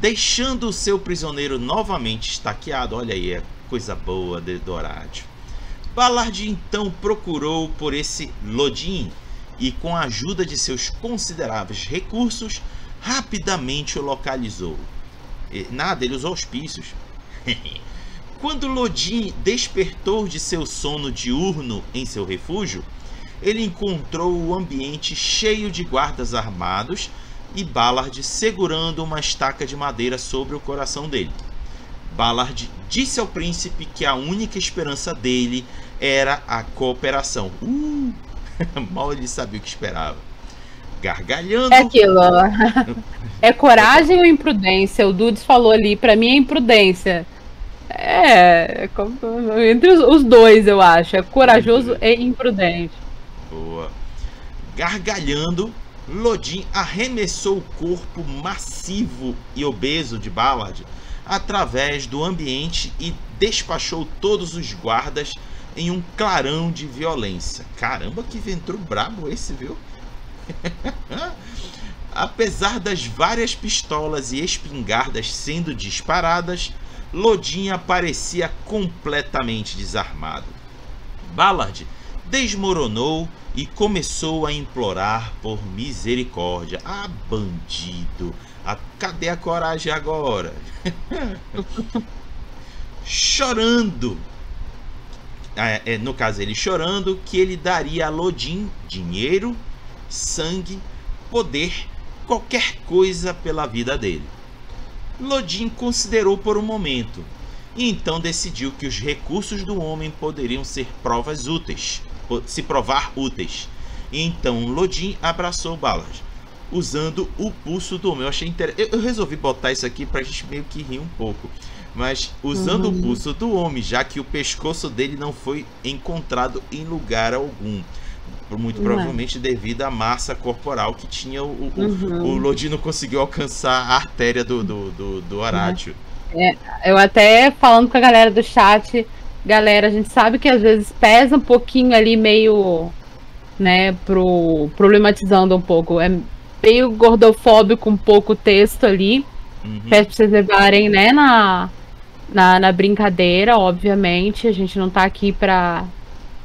Deixando 0.00 0.68
o 0.68 0.72
seu 0.72 0.98
prisioneiro 0.98 1.58
novamente 1.58 2.30
estaqueado, 2.30 2.96
olha 2.96 3.14
aí, 3.14 3.32
é 3.32 3.42
coisa 3.68 3.94
boa 3.94 4.40
de 4.40 4.58
Dorádio. 4.58 5.24
Ballard 5.94 6.48
então 6.48 6.90
procurou 6.90 7.68
por 7.70 7.94
esse 7.94 8.30
Lodin 8.44 9.10
e, 9.58 9.70
com 9.70 9.96
a 9.96 10.00
ajuda 10.00 10.44
de 10.44 10.58
seus 10.58 10.90
consideráveis 10.90 11.86
recursos, 11.86 12.60
rapidamente 13.00 13.98
o 13.98 14.02
localizou. 14.02 14.76
Nada, 15.70 16.04
ele 16.04 16.16
usou 16.16 16.30
auspícios. 16.30 16.86
Quando 18.44 18.68
Lodin 18.68 19.32
despertou 19.42 20.28
de 20.28 20.38
seu 20.38 20.66
sono 20.66 21.10
diurno 21.10 21.82
em 21.94 22.04
seu 22.04 22.26
refúgio, 22.26 22.84
ele 23.40 23.64
encontrou 23.64 24.36
o 24.38 24.54
ambiente 24.54 25.16
cheio 25.16 25.70
de 25.70 25.82
guardas 25.82 26.34
armados 26.34 27.10
e 27.56 27.64
Ballard 27.64 28.22
segurando 28.22 29.02
uma 29.02 29.18
estaca 29.18 29.64
de 29.64 29.74
madeira 29.74 30.18
sobre 30.18 30.54
o 30.54 30.60
coração 30.60 31.08
dele. 31.08 31.30
Ballard 32.14 32.68
disse 32.86 33.18
ao 33.18 33.26
príncipe 33.26 33.86
que 33.86 34.04
a 34.04 34.14
única 34.14 34.58
esperança 34.58 35.14
dele 35.14 35.64
era 35.98 36.42
a 36.46 36.62
cooperação. 36.62 37.50
Uh, 37.62 38.12
mal 38.92 39.10
ele 39.10 39.26
sabia 39.26 39.58
o 39.58 39.62
que 39.62 39.68
esperava. 39.68 40.18
Gargalhando. 41.00 41.72
É 41.72 41.78
aquilo. 41.78 42.20
é 43.40 43.54
coragem 43.54 44.18
ou 44.18 44.26
imprudência? 44.26 45.08
O 45.08 45.14
Dudes 45.14 45.42
falou 45.42 45.72
ali, 45.72 45.96
para 45.96 46.14
mim 46.14 46.28
é 46.28 46.36
imprudência. 46.36 47.26
É, 47.96 48.84
é 48.84 49.70
entre 49.70 49.92
os, 49.92 50.24
dois, 50.24 50.66
eu 50.66 50.80
acho. 50.80 51.16
É 51.16 51.22
corajoso 51.22 51.96
e 52.00 52.14
imprudente. 52.14 52.94
Boa. 53.50 53.90
Gargalhando, 54.76 55.72
Lodin 56.08 56.66
arremessou 56.72 57.58
o 57.58 57.62
corpo 57.78 58.24
massivo 58.24 59.36
e 59.54 59.64
obeso 59.64 60.18
de 60.18 60.28
Ballard 60.28 60.84
através 61.24 62.06
do 62.06 62.22
ambiente 62.22 62.92
e 63.00 63.14
despachou 63.38 64.06
todos 64.20 64.54
os 64.54 64.74
guardas 64.74 65.32
em 65.76 65.90
um 65.90 66.02
clarão 66.16 66.70
de 66.70 66.86
violência. 66.86 67.64
Caramba, 67.76 68.22
que 68.22 68.38
ventrou 68.38 68.78
brabo 68.78 69.28
esse, 69.28 69.52
viu? 69.52 69.76
Apesar 72.12 72.78
das 72.78 73.04
várias 73.04 73.54
pistolas 73.54 74.32
e 74.32 74.44
espingardas 74.44 75.34
sendo 75.34 75.74
disparadas, 75.74 76.72
Lodinha 77.14 77.78
parecia 77.78 78.52
completamente 78.64 79.76
desarmado. 79.76 80.46
Ballard 81.34 81.86
desmoronou 82.26 83.28
e 83.54 83.66
começou 83.66 84.44
a 84.44 84.52
implorar 84.52 85.32
por 85.40 85.64
misericórdia. 85.64 86.80
Ah, 86.84 87.08
bandido! 87.30 88.34
A, 88.66 88.76
cadê 88.98 89.28
a 89.28 89.36
coragem 89.36 89.92
agora? 89.92 90.52
Chorando 93.06 94.18
é, 95.56 95.80
é, 95.86 95.98
no 95.98 96.12
caso 96.12 96.42
ele 96.42 96.54
chorando, 96.54 97.18
que 97.24 97.38
ele 97.38 97.56
daria 97.56 98.06
a 98.06 98.10
Lodin 98.10 98.68
dinheiro, 98.88 99.56
sangue, 100.08 100.80
poder, 101.30 101.86
qualquer 102.26 102.76
coisa 102.86 103.32
pela 103.32 103.66
vida 103.66 103.96
dele. 103.96 104.33
Lodin 105.20 105.68
considerou 105.68 106.36
por 106.36 106.56
um 106.56 106.62
momento 106.62 107.24
e 107.76 107.88
então 107.88 108.20
decidiu 108.20 108.72
que 108.72 108.86
os 108.86 108.98
recursos 108.98 109.64
do 109.64 109.80
homem 109.80 110.10
poderiam 110.10 110.64
ser 110.64 110.86
provas 111.02 111.46
úteis, 111.46 112.02
se 112.46 112.62
provar 112.62 113.12
úteis. 113.16 113.68
E 114.12 114.22
então 114.22 114.66
Lodin 114.66 115.16
abraçou 115.20 115.76
Ballard, 115.76 116.22
usando 116.70 117.28
o 117.36 117.50
pulso 117.50 117.98
do 117.98 118.10
homem. 118.10 118.22
Eu 118.22 118.28
achei 118.28 118.46
interessante. 118.46 118.90
Eu 118.92 119.00
resolvi 119.00 119.34
botar 119.34 119.72
isso 119.72 119.84
aqui 119.84 120.06
para 120.06 120.20
a 120.20 120.24
gente 120.24 120.46
meio 120.46 120.64
que 120.64 120.82
rir 120.82 121.00
um 121.00 121.08
pouco 121.18 121.50
mas 121.94 122.32
usando 122.42 122.86
uhum. 122.86 122.98
o 122.98 123.02
pulso 123.02 123.32
do 123.32 123.52
homem, 123.52 123.82
já 123.82 124.02
que 124.02 124.18
o 124.18 124.24
pescoço 124.24 124.90
dele 124.90 125.16
não 125.16 125.32
foi 125.32 125.64
encontrado 125.84 126.62
em 126.72 126.84
lugar 126.84 127.32
algum. 127.32 127.82
Muito 128.50 128.78
uhum. 128.78 128.84
provavelmente 128.84 129.38
devido 129.38 129.82
à 129.82 129.90
massa 129.90 130.34
corporal 130.34 130.94
que 130.94 131.06
tinha 131.06 131.42
o, 131.42 131.72
o, 131.76 131.80
uhum. 131.80 132.22
o 132.22 132.36
Lodino 132.36 132.78
conseguiu 132.78 133.20
alcançar 133.20 133.90
a 133.90 133.96
artéria 133.96 134.44
do, 134.44 134.62
do, 134.62 134.90
do, 134.90 135.20
do 135.22 135.38
Horácio. 135.40 135.94
É, 136.34 136.56
eu 136.84 136.96
até 136.96 137.50
falando 137.50 137.88
com 137.88 137.96
a 137.96 138.00
galera 138.00 138.30
do 138.30 138.42
chat, 138.42 139.06
galera, 139.44 139.88
a 139.88 139.90
gente 139.90 140.12
sabe 140.12 140.38
que 140.38 140.48
às 140.48 140.62
vezes 140.62 140.92
pesa 141.00 141.36
um 141.36 141.40
pouquinho 141.40 141.94
ali, 141.94 142.16
meio, 142.16 142.90
né, 143.58 143.92
pro, 144.04 144.70
problematizando 144.76 145.56
um 145.56 145.60
pouco. 145.60 146.00
É 146.00 146.10
meio 146.62 146.90
gordofóbico 146.92 147.90
um 147.90 147.96
pouco 147.96 148.32
o 148.32 148.36
texto 148.36 148.84
ali 148.84 149.24
Uhum. 149.64 149.80
Peço 149.88 150.06
pra 150.06 150.16
vocês 150.16 150.30
levarem, 150.30 150.88
né, 150.88 151.10
na, 151.10 151.70
na, 152.32 152.60
na, 152.60 152.72
brincadeira, 152.72 153.56
obviamente. 153.56 154.46
A 154.46 154.52
gente 154.52 154.78
não 154.78 154.90
tá 154.90 155.04
aqui 155.04 155.32
pra, 155.32 155.84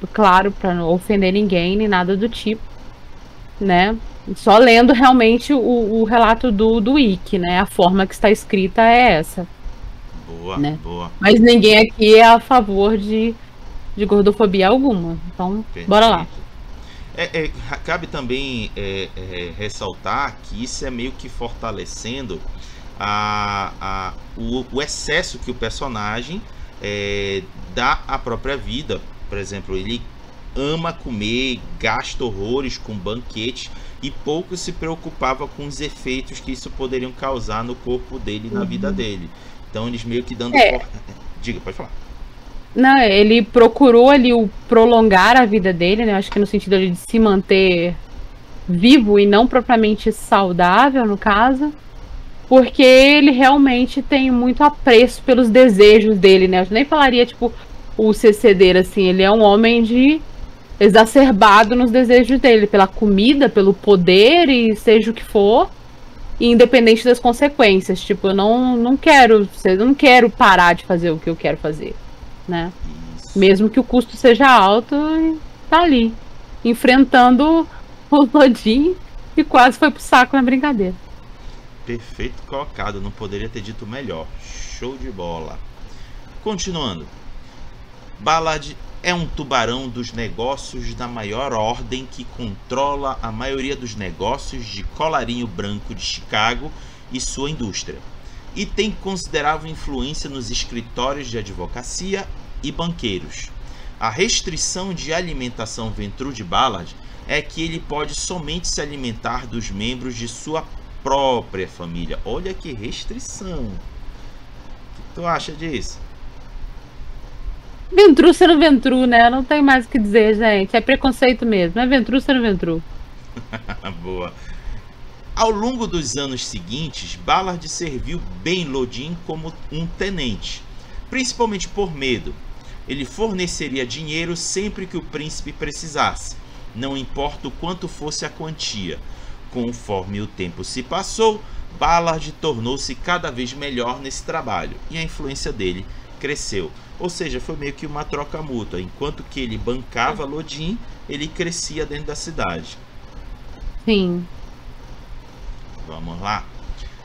claro, 0.07 0.51
pra 0.51 0.73
não 0.73 0.89
ofender 0.89 1.33
ninguém, 1.33 1.75
nem 1.75 1.87
nada 1.87 2.15
do 2.15 2.29
tipo, 2.29 2.61
né? 3.59 3.95
Só 4.35 4.57
lendo 4.57 4.93
realmente 4.93 5.53
o, 5.53 6.01
o 6.01 6.03
relato 6.03 6.51
do, 6.51 6.79
do 6.79 6.93
Wiki, 6.93 7.37
né? 7.39 7.59
A 7.59 7.65
forma 7.65 8.05
que 8.05 8.13
está 8.13 8.29
escrita 8.29 8.81
é 8.81 9.13
essa. 9.13 9.47
Boa, 10.27 10.57
né? 10.57 10.77
boa. 10.83 11.11
Mas 11.19 11.39
ninguém 11.39 11.79
aqui 11.79 12.15
é 12.15 12.25
a 12.25 12.39
favor 12.39 12.97
de, 12.97 13.33
de 13.95 14.05
gordofobia 14.05 14.69
alguma. 14.69 15.17
Então, 15.33 15.63
Perfeito. 15.73 15.89
bora 15.89 16.07
lá. 16.07 16.27
É, 17.17 17.45
é, 17.45 17.51
cabe 17.83 18.07
também 18.07 18.71
é, 18.77 19.09
é, 19.17 19.51
ressaltar 19.57 20.37
que 20.43 20.63
isso 20.63 20.85
é 20.85 20.89
meio 20.89 21.11
que 21.11 21.27
fortalecendo 21.27 22.39
a, 22.99 23.73
a, 23.81 24.13
o, 24.37 24.65
o 24.71 24.81
excesso 24.81 25.39
que 25.39 25.51
o 25.51 25.53
personagem 25.53 26.41
é, 26.81 27.41
dá 27.73 27.99
à 28.07 28.17
própria 28.17 28.55
vida. 28.55 29.01
Por 29.29 29.37
exemplo, 29.37 29.77
ele 29.77 30.01
ama 30.55 30.91
comer, 30.91 31.59
gasta 31.79 32.23
horrores 32.23 32.77
com 32.77 32.93
banquete 32.93 33.69
e 34.01 34.09
pouco 34.09 34.57
se 34.57 34.71
preocupava 34.71 35.47
com 35.47 35.67
os 35.67 35.79
efeitos 35.79 36.39
que 36.39 36.51
isso 36.51 36.69
poderiam 36.71 37.11
causar 37.11 37.63
no 37.63 37.75
corpo 37.75 38.17
dele 38.17 38.49
e 38.51 38.53
na 38.53 38.61
uhum. 38.61 38.65
vida 38.65 38.91
dele. 38.91 39.29
Então 39.69 39.87
eles 39.87 40.03
meio 40.03 40.23
que 40.23 40.35
dando. 40.35 40.55
É. 40.55 40.81
Diga, 41.41 41.59
pode 41.59 41.77
falar. 41.77 41.91
Não, 42.75 42.99
ele 42.99 43.41
procurou 43.41 44.09
ali 44.09 44.33
o 44.33 44.49
prolongar 44.67 45.35
a 45.35 45.45
vida 45.45 45.73
dele, 45.73 46.05
né? 46.05 46.13
Acho 46.13 46.31
que 46.31 46.39
no 46.39 46.45
sentido 46.45 46.77
de 46.77 46.95
se 46.95 47.19
manter 47.19 47.95
vivo 48.67 49.19
e 49.19 49.25
não 49.25 49.47
propriamente 49.47 50.11
saudável, 50.11 51.05
no 51.05 51.17
caso. 51.17 51.73
Porque 52.47 52.81
ele 52.81 53.31
realmente 53.31 54.01
tem 54.01 54.31
muito 54.31 54.63
apreço 54.63 55.21
pelos 55.23 55.49
desejos 55.49 56.17
dele, 56.17 56.47
né? 56.47 56.61
Eu 56.61 56.67
nem 56.71 56.85
falaria, 56.85 57.25
tipo, 57.25 57.53
o 57.99 58.13
CCD, 58.13 58.77
assim. 58.77 59.07
Ele 59.07 59.21
é 59.21 59.29
um 59.29 59.41
homem 59.41 59.83
de 59.83 60.21
exacerbado 60.79 61.75
nos 61.75 61.91
desejos 61.91 62.39
dele, 62.39 62.65
pela 62.65 62.87
comida, 62.87 63.49
pelo 63.49 63.73
poder 63.73 64.47
e 64.47 64.75
seja 64.77 65.11
o 65.11 65.13
que 65.13 65.23
for, 65.23 65.69
independente 66.39 67.03
das 67.03 67.19
consequências. 67.19 67.99
Tipo, 68.01 68.29
eu 68.29 68.33
não, 68.33 68.77
não 68.77 68.95
quero, 68.95 69.47
eu 69.65 69.77
não 69.85 69.93
quero 69.93 70.29
parar 70.29 70.73
de 70.73 70.85
fazer 70.85 71.11
o 71.11 71.19
que 71.19 71.29
eu 71.29 71.35
quero 71.35 71.57
fazer, 71.57 71.93
né? 72.47 72.71
Mesmo 73.35 73.69
que 73.69 73.79
o 73.79 73.83
custo 73.83 74.15
seja 74.15 74.47
alto, 74.47 74.95
tá 75.69 75.81
ali, 75.81 76.13
enfrentando 76.63 77.67
o 78.09 78.27
Lodin 78.33 78.95
e 79.35 79.43
quase 79.43 79.77
foi 79.77 79.91
pro 79.91 80.01
saco 80.01 80.35
na 80.35 80.41
brincadeira. 80.41 80.95
Perfeito 81.85 82.41
colocado, 82.43 83.01
não 83.01 83.11
poderia 83.11 83.49
ter 83.49 83.61
dito 83.61 83.85
melhor. 83.85 84.25
Show 84.41 84.95
de 84.97 85.11
bola. 85.11 85.59
Continuando. 86.43 87.05
Ballad 88.19 88.75
é 89.01 89.13
um 89.13 89.25
tubarão 89.25 89.87
dos 89.87 90.11
negócios 90.11 90.93
da 90.93 91.07
maior 91.07 91.53
ordem 91.53 92.05
que 92.05 92.25
controla 92.25 93.17
a 93.21 93.31
maioria 93.31 93.77
dos 93.77 93.95
negócios 93.95 94.65
de 94.65 94.83
colarinho 94.83 95.47
branco 95.47 95.95
de 95.95 96.01
Chicago 96.01 96.69
e 97.13 97.21
sua 97.21 97.49
indústria, 97.49 97.97
e 98.53 98.65
tem 98.65 98.91
considerável 98.91 99.71
influência 99.71 100.29
nos 100.29 100.51
escritórios 100.51 101.29
de 101.29 101.37
advocacia 101.37 102.27
e 102.61 102.73
banqueiros. 102.73 103.49
A 103.97 104.09
restrição 104.09 104.93
de 104.93 105.13
alimentação 105.13 105.89
Ventru 105.89 106.33
de 106.33 106.43
Ballard 106.43 106.93
é 107.25 107.41
que 107.41 107.63
ele 107.63 107.79
pode 107.79 108.15
somente 108.15 108.67
se 108.67 108.81
alimentar 108.81 109.47
dos 109.47 109.71
membros 109.71 110.13
de 110.15 110.27
sua 110.27 110.65
própria 111.01 111.69
família. 111.69 112.19
Olha 112.25 112.53
que 112.53 112.73
restrição. 112.73 113.63
O 113.63 113.69
que 114.97 115.03
tu 115.15 115.25
acha 115.25 115.53
disso? 115.53 116.08
Ventru 117.91 118.33
sendo 118.33 118.59
Ventru, 118.59 119.07
né? 119.07 119.29
Não 119.29 119.43
tem 119.43 119.61
mais 119.61 119.85
o 119.85 119.89
que 119.89 119.99
dizer, 119.99 120.35
gente. 120.35 120.75
É 120.75 120.81
preconceito 120.81 121.45
mesmo. 121.45 121.79
É 121.79 121.87
Ventru 121.87 122.21
sendo 122.21 122.41
Ventru. 122.41 122.83
Boa. 124.01 124.33
Ao 125.35 125.49
longo 125.49 125.87
dos 125.87 126.17
anos 126.17 126.45
seguintes, 126.45 127.15
Ballard 127.15 127.67
serviu 127.67 128.21
bem 128.43 128.65
Lodin 128.65 129.17
como 129.25 129.53
um 129.71 129.87
tenente, 129.87 130.61
principalmente 131.09 131.67
por 131.67 131.95
medo. 131.95 132.35
Ele 132.87 133.05
forneceria 133.05 133.85
dinheiro 133.85 134.35
sempre 134.35 134.85
que 134.85 134.97
o 134.97 135.03
príncipe 135.03 135.53
precisasse, 135.53 136.35
não 136.75 136.97
importa 136.97 137.47
o 137.47 137.51
quanto 137.51 137.87
fosse 137.87 138.25
a 138.25 138.29
quantia. 138.29 138.99
Conforme 139.51 140.19
o 140.19 140.27
tempo 140.27 140.63
se 140.63 140.83
passou, 140.83 141.41
Ballard 141.79 142.31
tornou-se 142.33 142.93
cada 142.95 143.31
vez 143.31 143.53
melhor 143.53 143.99
nesse 144.01 144.23
trabalho 144.23 144.75
e 144.91 144.97
a 144.97 145.03
influência 145.03 145.53
dele 145.53 145.85
cresceu. 146.19 146.71
Ou 146.99 147.09
seja, 147.09 147.39
foi 147.39 147.55
meio 147.55 147.73
que 147.73 147.85
uma 147.85 148.03
troca 148.03 148.41
mútua. 148.41 148.81
Enquanto 148.81 149.23
que 149.23 149.39
ele 149.39 149.57
bancava 149.57 150.25
Lodin, 150.25 150.77
ele 151.07 151.27
crescia 151.27 151.85
dentro 151.85 152.07
da 152.07 152.15
cidade. 152.15 152.77
Sim. 153.85 154.25
Vamos 155.87 156.21
lá. 156.21 156.43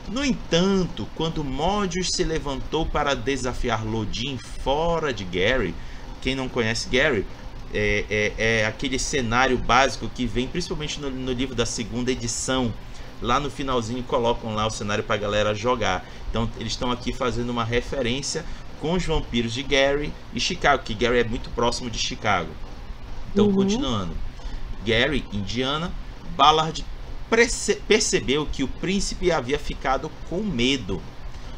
No 0.07 0.23
entanto, 0.23 1.07
quando 1.15 1.43
Modius 1.43 2.09
se 2.11 2.23
levantou 2.23 2.85
para 2.85 3.15
desafiar 3.15 3.83
Lodin 3.83 4.37
fora 4.37 5.11
de 5.11 5.23
Gary, 5.23 5.73
quem 6.21 6.35
não 6.35 6.47
conhece 6.47 6.87
Gary, 6.89 7.25
é, 7.73 8.05
é, 8.09 8.33
é 8.37 8.65
aquele 8.65 8.99
cenário 8.99 9.57
básico 9.57 10.07
que 10.13 10.25
vem 10.27 10.47
principalmente 10.47 10.99
no, 10.99 11.09
no, 11.09 11.31
livro 11.31 11.55
da 11.55 11.65
segunda 11.65 12.11
edição. 12.11 12.71
Lá 13.21 13.39
no 13.39 13.49
finalzinho 13.49 14.03
colocam 14.03 14.53
lá 14.53 14.67
o 14.67 14.69
cenário 14.69 15.03
para 15.03 15.15
a 15.15 15.17
galera 15.17 15.55
jogar. 15.55 16.05
Então 16.29 16.49
eles 16.59 16.73
estão 16.73 16.91
aqui 16.91 17.11
fazendo 17.11 17.49
uma 17.49 17.63
referência 17.63 18.45
com 18.85 18.93
os 18.93 19.03
vampiros 19.03 19.51
de 19.51 19.63
Gary 19.63 20.13
e 20.31 20.39
Chicago, 20.39 20.83
que 20.83 20.93
Gary 20.93 21.17
é 21.17 21.23
muito 21.23 21.49
próximo 21.49 21.89
de 21.89 21.97
Chicago. 21.97 22.51
Então, 23.33 23.47
uhum. 23.47 23.55
continuando. 23.55 24.15
Gary, 24.85 25.25
Indiana, 25.33 25.91
Ballard 26.37 26.85
percebeu 27.87 28.45
que 28.45 28.61
o 28.61 28.67
príncipe 28.67 29.31
havia 29.31 29.57
ficado 29.57 30.11
com 30.29 30.43
medo. 30.43 31.01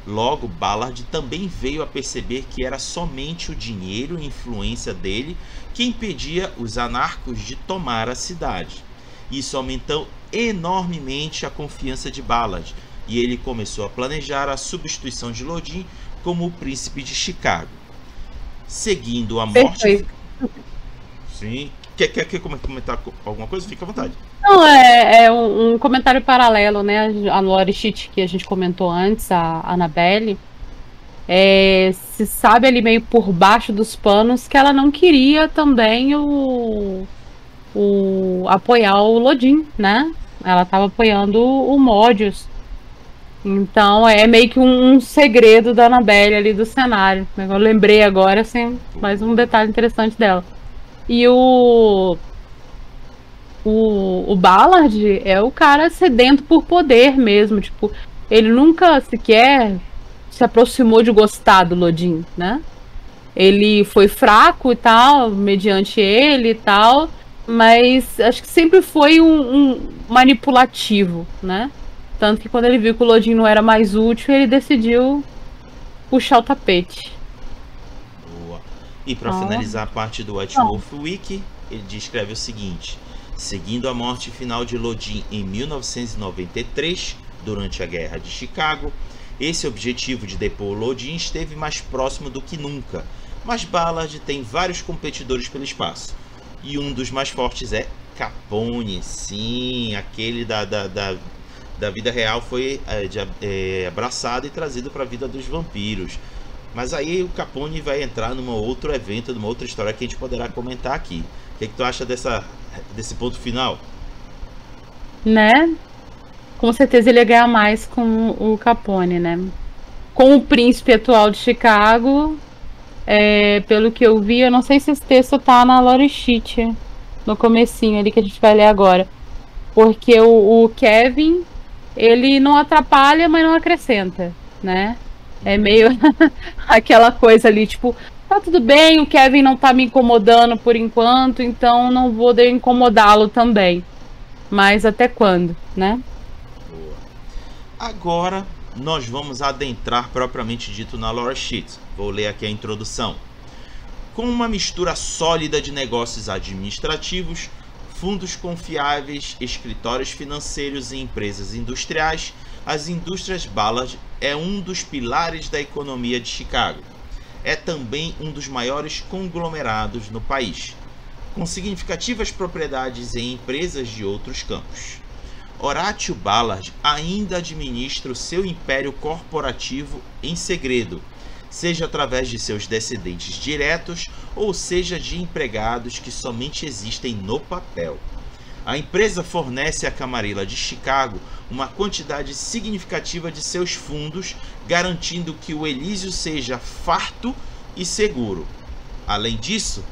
Logo, 0.07 0.47
Ballard 0.47 1.03
também 1.11 1.49
veio 1.49 1.83
a 1.83 1.85
perceber 1.85 2.45
que 2.49 2.63
era 2.63 2.79
somente 2.79 3.51
o 3.51 3.55
dinheiro 3.55 4.17
e 4.17 4.25
influência 4.25 4.93
dele 4.93 5.35
que 5.73 5.83
impedia 5.83 6.53
os 6.57 6.77
anarcos 6.77 7.41
de 7.41 7.57
tomar 7.57 8.07
a 8.07 8.15
cidade. 8.15 8.85
Isso 9.29 9.57
aumentou 9.57 10.07
enormemente 10.31 11.45
a 11.45 11.49
confiança 11.49 12.09
de 12.09 12.21
Ballard, 12.21 12.73
e 13.05 13.19
ele 13.19 13.37
começou 13.37 13.85
a 13.85 13.89
planejar 13.89 14.49
a 14.49 14.57
substituição 14.57 15.31
de 15.31 15.43
Lodin 15.43 15.85
como 16.23 16.45
o 16.45 16.51
príncipe 16.51 17.03
de 17.03 17.13
Chicago. 17.13 17.69
Seguindo 18.67 19.39
a 19.39 19.45
morte. 19.45 19.61
Perfeito. 19.61 20.07
Sim. 21.33 21.71
Quer, 21.95 22.09
quer, 22.09 22.25
quer 22.25 22.39
comentar 22.39 22.99
alguma 23.25 23.47
coisa? 23.47 23.67
Fica 23.67 23.83
à 23.83 23.87
vontade. 23.87 24.13
Não, 24.41 24.65
é, 24.65 25.25
é 25.25 25.31
um, 25.31 25.73
um, 25.73 25.79
comentário 25.79 26.21
paralelo, 26.21 26.83
né? 26.83 27.11
A 27.31 27.39
Lori 27.39 27.73
Chit, 27.73 28.11
que 28.13 28.21
a 28.21 28.27
gente 28.27 28.45
comentou 28.45 28.89
antes, 28.89 29.31
a 29.31 29.61
Annabelle. 29.65 30.37
É, 31.27 31.91
se 31.93 32.25
sabe 32.25 32.67
ali 32.67 32.81
meio 32.81 33.01
por 33.01 33.33
baixo 33.33 33.73
dos 33.73 33.95
panos 33.95 34.47
que 34.47 34.55
ela 34.55 34.71
não 34.71 34.89
queria 34.89 35.49
também 35.49 36.15
o, 36.15 37.05
o 37.75 38.45
apoiar 38.47 39.01
o 39.01 39.19
Lodin, 39.19 39.67
né? 39.77 40.09
Ela 40.43 40.61
estava 40.61 40.85
apoiando 40.85 41.43
o 41.43 41.77
Modius. 41.79 42.47
Então 43.45 44.07
é 44.07 44.27
meio 44.27 44.49
que 44.49 44.59
um, 44.59 44.99
segredo 44.99 45.73
da 45.73 45.85
Annabelle 45.85 46.35
ali 46.35 46.53
do 46.53 46.65
cenário. 46.65 47.27
Eu 47.37 47.57
lembrei 47.57 48.03
agora, 48.03 48.41
assim, 48.41 48.79
mais 48.95 49.21
um 49.21 49.35
detalhe 49.35 49.69
interessante 49.69 50.17
dela. 50.17 50.43
E 51.07 51.27
o. 51.27 52.17
O, 53.63 54.31
o 54.31 54.35
Ballard 54.35 55.21
é 55.25 55.41
o 55.41 55.51
cara 55.51 55.89
sedento 55.89 56.43
por 56.43 56.63
poder 56.63 57.17
mesmo. 57.17 57.59
Tipo, 57.59 57.91
ele 58.29 58.49
nunca 58.49 58.99
sequer 59.01 59.77
se 60.29 60.43
aproximou 60.43 61.01
de 61.01 61.11
gostar 61.11 61.63
do 61.63 61.75
Lodin, 61.75 62.23
né? 62.37 62.61
Ele 63.35 63.83
foi 63.83 64.07
fraco 64.07 64.71
e 64.71 64.75
tal, 64.75 65.29
mediante 65.29 65.99
ele 65.99 66.51
e 66.51 66.55
tal, 66.55 67.09
mas 67.45 68.19
acho 68.19 68.41
que 68.41 68.47
sempre 68.47 68.81
foi 68.81 69.19
um, 69.19 69.55
um 69.55 69.81
manipulativo, 70.07 71.25
né? 71.41 71.69
Tanto 72.19 72.41
que 72.41 72.49
quando 72.49 72.65
ele 72.65 72.77
viu 72.77 72.95
que 72.95 73.03
o 73.03 73.05
Lodin 73.05 73.35
não 73.35 73.45
era 73.45 73.61
mais 73.61 73.95
útil, 73.95 74.33
ele 74.33 74.47
decidiu 74.47 75.23
puxar 76.09 76.39
o 76.39 76.43
tapete. 76.43 77.11
Boa. 78.27 78.61
E 79.05 79.15
para 79.15 79.29
ah. 79.29 79.39
finalizar 79.39 79.83
a 79.83 79.87
parte 79.87 80.23
do 80.23 80.37
White 80.37 80.55
Wolf 80.55 80.93
Wiki, 80.93 81.43
ele 81.69 81.83
descreve 81.87 82.33
o 82.33 82.35
seguinte: 82.35 82.97
seguindo 83.35 83.87
a 83.87 83.93
morte 83.93 84.31
final 84.31 84.65
de 84.65 84.77
Lodin 84.77 85.23
em 85.31 85.43
1993, 85.43 87.15
durante 87.45 87.83
a 87.83 87.85
Guerra 87.85 88.17
de 88.17 88.29
Chicago, 88.29 88.91
esse 89.39 89.67
objetivo 89.67 90.25
de 90.25 90.35
depor 90.35 90.75
Lodin 90.75 91.15
esteve 91.15 91.55
mais 91.55 91.79
próximo 91.79 92.29
do 92.29 92.41
que 92.41 92.57
nunca. 92.57 93.05
Mas 93.45 93.63
Ballard 93.63 94.19
tem 94.21 94.41
vários 94.41 94.81
competidores 94.81 95.47
pelo 95.47 95.63
espaço. 95.63 96.15
E 96.63 96.77
um 96.77 96.91
dos 96.91 97.11
mais 97.11 97.29
fortes 97.29 97.71
é 97.71 97.87
Capone, 98.17 99.01
sim, 99.03 99.95
aquele 99.95 100.43
da, 100.43 100.65
da, 100.65 100.87
da 100.87 101.15
da 101.79 101.89
vida 101.89 102.11
real 102.11 102.41
foi 102.41 102.81
é, 102.87 103.05
de, 103.05 103.19
é, 103.41 103.87
abraçado 103.87 104.47
e 104.47 104.49
trazido 104.49 104.89
para 104.89 105.03
a 105.03 105.05
vida 105.05 105.27
dos 105.27 105.45
vampiros. 105.45 106.19
Mas 106.73 106.93
aí 106.93 107.23
o 107.23 107.29
Capone 107.29 107.81
vai 107.81 108.03
entrar 108.03 108.35
num 108.35 108.49
outro 108.51 108.93
evento, 108.93 109.33
numa 109.33 109.47
outra 109.47 109.65
história 109.65 109.93
que 109.93 110.03
a 110.03 110.07
gente 110.07 110.17
poderá 110.17 110.47
comentar 110.47 110.93
aqui. 110.93 111.23
O 111.55 111.59
que, 111.59 111.67
que 111.67 111.73
tu 111.73 111.83
acha 111.83 112.05
dessa, 112.05 112.43
desse 112.95 113.15
ponto 113.15 113.37
final? 113.37 113.79
Né? 115.25 115.75
Com 116.57 116.71
certeza 116.73 117.09
ele 117.09 117.19
ia 117.19 117.25
ganhar 117.25 117.47
mais 117.47 117.85
com 117.85 118.29
o 118.31 118.57
Capone, 118.57 119.19
né? 119.19 119.39
Com 120.13 120.35
o 120.35 120.41
príncipe 120.41 120.93
atual 120.93 121.29
de 121.29 121.37
Chicago, 121.37 122.37
é, 123.05 123.61
pelo 123.61 123.91
que 123.91 124.05
eu 124.05 124.19
vi, 124.19 124.41
eu 124.41 124.51
não 124.51 124.61
sei 124.61 124.79
se 124.79 124.91
esse 124.91 125.01
texto 125.01 125.39
tá 125.39 125.63
na 125.63 125.79
Lore 125.79 126.09
Sheet, 126.09 126.75
no 127.25 127.37
comecinho 127.37 127.99
ali 127.99 128.11
que 128.11 128.19
a 128.19 128.23
gente 128.23 128.41
vai 128.41 128.53
ler 128.53 128.65
agora. 128.65 129.07
Porque 129.73 130.19
o, 130.19 130.63
o 130.63 130.69
Kevin, 130.69 131.43
ele 131.97 132.39
não 132.39 132.55
atrapalha, 132.55 133.27
mas 133.27 133.43
não 133.43 133.55
acrescenta, 133.55 134.31
né? 134.61 134.95
É 135.43 135.57
meio 135.57 135.89
aquela 136.67 137.11
coisa 137.11 137.47
ali, 137.47 137.67
tipo, 137.67 137.95
tá 138.29 138.39
tudo 138.39 138.59
bem, 138.59 138.99
o 138.99 139.05
Kevin 139.05 139.41
não 139.41 139.57
tá 139.57 139.73
me 139.73 139.83
incomodando 139.83 140.57
por 140.57 140.75
enquanto, 140.75 141.41
então 141.41 141.91
não 141.91 142.11
vou 142.11 142.33
incomodá-lo 142.39 143.27
também. 143.27 143.83
Mas 144.49 144.85
até 144.85 145.07
quando, 145.07 145.55
né? 145.75 145.99
Boa. 146.69 146.95
Agora 147.79 148.45
nós 148.75 149.07
vamos 149.07 149.41
adentrar 149.41 150.09
propriamente 150.09 150.71
dito 150.71 150.97
na 150.97 151.11
lore 151.11 151.35
sheet. 151.35 151.79
Vou 151.97 152.11
ler 152.11 152.27
aqui 152.27 152.45
a 152.45 152.49
introdução. 152.49 153.15
Com 154.13 154.23
uma 154.23 154.47
mistura 154.47 154.95
sólida 154.95 155.61
de 155.61 155.71
negócios 155.71 156.29
administrativos, 156.29 157.49
fundos 157.99 158.35
confiáveis, 158.35 159.35
escritórios 159.41 160.11
financeiros 160.11 160.91
e 160.91 160.97
empresas 160.97 161.55
industriais, 161.55 162.31
as 162.63 162.87
indústrias 162.87 163.47
Ballard 163.47 163.97
é 164.21 164.35
um 164.35 164.61
dos 164.61 164.83
pilares 164.83 165.49
da 165.49 165.59
economia 165.59 166.19
de 166.19 166.29
Chicago. 166.29 166.81
É 167.43 167.55
também 167.55 168.13
um 168.19 168.31
dos 168.31 168.47
maiores 168.47 169.03
conglomerados 169.09 170.11
no 170.11 170.21
país, 170.21 170.75
com 171.33 171.45
significativas 171.45 172.29
propriedades 172.29 173.15
em 173.15 173.33
empresas 173.33 173.87
de 173.87 174.05
outros 174.05 174.43
campos. 174.43 174.99
Horatio 175.59 176.13
Ballard 176.13 176.71
ainda 176.83 177.37
administra 177.37 178.11
o 178.11 178.15
seu 178.15 178.45
império 178.45 178.93
corporativo 178.93 179.99
em 180.21 180.35
segredo, 180.35 181.01
seja 181.49 181.85
através 181.85 182.27
de 182.29 182.37
seus 182.37 182.67
descendentes 182.67 183.35
diretos 183.35 184.07
ou 184.35 184.53
seja 184.53 184.99
de 184.99 185.21
empregados 185.21 185.99
que 185.99 186.11
somente 186.11 186.65
existem 186.65 187.13
no 187.13 187.39
papel. 187.39 187.97
A 188.65 188.77
empresa 188.77 189.23
fornece 189.23 189.87
à 189.87 189.91
Camarilla 189.91 190.45
de 190.45 190.55
Chicago 190.55 191.19
uma 191.49 191.67
quantidade 191.67 192.33
significativa 192.33 193.31
de 193.31 193.41
seus 193.41 193.71
fundos, 193.71 194.35
garantindo 194.67 195.33
que 195.33 195.53
o 195.53 195.65
Elísio 195.65 196.11
seja 196.11 196.57
farto 196.57 197.33
e 197.77 197.85
seguro. 197.85 198.45
Além 199.07 199.37
disso, 199.37 199.85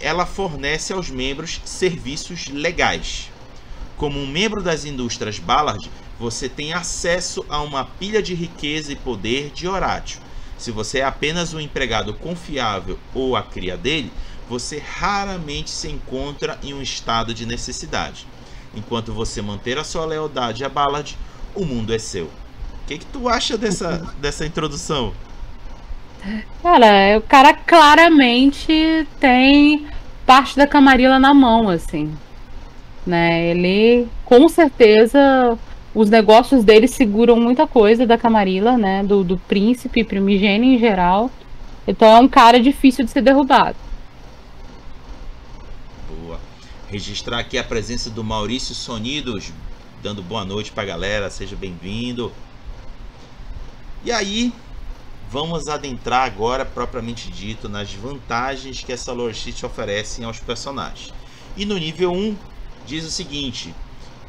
ela 0.00 0.24
fornece 0.24 0.94
aos 0.94 1.10
membros 1.10 1.60
serviços 1.62 2.48
legais. 2.48 3.30
Como 3.98 4.18
um 4.18 4.26
membro 4.26 4.62
das 4.62 4.86
indústrias 4.86 5.38
Ballard, 5.38 5.90
você 6.18 6.48
tem 6.48 6.72
acesso 6.72 7.44
a 7.50 7.60
uma 7.60 7.84
pilha 7.84 8.22
de 8.22 8.34
riqueza 8.34 8.92
e 8.92 8.96
poder 8.96 9.50
de 9.50 9.68
Horatio. 9.68 10.20
Se 10.60 10.70
você 10.70 10.98
é 10.98 11.04
apenas 11.04 11.54
um 11.54 11.60
empregado 11.60 12.14
confiável 12.14 12.98
ou 13.14 13.34
a 13.34 13.42
cria 13.42 13.76
dele, 13.76 14.12
você 14.48 14.78
raramente 14.78 15.70
se 15.70 15.88
encontra 15.88 16.58
em 16.62 16.74
um 16.74 16.82
estado 16.82 17.32
de 17.32 17.46
necessidade. 17.46 18.26
Enquanto 18.74 19.12
você 19.12 19.40
manter 19.40 19.78
a 19.78 19.84
sua 19.84 20.04
lealdade 20.04 20.64
a 20.64 20.68
Ballard, 20.68 21.16
o 21.54 21.64
mundo 21.64 21.94
é 21.94 21.98
seu. 21.98 22.26
O 22.26 22.86
que, 22.86 22.98
que 22.98 23.06
tu 23.06 23.28
acha 23.28 23.56
dessa, 23.56 24.06
dessa 24.20 24.44
introdução? 24.44 25.12
Cara, 26.62 27.18
o 27.18 27.22
cara 27.22 27.54
claramente 27.54 29.06
tem 29.18 29.88
parte 30.26 30.56
da 30.56 30.66
Camarilla 30.66 31.18
na 31.18 31.32
mão, 31.32 31.70
assim 31.70 32.14
né? 33.06 33.46
Ele, 33.46 34.08
com 34.24 34.48
certeza, 34.48 35.58
os 35.94 36.08
negócios 36.08 36.64
dele 36.64 36.86
seguram 36.86 37.36
muita 37.36 37.66
coisa 37.66 38.06
da 38.06 38.16
Camarilla, 38.16 38.78
né? 38.78 39.02
Do, 39.02 39.24
do 39.24 39.36
príncipe 39.36 40.04
primigênio 40.04 40.74
em 40.74 40.78
geral. 40.78 41.30
Então 41.86 42.08
é 42.08 42.20
um 42.20 42.28
cara 42.28 42.60
difícil 42.60 43.04
de 43.04 43.10
ser 43.10 43.22
derrubado. 43.22 43.76
Boa. 46.08 46.38
Registrar 46.88 47.40
aqui 47.40 47.58
a 47.58 47.64
presença 47.64 48.08
do 48.08 48.22
Maurício 48.22 48.74
Sonidos, 48.74 49.52
dando 50.02 50.22
boa 50.22 50.44
noite 50.44 50.70
pra 50.70 50.84
galera, 50.84 51.28
seja 51.30 51.56
bem-vindo. 51.56 52.32
E 54.04 54.12
aí, 54.12 54.52
vamos 55.30 55.68
adentrar 55.68 56.24
agora, 56.24 56.64
propriamente 56.64 57.30
dito, 57.30 57.68
nas 57.68 57.92
vantagens 57.92 58.82
que 58.82 58.92
essa 58.92 59.12
lore 59.12 59.36
oferece 59.64 60.22
aos 60.22 60.38
personagens. 60.38 61.12
E 61.56 61.64
no 61.64 61.76
nível 61.76 62.12
1, 62.12 62.36
diz 62.86 63.04
o 63.04 63.10
seguinte: 63.10 63.74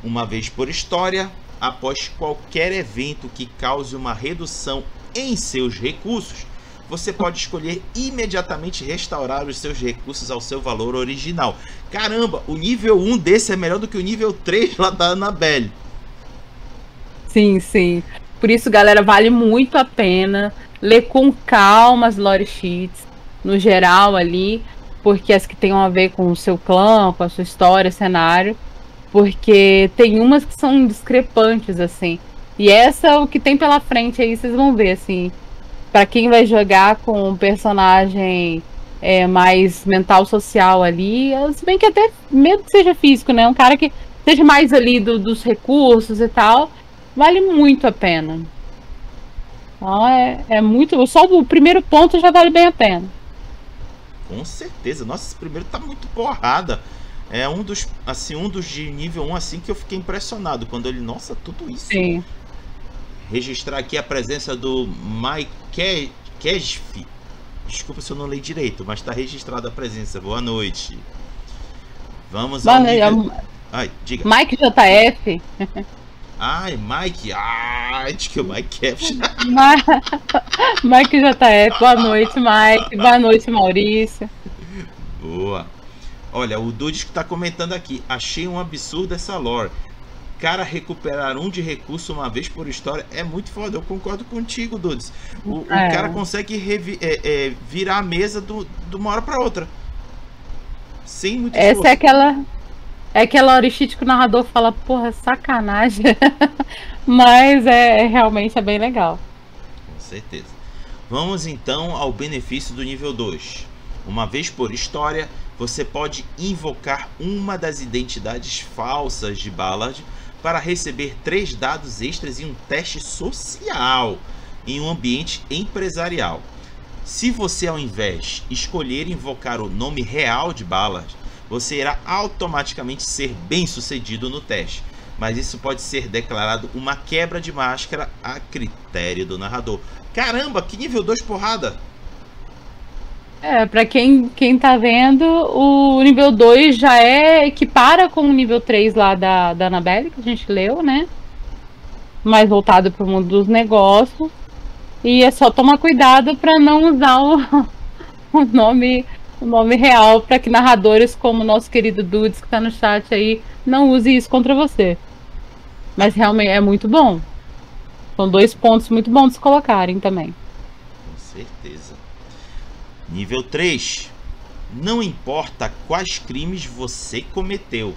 uma 0.03 0.26
vez 0.26 0.49
por 0.49 0.68
história, 0.68 1.32
após 1.62 2.09
qualquer 2.18 2.72
evento 2.72 3.30
que 3.34 3.45
cause 3.45 3.95
uma 3.95 4.16
redução 4.16 4.84
em 5.14 5.36
seus 5.36 5.76
recursos, 5.76 6.47
você 6.89 7.14
pode 7.14 7.38
escolher 7.38 7.82
imediatamente 7.95 8.84
restaurar 8.84 9.47
os 9.47 9.57
seus 9.57 9.78
recursos 9.78 10.32
ao 10.32 10.41
seu 10.41 10.59
valor 10.59 10.95
original. 10.95 11.55
Caramba, 11.91 12.43
o 12.47 12.55
nível 12.55 12.99
1 12.99 13.18
desse 13.20 13.53
é 13.53 13.55
melhor 13.55 13.78
do 13.78 13.88
que 13.88 13.97
o 13.97 14.01
nível 14.01 14.34
3 14.34 14.76
lá 14.78 14.89
da 14.89 15.09
Annabelle. 15.09 15.72
Sim, 17.30 17.59
sim. 17.59 18.03
Por 18.41 18.49
isso, 18.49 18.70
galera, 18.70 19.03
vale 19.03 19.30
muito 19.30 19.78
a 19.78 19.86
pena 19.86 20.51
ler 20.82 21.03
com 21.03 21.32
calma 21.32 22.07
as 22.07 22.18
lore 22.18 22.45
sheets, 22.45 23.05
no 23.43 23.59
geral 23.59 24.16
ali, 24.16 24.64
porque 25.03 25.32
as 25.32 25.45
que 25.45 25.55
tenham 25.55 25.80
a 25.80 25.88
ver 25.88 26.09
com 26.09 26.30
o 26.30 26.36
seu 26.36 26.57
clã, 26.57 27.14
com 27.14 27.24
a 27.24 27.30
sua 27.30 27.43
história, 27.43 27.91
cenário, 27.91 28.57
porque 29.12 29.89
tem 29.95 30.20
umas 30.20 30.45
que 30.45 30.53
são 30.59 30.88
discrepantes 30.88 31.80
assim. 31.80 32.20
E 32.57 32.70
essa 32.70 33.07
é 33.07 33.18
o 33.18 33.28
que 33.28 33.39
tem 33.39 33.57
pela 33.57 33.80
frente 33.80 34.22
aí, 34.22 34.36
vocês 34.36 34.55
vão 34.55 34.76
ver 34.76 34.91
assim. 34.91 35.32
Para 35.91 36.05
quem 36.05 36.30
vai 36.30 36.45
jogar 36.45 36.97
com 36.97 37.30
um 37.30 37.38
personagem 37.38 38.64
é, 39.01 39.28
mais 39.28 39.84
mental 39.86 40.26
social 40.26 40.84
ali, 40.84 41.32
se 41.53 41.66
bem 41.66 41.78
que 41.78 41.86
até 41.86 42.12
mesmo 42.30 42.64
que 42.64 42.72
seja 42.72 42.93
físico, 42.93 43.34
né? 43.34 43.47
Um 43.47 43.53
cara 43.53 43.76
que 43.76 43.91
seja 44.24 44.43
mais 44.43 44.72
ali 44.72 44.99
do, 44.99 45.20
dos 45.20 45.43
recursos 45.43 46.22
e 46.22 46.28
tal, 46.28 46.72
vale 47.16 47.41
muito 47.41 47.88
a 47.88 47.91
pena. 47.91 48.39
Então 49.76 50.07
é, 50.07 50.45
é 50.47 50.62
muito. 50.62 51.05
Só 51.07 51.24
o 51.26 51.43
primeiro 51.43 51.82
ponto 51.82 52.20
já 52.20 52.30
vale 52.30 52.51
bem 52.51 52.68
a 52.68 52.72
pena. 52.72 53.03
Com 54.30 54.45
certeza. 54.45 55.03
Nossa, 55.03 55.26
esse 55.26 55.36
primeiro 55.36 55.66
tá 55.70 55.80
muito 55.80 56.07
porrada. 56.09 56.80
É 57.32 57.48
um 57.48 57.64
dos, 57.64 57.88
assim, 58.06 58.36
um 58.36 58.50
dos 58.50 58.66
de 58.66 58.92
nível 58.92 59.24
1 59.24 59.36
assim 59.36 59.60
que 59.62 59.72
eu 59.72 59.76
fiquei 59.76 59.98
impressionado 59.98 60.66
quando 60.66 60.88
ele, 60.88 61.00
nossa, 61.00 61.34
tudo 61.34 61.72
isso. 61.72 61.86
Sim. 61.86 62.22
Registrar 63.32 63.78
aqui 63.78 63.98
a 63.98 64.04
presença 64.04 64.54
do 64.54 64.86
Mike 64.86 66.12
Keshf. 66.40 67.08
Desculpa 67.68 68.02
se 68.02 68.12
eu 68.12 68.18
não 68.18 68.26
leio 68.26 68.42
direito, 68.42 68.84
mas 68.86 69.00
está 69.00 69.14
registrada 69.14 69.70
a 69.70 69.72
presença. 69.72 70.20
Boa 70.20 70.42
noite. 70.42 71.00
Vamos 72.30 72.68
ao 72.68 72.82
nível... 72.82 73.32
Ai, 73.72 73.90
diga. 74.04 74.28
Mike 74.28 74.58
JF. 74.58 75.42
Ai, 76.38 76.76
Mike. 76.76 77.32
Ai, 77.32 78.14
acho 78.14 78.30
que 78.30 78.42
o 78.42 78.44
Mike 78.44 78.80
Cash. 78.80 79.12
Mike 80.84 81.18
JF, 81.18 81.80
boa 81.80 81.96
noite, 81.96 82.34
Mike. 82.38 82.98
Boa 82.98 83.20
noite, 83.20 83.50
Maurício. 83.50 84.30
Boa. 85.22 85.66
Olha, 86.34 86.60
o 86.60 86.72
Dudes 86.72 87.04
que 87.04 87.12
tá 87.12 87.24
comentando 87.24 87.74
aqui. 87.74 88.02
Achei 88.08 88.48
um 88.48 88.60
absurdo 88.60 89.14
essa 89.14 89.38
lore. 89.38 89.70
Cara, 90.40 90.64
recuperar 90.64 91.38
um 91.38 91.50
de 91.50 91.62
recurso 91.62 92.14
uma 92.14 92.28
vez 92.28 92.50
por 92.50 92.68
história 92.68 93.06
é 93.12 93.24
muito 93.24 93.52
foda. 93.52 93.78
Eu 93.78 93.82
concordo 93.82 94.24
contigo, 94.26 94.80
Dudes. 94.80 95.14
O, 95.46 95.60
é. 95.60 95.62
o 95.62 95.92
cara 95.92 96.10
consegue 96.10 96.58
revi, 96.58 96.98
é, 97.02 97.20
é, 97.24 97.54
virar 97.70 97.98
a 97.98 98.02
mesa 98.02 98.42
do, 98.42 98.66
de 98.90 98.96
uma 98.96 99.12
hora 99.12 99.22
para 99.22 99.40
outra. 99.40 99.68
Sem 101.06 101.40
muito 101.40 101.56
Essa 101.56 101.72
esforço. 101.72 101.88
é 101.88 101.92
aquela 101.92 102.46
é 103.14 103.22
aquela 103.24 103.56
orixite 103.56 103.98
que 103.98 104.04
o 104.04 104.08
narrador 104.08 104.46
fala, 104.46 104.72
porra, 104.72 105.12
sacanagem. 105.12 106.06
Mas 107.06 107.66
é, 107.66 108.06
é 108.06 108.08
realmente 108.08 108.58
é 108.58 108.62
bem 108.62 108.80
legal. 108.80 109.20
Com 109.86 110.00
certeza. 110.00 110.46
Vamos 111.10 111.46
então 111.46 111.96
ao 111.96 112.14
benefício 112.14 112.74
do 112.74 112.84
nível 112.84 113.12
2. 113.12 113.68
Uma 114.08 114.26
vez 114.26 114.50
por 114.50 114.74
história, 114.74 115.30
você 115.62 115.86
pode 115.86 116.26
invocar 116.39 117.07
uma 117.20 117.55
das 117.55 117.82
identidades 117.82 118.62
falsas 118.62 119.38
de 119.38 119.51
Ballard 119.51 120.03
para 120.41 120.57
receber 120.57 121.16
três 121.24 121.53
dados 121.53 122.01
extras 122.01 122.39
e 122.39 122.45
um 122.45 122.55
teste 122.68 122.99
social 122.99 124.18
em 124.66 124.82
um 124.82 124.89
ambiente 124.89 125.43
empresarial. 125.51 126.41
Se 127.05 127.30
você, 127.30 127.68
ao 127.68 127.78
invés, 127.78 128.41
escolher 128.49 129.07
invocar 129.07 129.62
o 129.62 129.70
nome 129.70 130.01
real 130.01 130.51
de 130.51 130.64
Ballard, 130.64 131.16
você 131.47 131.76
irá 131.76 131.99
automaticamente 132.07 133.03
ser 133.03 133.36
bem 133.47 133.68
sucedido 133.68 134.32
no 134.32 134.41
teste. 134.41 134.82
mas 135.20 135.38
isso 135.38 135.59
pode 135.59 135.84
ser 135.84 136.07
declarado 136.07 136.68
uma 136.74 136.95
quebra 136.95 137.39
de 137.39 137.51
máscara 137.51 138.09
a 138.24 138.39
critério 138.39 139.28
do 139.28 139.38
narrador. 139.38 139.80
Caramba, 140.12 140.64
que 140.64 140.76
nível 140.76 141.03
2 141.03 141.22
porrada! 141.22 141.80
É, 143.42 143.66
pra 143.66 143.86
quem, 143.86 144.30
quem 144.30 144.58
tá 144.60 144.78
vendo, 144.78 145.26
o 145.26 146.04
nível 146.04 146.32
2 146.32 146.78
já 146.78 147.02
é 147.02 147.48
equipara 147.48 148.08
com 148.08 148.22
o 148.22 148.34
nível 148.34 148.62
3 148.62 148.94
lá 148.94 149.16
da, 149.16 149.54
da 149.56 149.66
Annabelle, 149.66 150.12
que 150.12 150.20
a 150.20 150.24
gente 150.24 150.52
leu, 150.52 150.84
né? 150.84 151.08
Mais 152.24 152.48
voltado 152.48 152.92
pro 152.92 153.08
mundo 153.08 153.28
dos 153.28 153.48
negócios. 153.48 154.30
E 155.04 155.24
é 155.24 155.32
só 155.32 155.50
tomar 155.50 155.80
cuidado 155.80 156.36
para 156.36 156.60
não 156.60 156.94
usar 156.94 157.18
o, 157.20 157.39
o, 158.32 158.46
nome 158.46 159.04
o 159.42 159.46
nome 159.46 159.76
real 159.76 160.22
para 160.22 160.38
que 160.38 160.48
narradores 160.48 161.16
como 161.16 161.42
o 161.42 161.46
nosso 161.46 161.72
querido 161.72 162.04
Dudes 162.04 162.39
que 162.39 162.48
tá 162.48 162.60
no 162.60 162.70
chat 162.70 163.12
aí 163.12 163.42
não 163.66 163.89
use 163.89 164.16
isso 164.16 164.30
contra 164.30 164.54
você. 164.54 164.96
Mas 165.98 166.14
realmente 166.14 166.50
é 166.50 166.62
muito 166.62 166.88
bom. 166.88 167.20
São 168.16 168.30
dois 168.30 168.54
pontos 168.54 168.89
muito 168.89 169.10
bons 169.10 169.30
de 169.30 169.34
se 169.34 169.39
colocarem 169.39 170.00
também. 170.00 170.28
Com 170.28 171.18
certeza. 171.18 172.01
Nível 173.12 173.43
3. 173.43 174.09
Não 174.74 175.03
importa 175.03 175.72
quais 175.88 176.18
crimes 176.18 176.66
você 176.66 177.22
cometeu, 177.22 177.93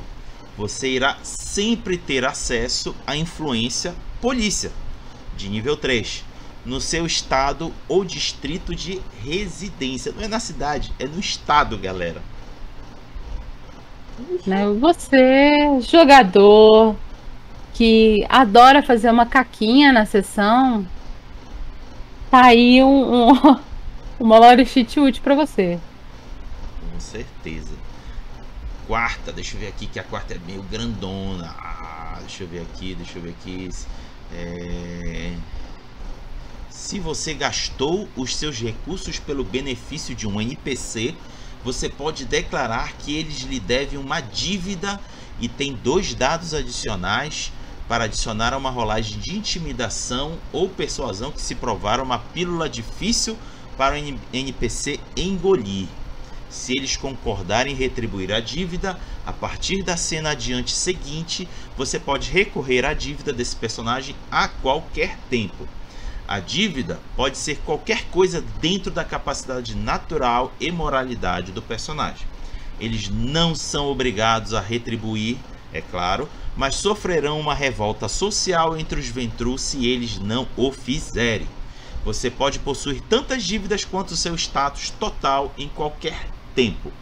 você 0.56 0.88
irá 0.88 1.16
sempre 1.22 1.96
ter 1.96 2.24
acesso 2.24 2.94
à 3.06 3.16
influência 3.16 3.94
polícia 4.20 4.72
de 5.36 5.48
nível 5.48 5.76
3 5.76 6.24
no 6.64 6.80
seu 6.80 7.04
estado 7.06 7.72
ou 7.86 8.04
distrito 8.04 8.74
de 8.74 9.00
residência. 9.22 10.12
Não 10.12 10.22
é 10.22 10.28
na 10.28 10.40
cidade, 10.40 10.92
é 10.98 11.06
no 11.06 11.20
estado, 11.20 11.76
galera. 11.76 12.22
Né, 14.46 14.66
você, 14.80 15.80
jogador 15.80 16.96
que 17.74 18.24
adora 18.28 18.82
fazer 18.82 19.10
uma 19.10 19.26
caquinha 19.26 19.92
na 19.92 20.06
sessão, 20.06 20.86
tá 22.30 22.46
aí 22.46 22.82
um, 22.82 23.30
um, 23.30 23.58
uma 24.24 24.38
lore 24.38 24.64
cheat 24.64 24.98
útil 24.98 25.22
pra 25.22 25.34
você. 25.34 25.78
Com 26.80 26.98
certeza. 26.98 27.74
Quarta, 28.86 29.30
deixa 29.30 29.54
eu 29.54 29.60
ver 29.60 29.66
aqui 29.66 29.86
que 29.86 30.00
a 30.00 30.02
quarta 30.02 30.32
é 30.32 30.38
meio 30.46 30.62
grandona. 30.62 31.54
Ah, 31.58 32.16
deixa 32.20 32.44
eu 32.44 32.48
ver 32.48 32.62
aqui, 32.62 32.94
deixa 32.94 33.18
eu 33.18 33.22
ver 33.22 33.34
aqui. 33.38 33.68
É... 34.32 35.34
Se 36.70 36.98
você 36.98 37.34
gastou 37.34 38.08
os 38.16 38.34
seus 38.34 38.58
recursos 38.58 39.18
pelo 39.18 39.44
benefício 39.44 40.14
de 40.14 40.26
um 40.26 40.40
NPC, 40.40 41.14
você 41.62 41.90
pode 41.90 42.24
declarar 42.24 42.94
que 42.94 43.14
eles 43.14 43.40
lhe 43.40 43.60
devem 43.60 43.98
uma 43.98 44.20
dívida 44.20 44.98
e 45.38 45.48
tem 45.48 45.74
dois 45.74 46.14
dados 46.14 46.54
adicionais 46.54 47.52
para 47.86 48.04
adicionar 48.04 48.54
a 48.54 48.56
uma 48.56 48.70
rolagem 48.70 49.18
de 49.18 49.36
intimidação 49.36 50.38
ou 50.50 50.66
persuasão 50.66 51.30
que 51.30 51.42
se 51.42 51.54
provar 51.54 52.00
uma 52.00 52.18
pílula 52.18 52.70
difícil 52.70 53.36
para 53.76 53.94
o 53.94 54.18
NPC 54.32 55.00
engolir. 55.16 55.86
Se 56.48 56.72
eles 56.72 56.96
concordarem 56.96 57.72
em 57.72 57.76
retribuir 57.76 58.32
a 58.32 58.38
dívida, 58.38 58.98
a 59.26 59.32
partir 59.32 59.82
da 59.82 59.96
cena 59.96 60.30
adiante 60.30 60.72
seguinte, 60.72 61.48
você 61.76 61.98
pode 61.98 62.30
recorrer 62.30 62.84
à 62.84 62.94
dívida 62.94 63.32
desse 63.32 63.56
personagem 63.56 64.14
a 64.30 64.46
qualquer 64.46 65.18
tempo. 65.28 65.66
A 66.26 66.40
dívida 66.40 67.00
pode 67.16 67.36
ser 67.36 67.58
qualquer 67.66 68.04
coisa 68.04 68.42
dentro 68.60 68.90
da 68.90 69.04
capacidade 69.04 69.76
natural 69.76 70.52
e 70.60 70.70
moralidade 70.70 71.52
do 71.52 71.60
personagem. 71.60 72.26
Eles 72.80 73.08
não 73.08 73.54
são 73.54 73.86
obrigados 73.86 74.54
a 74.54 74.60
retribuir, 74.60 75.36
é 75.72 75.80
claro, 75.80 76.28
mas 76.56 76.76
sofrerão 76.76 77.38
uma 77.40 77.54
revolta 77.54 78.08
social 78.08 78.76
entre 78.76 79.00
os 79.00 79.08
Ventru 79.08 79.58
se 79.58 79.86
eles 79.86 80.18
não 80.18 80.46
o 80.56 80.72
fizerem. 80.72 81.48
Você 82.04 82.30
pode 82.30 82.58
possuir 82.58 83.00
tantas 83.08 83.42
dívidas 83.42 83.84
quanto 83.84 84.10
o 84.10 84.16
seu 84.16 84.34
status 84.34 84.90
total 84.90 85.52
em 85.56 85.68
qualquer 85.68 86.26
tempo. 86.54 86.92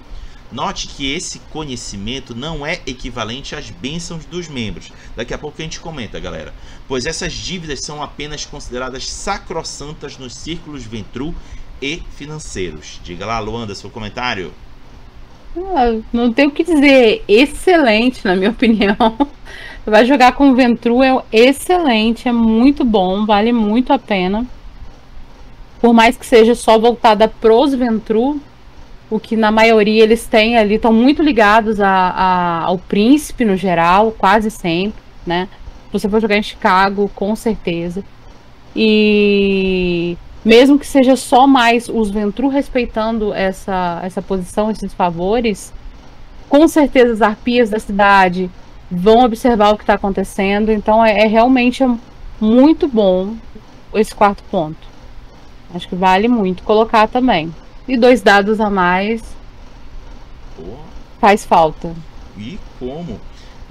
Note 0.53 0.87
que 0.87 1.11
esse 1.11 1.39
conhecimento 1.51 2.35
não 2.35 2.65
é 2.65 2.81
equivalente 2.87 3.57
às 3.57 3.71
bênçãos 3.71 4.25
dos 4.27 4.49
membros. 4.49 4.93
Daqui 5.17 5.33
a 5.33 5.39
pouco 5.39 5.57
a 5.59 5.65
gente 5.65 5.81
comenta, 5.81 6.21
galera. 6.21 6.53
Pois 6.87 7.07
essas 7.07 7.33
dívidas 7.33 7.81
são 7.81 8.03
apenas 8.03 8.45
consideradas 8.45 9.09
sacrossantas 9.09 10.19
nos 10.19 10.35
círculos 10.35 10.85
ventru 10.85 11.35
e 11.81 12.03
financeiros. 12.17 13.01
Diga 13.03 13.25
lá, 13.25 13.39
Luanda, 13.41 13.75
seu 13.75 13.89
comentário. 13.89 14.53
Ah, 15.57 15.99
não 16.13 16.33
tenho 16.33 16.51
o 16.51 16.53
que 16.53 16.65
dizer. 16.65 17.25
Excelente, 17.27 18.25
na 18.25 18.37
minha 18.37 18.51
opinião. 18.51 18.97
Vai 19.85 20.07
jogar 20.07 20.33
com 20.33 20.51
o 20.51 20.55
Ventru 20.55 21.03
é 21.03 21.25
excelente, 21.33 22.29
é 22.29 22.33
muito 22.33 22.85
bom, 22.85 23.27
vale 23.27 23.53
muito 23.53 23.93
a 23.93 23.99
pena. 23.99 24.47
Por 25.83 25.93
mais 25.93 26.17
que 26.17 26.25
seja 26.25 26.55
só 26.55 26.79
voltada 26.79 27.27
pros 27.27 27.75
Ventru, 27.75 28.41
o 29.11 29.19
que 29.19 29.35
na 29.35 29.51
maioria 29.51 30.05
eles 30.05 30.29
têm 30.29 30.57
ali, 30.57 30.77
estão 30.77 30.93
muito 30.93 31.25
ligados 31.25 31.81
a, 31.81 31.89
a, 31.89 32.61
ao 32.67 32.79
príncipe 32.79 33.45
no 33.45 33.57
geral, 33.57 34.13
quase 34.17 34.49
sempre, 34.49 35.03
né? 35.27 35.49
Se 35.87 35.99
você 35.99 36.09
for 36.09 36.21
jogar 36.21 36.37
em 36.37 36.43
Chicago, 36.43 37.11
com 37.17 37.35
certeza. 37.35 38.05
E 38.77 40.17
mesmo 40.45 40.79
que 40.79 40.87
seja 40.87 41.17
só 41.17 41.49
mais 41.49 41.89
os 41.89 42.13
Ventru 42.13 42.47
respeitando 42.47 43.35
essa, 43.35 44.01
essa 44.05 44.23
posição, 44.23 44.71
esses 44.71 44.95
favores, 44.95 45.73
com 46.49 46.69
certeza 46.69 47.13
as 47.13 47.23
arpias 47.23 47.71
da 47.71 47.81
cidade 47.81 48.49
vão 48.89 49.25
observar 49.25 49.71
o 49.71 49.77
que 49.77 49.83
está 49.83 49.95
acontecendo. 49.95 50.71
Então 50.71 51.05
é, 51.05 51.23
é 51.23 51.27
realmente 51.27 51.83
muito 52.41 52.87
bom 52.87 53.35
esse 53.95 54.15
quarto 54.15 54.45
ponto. 54.45 54.92
Acho 55.75 55.89
que 55.89 55.95
vale 55.95 56.29
muito 56.29 56.63
colocar 56.63 57.09
também. 57.09 57.55
E 57.89 57.97
dois 57.97 58.23
dados 58.23 58.61
a 58.61 58.71
mais. 58.71 59.23
Porra. 60.57 60.93
Faz 61.21 61.45
falta. 61.45 61.95
E 62.37 62.59
como? 62.79 63.21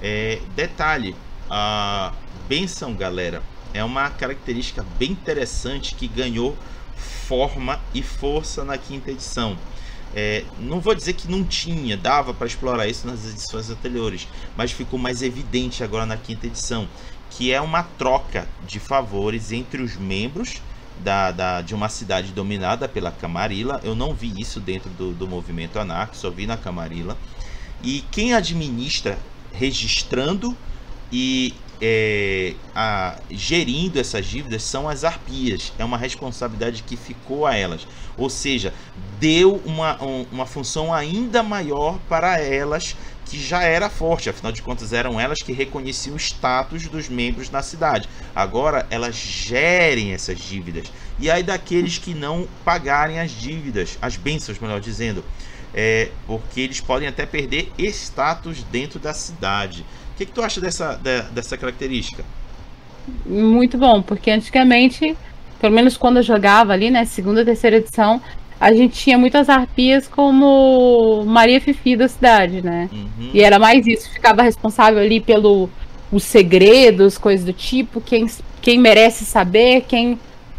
É, 0.00 0.40
detalhe, 0.56 1.14
a 1.48 2.12
benção, 2.48 2.94
galera, 2.94 3.42
é 3.74 3.84
uma 3.84 4.10
característica 4.10 4.84
bem 4.98 5.12
interessante 5.12 5.94
que 5.94 6.08
ganhou 6.08 6.56
forma 6.96 7.80
e 7.94 8.02
força 8.02 8.64
na 8.64 8.76
quinta 8.76 9.10
edição. 9.10 9.56
É, 10.14 10.44
não 10.58 10.80
vou 10.80 10.94
dizer 10.94 11.14
que 11.14 11.30
não 11.30 11.42
tinha, 11.42 11.96
dava 11.96 12.34
para 12.34 12.46
explorar 12.46 12.86
isso 12.86 13.06
nas 13.06 13.24
edições 13.24 13.70
anteriores, 13.70 14.28
mas 14.56 14.72
ficou 14.72 14.98
mais 14.98 15.22
evidente 15.22 15.82
agora 15.82 16.04
na 16.04 16.16
quinta 16.16 16.46
edição, 16.46 16.86
que 17.30 17.52
é 17.52 17.60
uma 17.60 17.82
troca 17.82 18.46
de 18.66 18.78
favores 18.78 19.52
entre 19.52 19.80
os 19.80 19.96
membros 19.96 20.60
da, 21.00 21.30
da, 21.30 21.60
de 21.60 21.74
uma 21.74 21.88
cidade 21.88 22.32
dominada 22.32 22.88
pela 22.88 23.10
Camarilla. 23.10 23.80
Eu 23.82 23.94
não 23.94 24.14
vi 24.14 24.40
isso 24.40 24.60
dentro 24.60 24.90
do, 24.90 25.12
do 25.12 25.26
movimento 25.26 25.78
anarco, 25.78 26.16
só 26.16 26.30
vi 26.30 26.46
na 26.46 26.56
Camarilla. 26.56 27.16
E 27.82 28.04
quem 28.10 28.34
administra, 28.34 29.18
registrando 29.52 30.56
e 31.10 31.54
é, 31.80 32.54
a, 32.74 33.16
gerindo 33.28 33.98
essas 33.98 34.24
dívidas 34.24 34.62
são 34.62 34.88
as 34.88 35.02
arpias. 35.02 35.72
É 35.76 35.84
uma 35.84 35.96
responsabilidade 35.96 36.84
que 36.84 36.96
ficou 36.96 37.44
a 37.44 37.56
elas. 37.56 37.86
Ou 38.16 38.30
seja, 38.30 38.72
deu 39.18 39.60
uma, 39.64 40.00
um, 40.02 40.24
uma 40.30 40.46
função 40.46 40.94
ainda 40.94 41.42
maior 41.42 41.98
para 42.08 42.38
elas 42.40 42.96
que 43.32 43.40
já 43.40 43.62
era 43.62 43.88
forte, 43.88 44.28
afinal 44.28 44.52
de 44.52 44.60
contas 44.60 44.92
eram 44.92 45.18
elas 45.18 45.40
que 45.40 45.54
reconheciam 45.54 46.14
o 46.16 46.18
status 46.18 46.86
dos 46.86 47.08
membros 47.08 47.50
na 47.50 47.62
cidade. 47.62 48.06
Agora 48.36 48.86
elas 48.90 49.14
gerem 49.14 50.12
essas 50.12 50.38
dívidas. 50.38 50.92
E 51.18 51.30
aí 51.30 51.42
daqueles 51.42 51.96
que 51.96 52.12
não 52.12 52.46
pagarem 52.62 53.18
as 53.18 53.30
dívidas, 53.30 53.96
as 54.02 54.16
bênçãos, 54.16 54.58
melhor 54.58 54.80
dizendo, 54.80 55.24
é, 55.72 56.10
porque 56.26 56.60
eles 56.60 56.82
podem 56.82 57.08
até 57.08 57.24
perder 57.24 57.72
status 57.78 58.62
dentro 58.64 58.98
da 58.98 59.14
cidade. 59.14 59.80
O 60.12 60.18
que, 60.18 60.26
que 60.26 60.32
tu 60.32 60.42
acha 60.42 60.60
dessa, 60.60 61.00
dessa 61.32 61.56
característica? 61.56 62.22
Muito 63.24 63.78
bom, 63.78 64.02
porque 64.02 64.30
antigamente, 64.30 65.16
pelo 65.58 65.74
menos 65.74 65.96
quando 65.96 66.18
eu 66.18 66.22
jogava 66.22 66.74
ali, 66.74 66.90
né, 66.90 67.06
segunda, 67.06 67.42
terceira 67.46 67.78
edição, 67.78 68.20
a 68.62 68.72
gente 68.72 68.94
tinha 68.94 69.18
muitas 69.18 69.48
arpias 69.48 70.06
como 70.06 71.24
Maria 71.26 71.60
Fifi 71.60 71.96
da 71.96 72.06
cidade, 72.06 72.62
né? 72.62 72.88
Uhum. 72.92 73.30
E 73.34 73.42
era 73.42 73.58
mais 73.58 73.84
isso, 73.88 74.08
ficava 74.08 74.40
responsável 74.40 75.00
ali 75.00 75.20
pelo 75.20 75.68
os 76.12 76.22
segredos, 76.22 77.18
coisas 77.18 77.44
do 77.44 77.52
tipo, 77.52 78.00
quem, 78.00 78.24
quem 78.60 78.78
merece 78.78 79.24
saber, 79.24 79.80
quem 79.88 80.16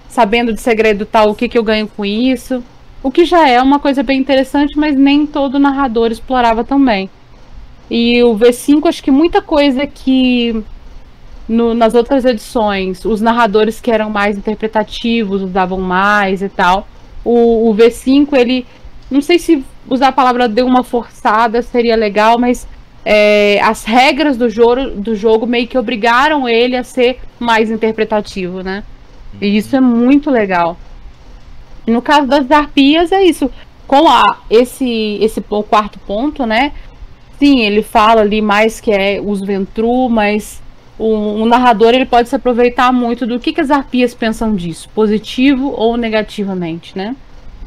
sabendo 0.10 0.52
de 0.52 0.60
segredo 0.60 1.06
tal, 1.06 1.30
o 1.30 1.36
que, 1.36 1.48
que 1.48 1.58
eu 1.58 1.64
ganho 1.64 1.88
com 1.88 2.04
isso. 2.04 2.62
O 3.02 3.10
que 3.10 3.24
já 3.24 3.48
é 3.48 3.62
uma 3.62 3.80
coisa 3.80 4.04
bem 4.04 4.20
interessante, 4.20 4.78
mas 4.78 4.98
nem 4.98 5.26
todo 5.26 5.58
narrador 5.58 6.12
explorava 6.12 6.62
também. 6.62 7.10
E 7.90 8.22
o 8.22 8.38
V5, 8.38 8.86
acho 8.86 9.02
que 9.02 9.12
muita 9.12 9.42
coisa 9.42 9.88
que 9.88 10.62
no, 11.48 11.74
nas 11.74 11.94
outras 11.94 12.26
edições, 12.26 13.06
os 13.06 13.22
narradores 13.22 13.80
que 13.80 13.90
eram 13.90 14.10
mais 14.10 14.38
interpretativos 14.38 15.42
usavam 15.42 15.80
mais 15.80 16.42
e 16.42 16.50
tal 16.50 16.86
o, 17.24 17.70
o 17.70 17.76
V5, 17.76 18.34
ele. 18.34 18.66
Não 19.10 19.22
sei 19.22 19.38
se 19.38 19.64
usar 19.90 20.10
a 20.10 20.14
palavra 20.14 20.48
deu 20.48 20.66
uma 20.66 20.84
forçada 20.84 21.62
seria 21.62 21.96
legal, 21.96 22.40
mas 22.40 22.68
é, 23.06 23.60
as 23.62 23.84
regras 23.84 24.38
do 24.38 24.50
jogo, 24.50 24.92
do 24.92 25.16
jogo 25.16 25.46
meio 25.46 25.68
que 25.68 25.78
obrigaram 25.78 26.48
ele 26.48 26.76
a 26.76 26.84
ser 26.84 27.20
mais 27.40 27.70
interpretativo, 27.70 28.62
né? 28.62 28.84
E 29.42 29.58
isso 29.58 29.76
é 29.76 29.82
muito 29.82 30.30
legal. 30.30 30.78
No 31.86 32.02
caso 32.02 32.28
das 32.28 32.50
arpias 32.50 33.12
é 33.12 33.24
isso. 33.24 33.52
Com 33.86 34.08
a, 34.08 34.38
esse, 34.50 35.18
esse 35.22 35.42
quarto 35.42 36.00
ponto, 36.00 36.46
né? 36.46 36.72
Sim, 37.38 37.62
ele 37.62 37.84
fala 37.84 38.22
ali 38.22 38.42
mais 38.42 38.80
que 38.80 38.92
é 38.92 39.20
os 39.22 39.42
Ventru, 39.42 40.08
mas 40.10 40.63
o, 41.04 41.42
o, 41.42 41.46
narrador 41.46 41.94
ele 41.94 42.06
pode 42.06 42.30
se 42.30 42.36
aproveitar 42.36 42.92
muito 42.94 43.28
do 43.28 43.40
que, 43.40 43.52
que 43.52 43.60
as 43.60 43.70
arpias 43.70 44.14
pensam 44.14 44.56
disso, 44.56 44.88
positivo 44.96 45.74
ou 45.76 45.98
negativamente, 45.98 46.98
né? 46.98 47.16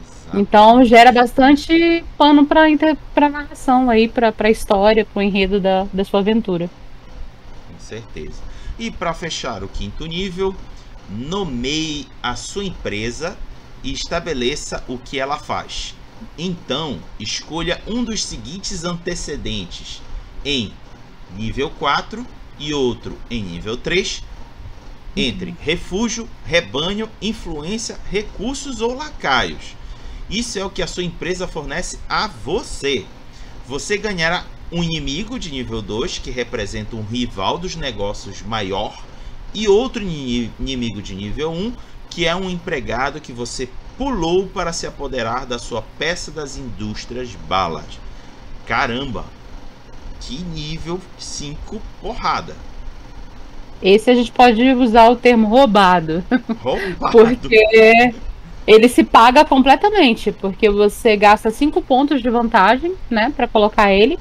Exato. 0.01 0.39
Então 0.39 0.84
gera 0.84 1.12
bastante 1.12 2.03
pano 2.16 2.47
para 2.47 2.62
para 3.14 3.28
narração 3.28 3.91
aí, 3.91 4.09
para 4.09 4.32
a 4.39 4.51
história, 4.51 5.05
para 5.05 5.20
o 5.20 5.22
enredo 5.22 5.61
da, 5.61 5.87
da 5.93 6.03
sua 6.03 6.20
aventura. 6.20 6.70
Com 7.70 7.78
certeza. 7.78 8.41
E 8.78 8.91
para 8.91 9.12
fechar 9.12 9.62
o 9.62 9.68
quinto 9.68 10.07
nível, 10.07 10.55
nomeie 11.11 12.07
a 12.22 12.37
sua 12.37 12.64
empresa 12.64 13.37
e 13.84 13.93
estabeleça 13.93 14.82
o 14.89 14.97
que 14.97 15.18
ela 15.18 15.37
faz. 15.37 15.95
Então, 16.39 16.99
escolha 17.20 17.82
um 17.87 18.03
dos 18.03 18.24
seguintes 18.24 18.84
antecedentes 18.84 20.01
em 20.43 20.72
nível 21.37 21.70
4 21.78 22.26
e 22.59 22.72
outro 22.72 23.16
em 23.30 23.42
nível 23.42 23.76
3, 23.76 24.22
entre 25.16 25.50
uhum. 25.50 25.57
refúgio, 25.61 26.28
rebanho, 26.44 27.09
influência, 27.20 27.98
recursos 28.11 28.80
ou 28.80 28.94
lacaios. 28.94 29.74
Isso 30.28 30.59
é 30.59 30.64
o 30.64 30.70
que 30.70 30.82
a 30.82 30.86
sua 30.86 31.04
empresa 31.04 31.46
fornece 31.46 31.98
a 32.09 32.26
você. 32.26 33.04
Você 33.66 33.96
ganhará 33.96 34.44
um 34.70 34.82
inimigo 34.82 35.38
de 35.38 35.50
nível 35.50 35.80
2 35.80 36.18
que 36.18 36.30
representa 36.30 36.96
um 36.96 37.02
rival 37.02 37.59
dos 37.59 37.76
negócios 37.76 38.42
maior 38.42 39.04
e 39.54 39.68
outro 39.68 40.02
inimigo 40.02 41.00
de 41.00 41.14
nível 41.14 41.52
1 41.52 41.72
que 42.11 42.26
é 42.26 42.34
um 42.34 42.50
empregado 42.50 43.20
que 43.20 43.32
você 43.32 43.68
pulou 43.96 44.46
para 44.46 44.72
se 44.72 44.86
apoderar 44.86 45.46
da 45.46 45.59
sua 45.59 45.82
peça 45.98 46.30
das 46.30 46.57
indústrias 46.57 47.34
Ballard. 47.48 48.00
Caramba! 48.66 49.24
Que 50.20 50.42
nível 50.42 51.00
5 51.18 51.80
porrada! 52.00 52.54
Esse 53.82 54.10
a 54.10 54.14
gente 54.14 54.32
pode 54.32 54.62
usar 54.72 55.08
o 55.10 55.16
termo 55.16 55.46
roubado. 55.48 56.24
Roubado. 56.62 57.12
porque 57.12 58.14
ele 58.66 58.88
se 58.88 59.04
paga 59.04 59.44
completamente, 59.44 60.32
porque 60.32 60.68
você 60.68 61.16
gasta 61.16 61.50
5 61.50 61.80
pontos 61.82 62.20
de 62.20 62.28
vantagem, 62.30 62.94
né, 63.08 63.32
para 63.36 63.46
colocar 63.46 63.92
ele. 63.92 64.18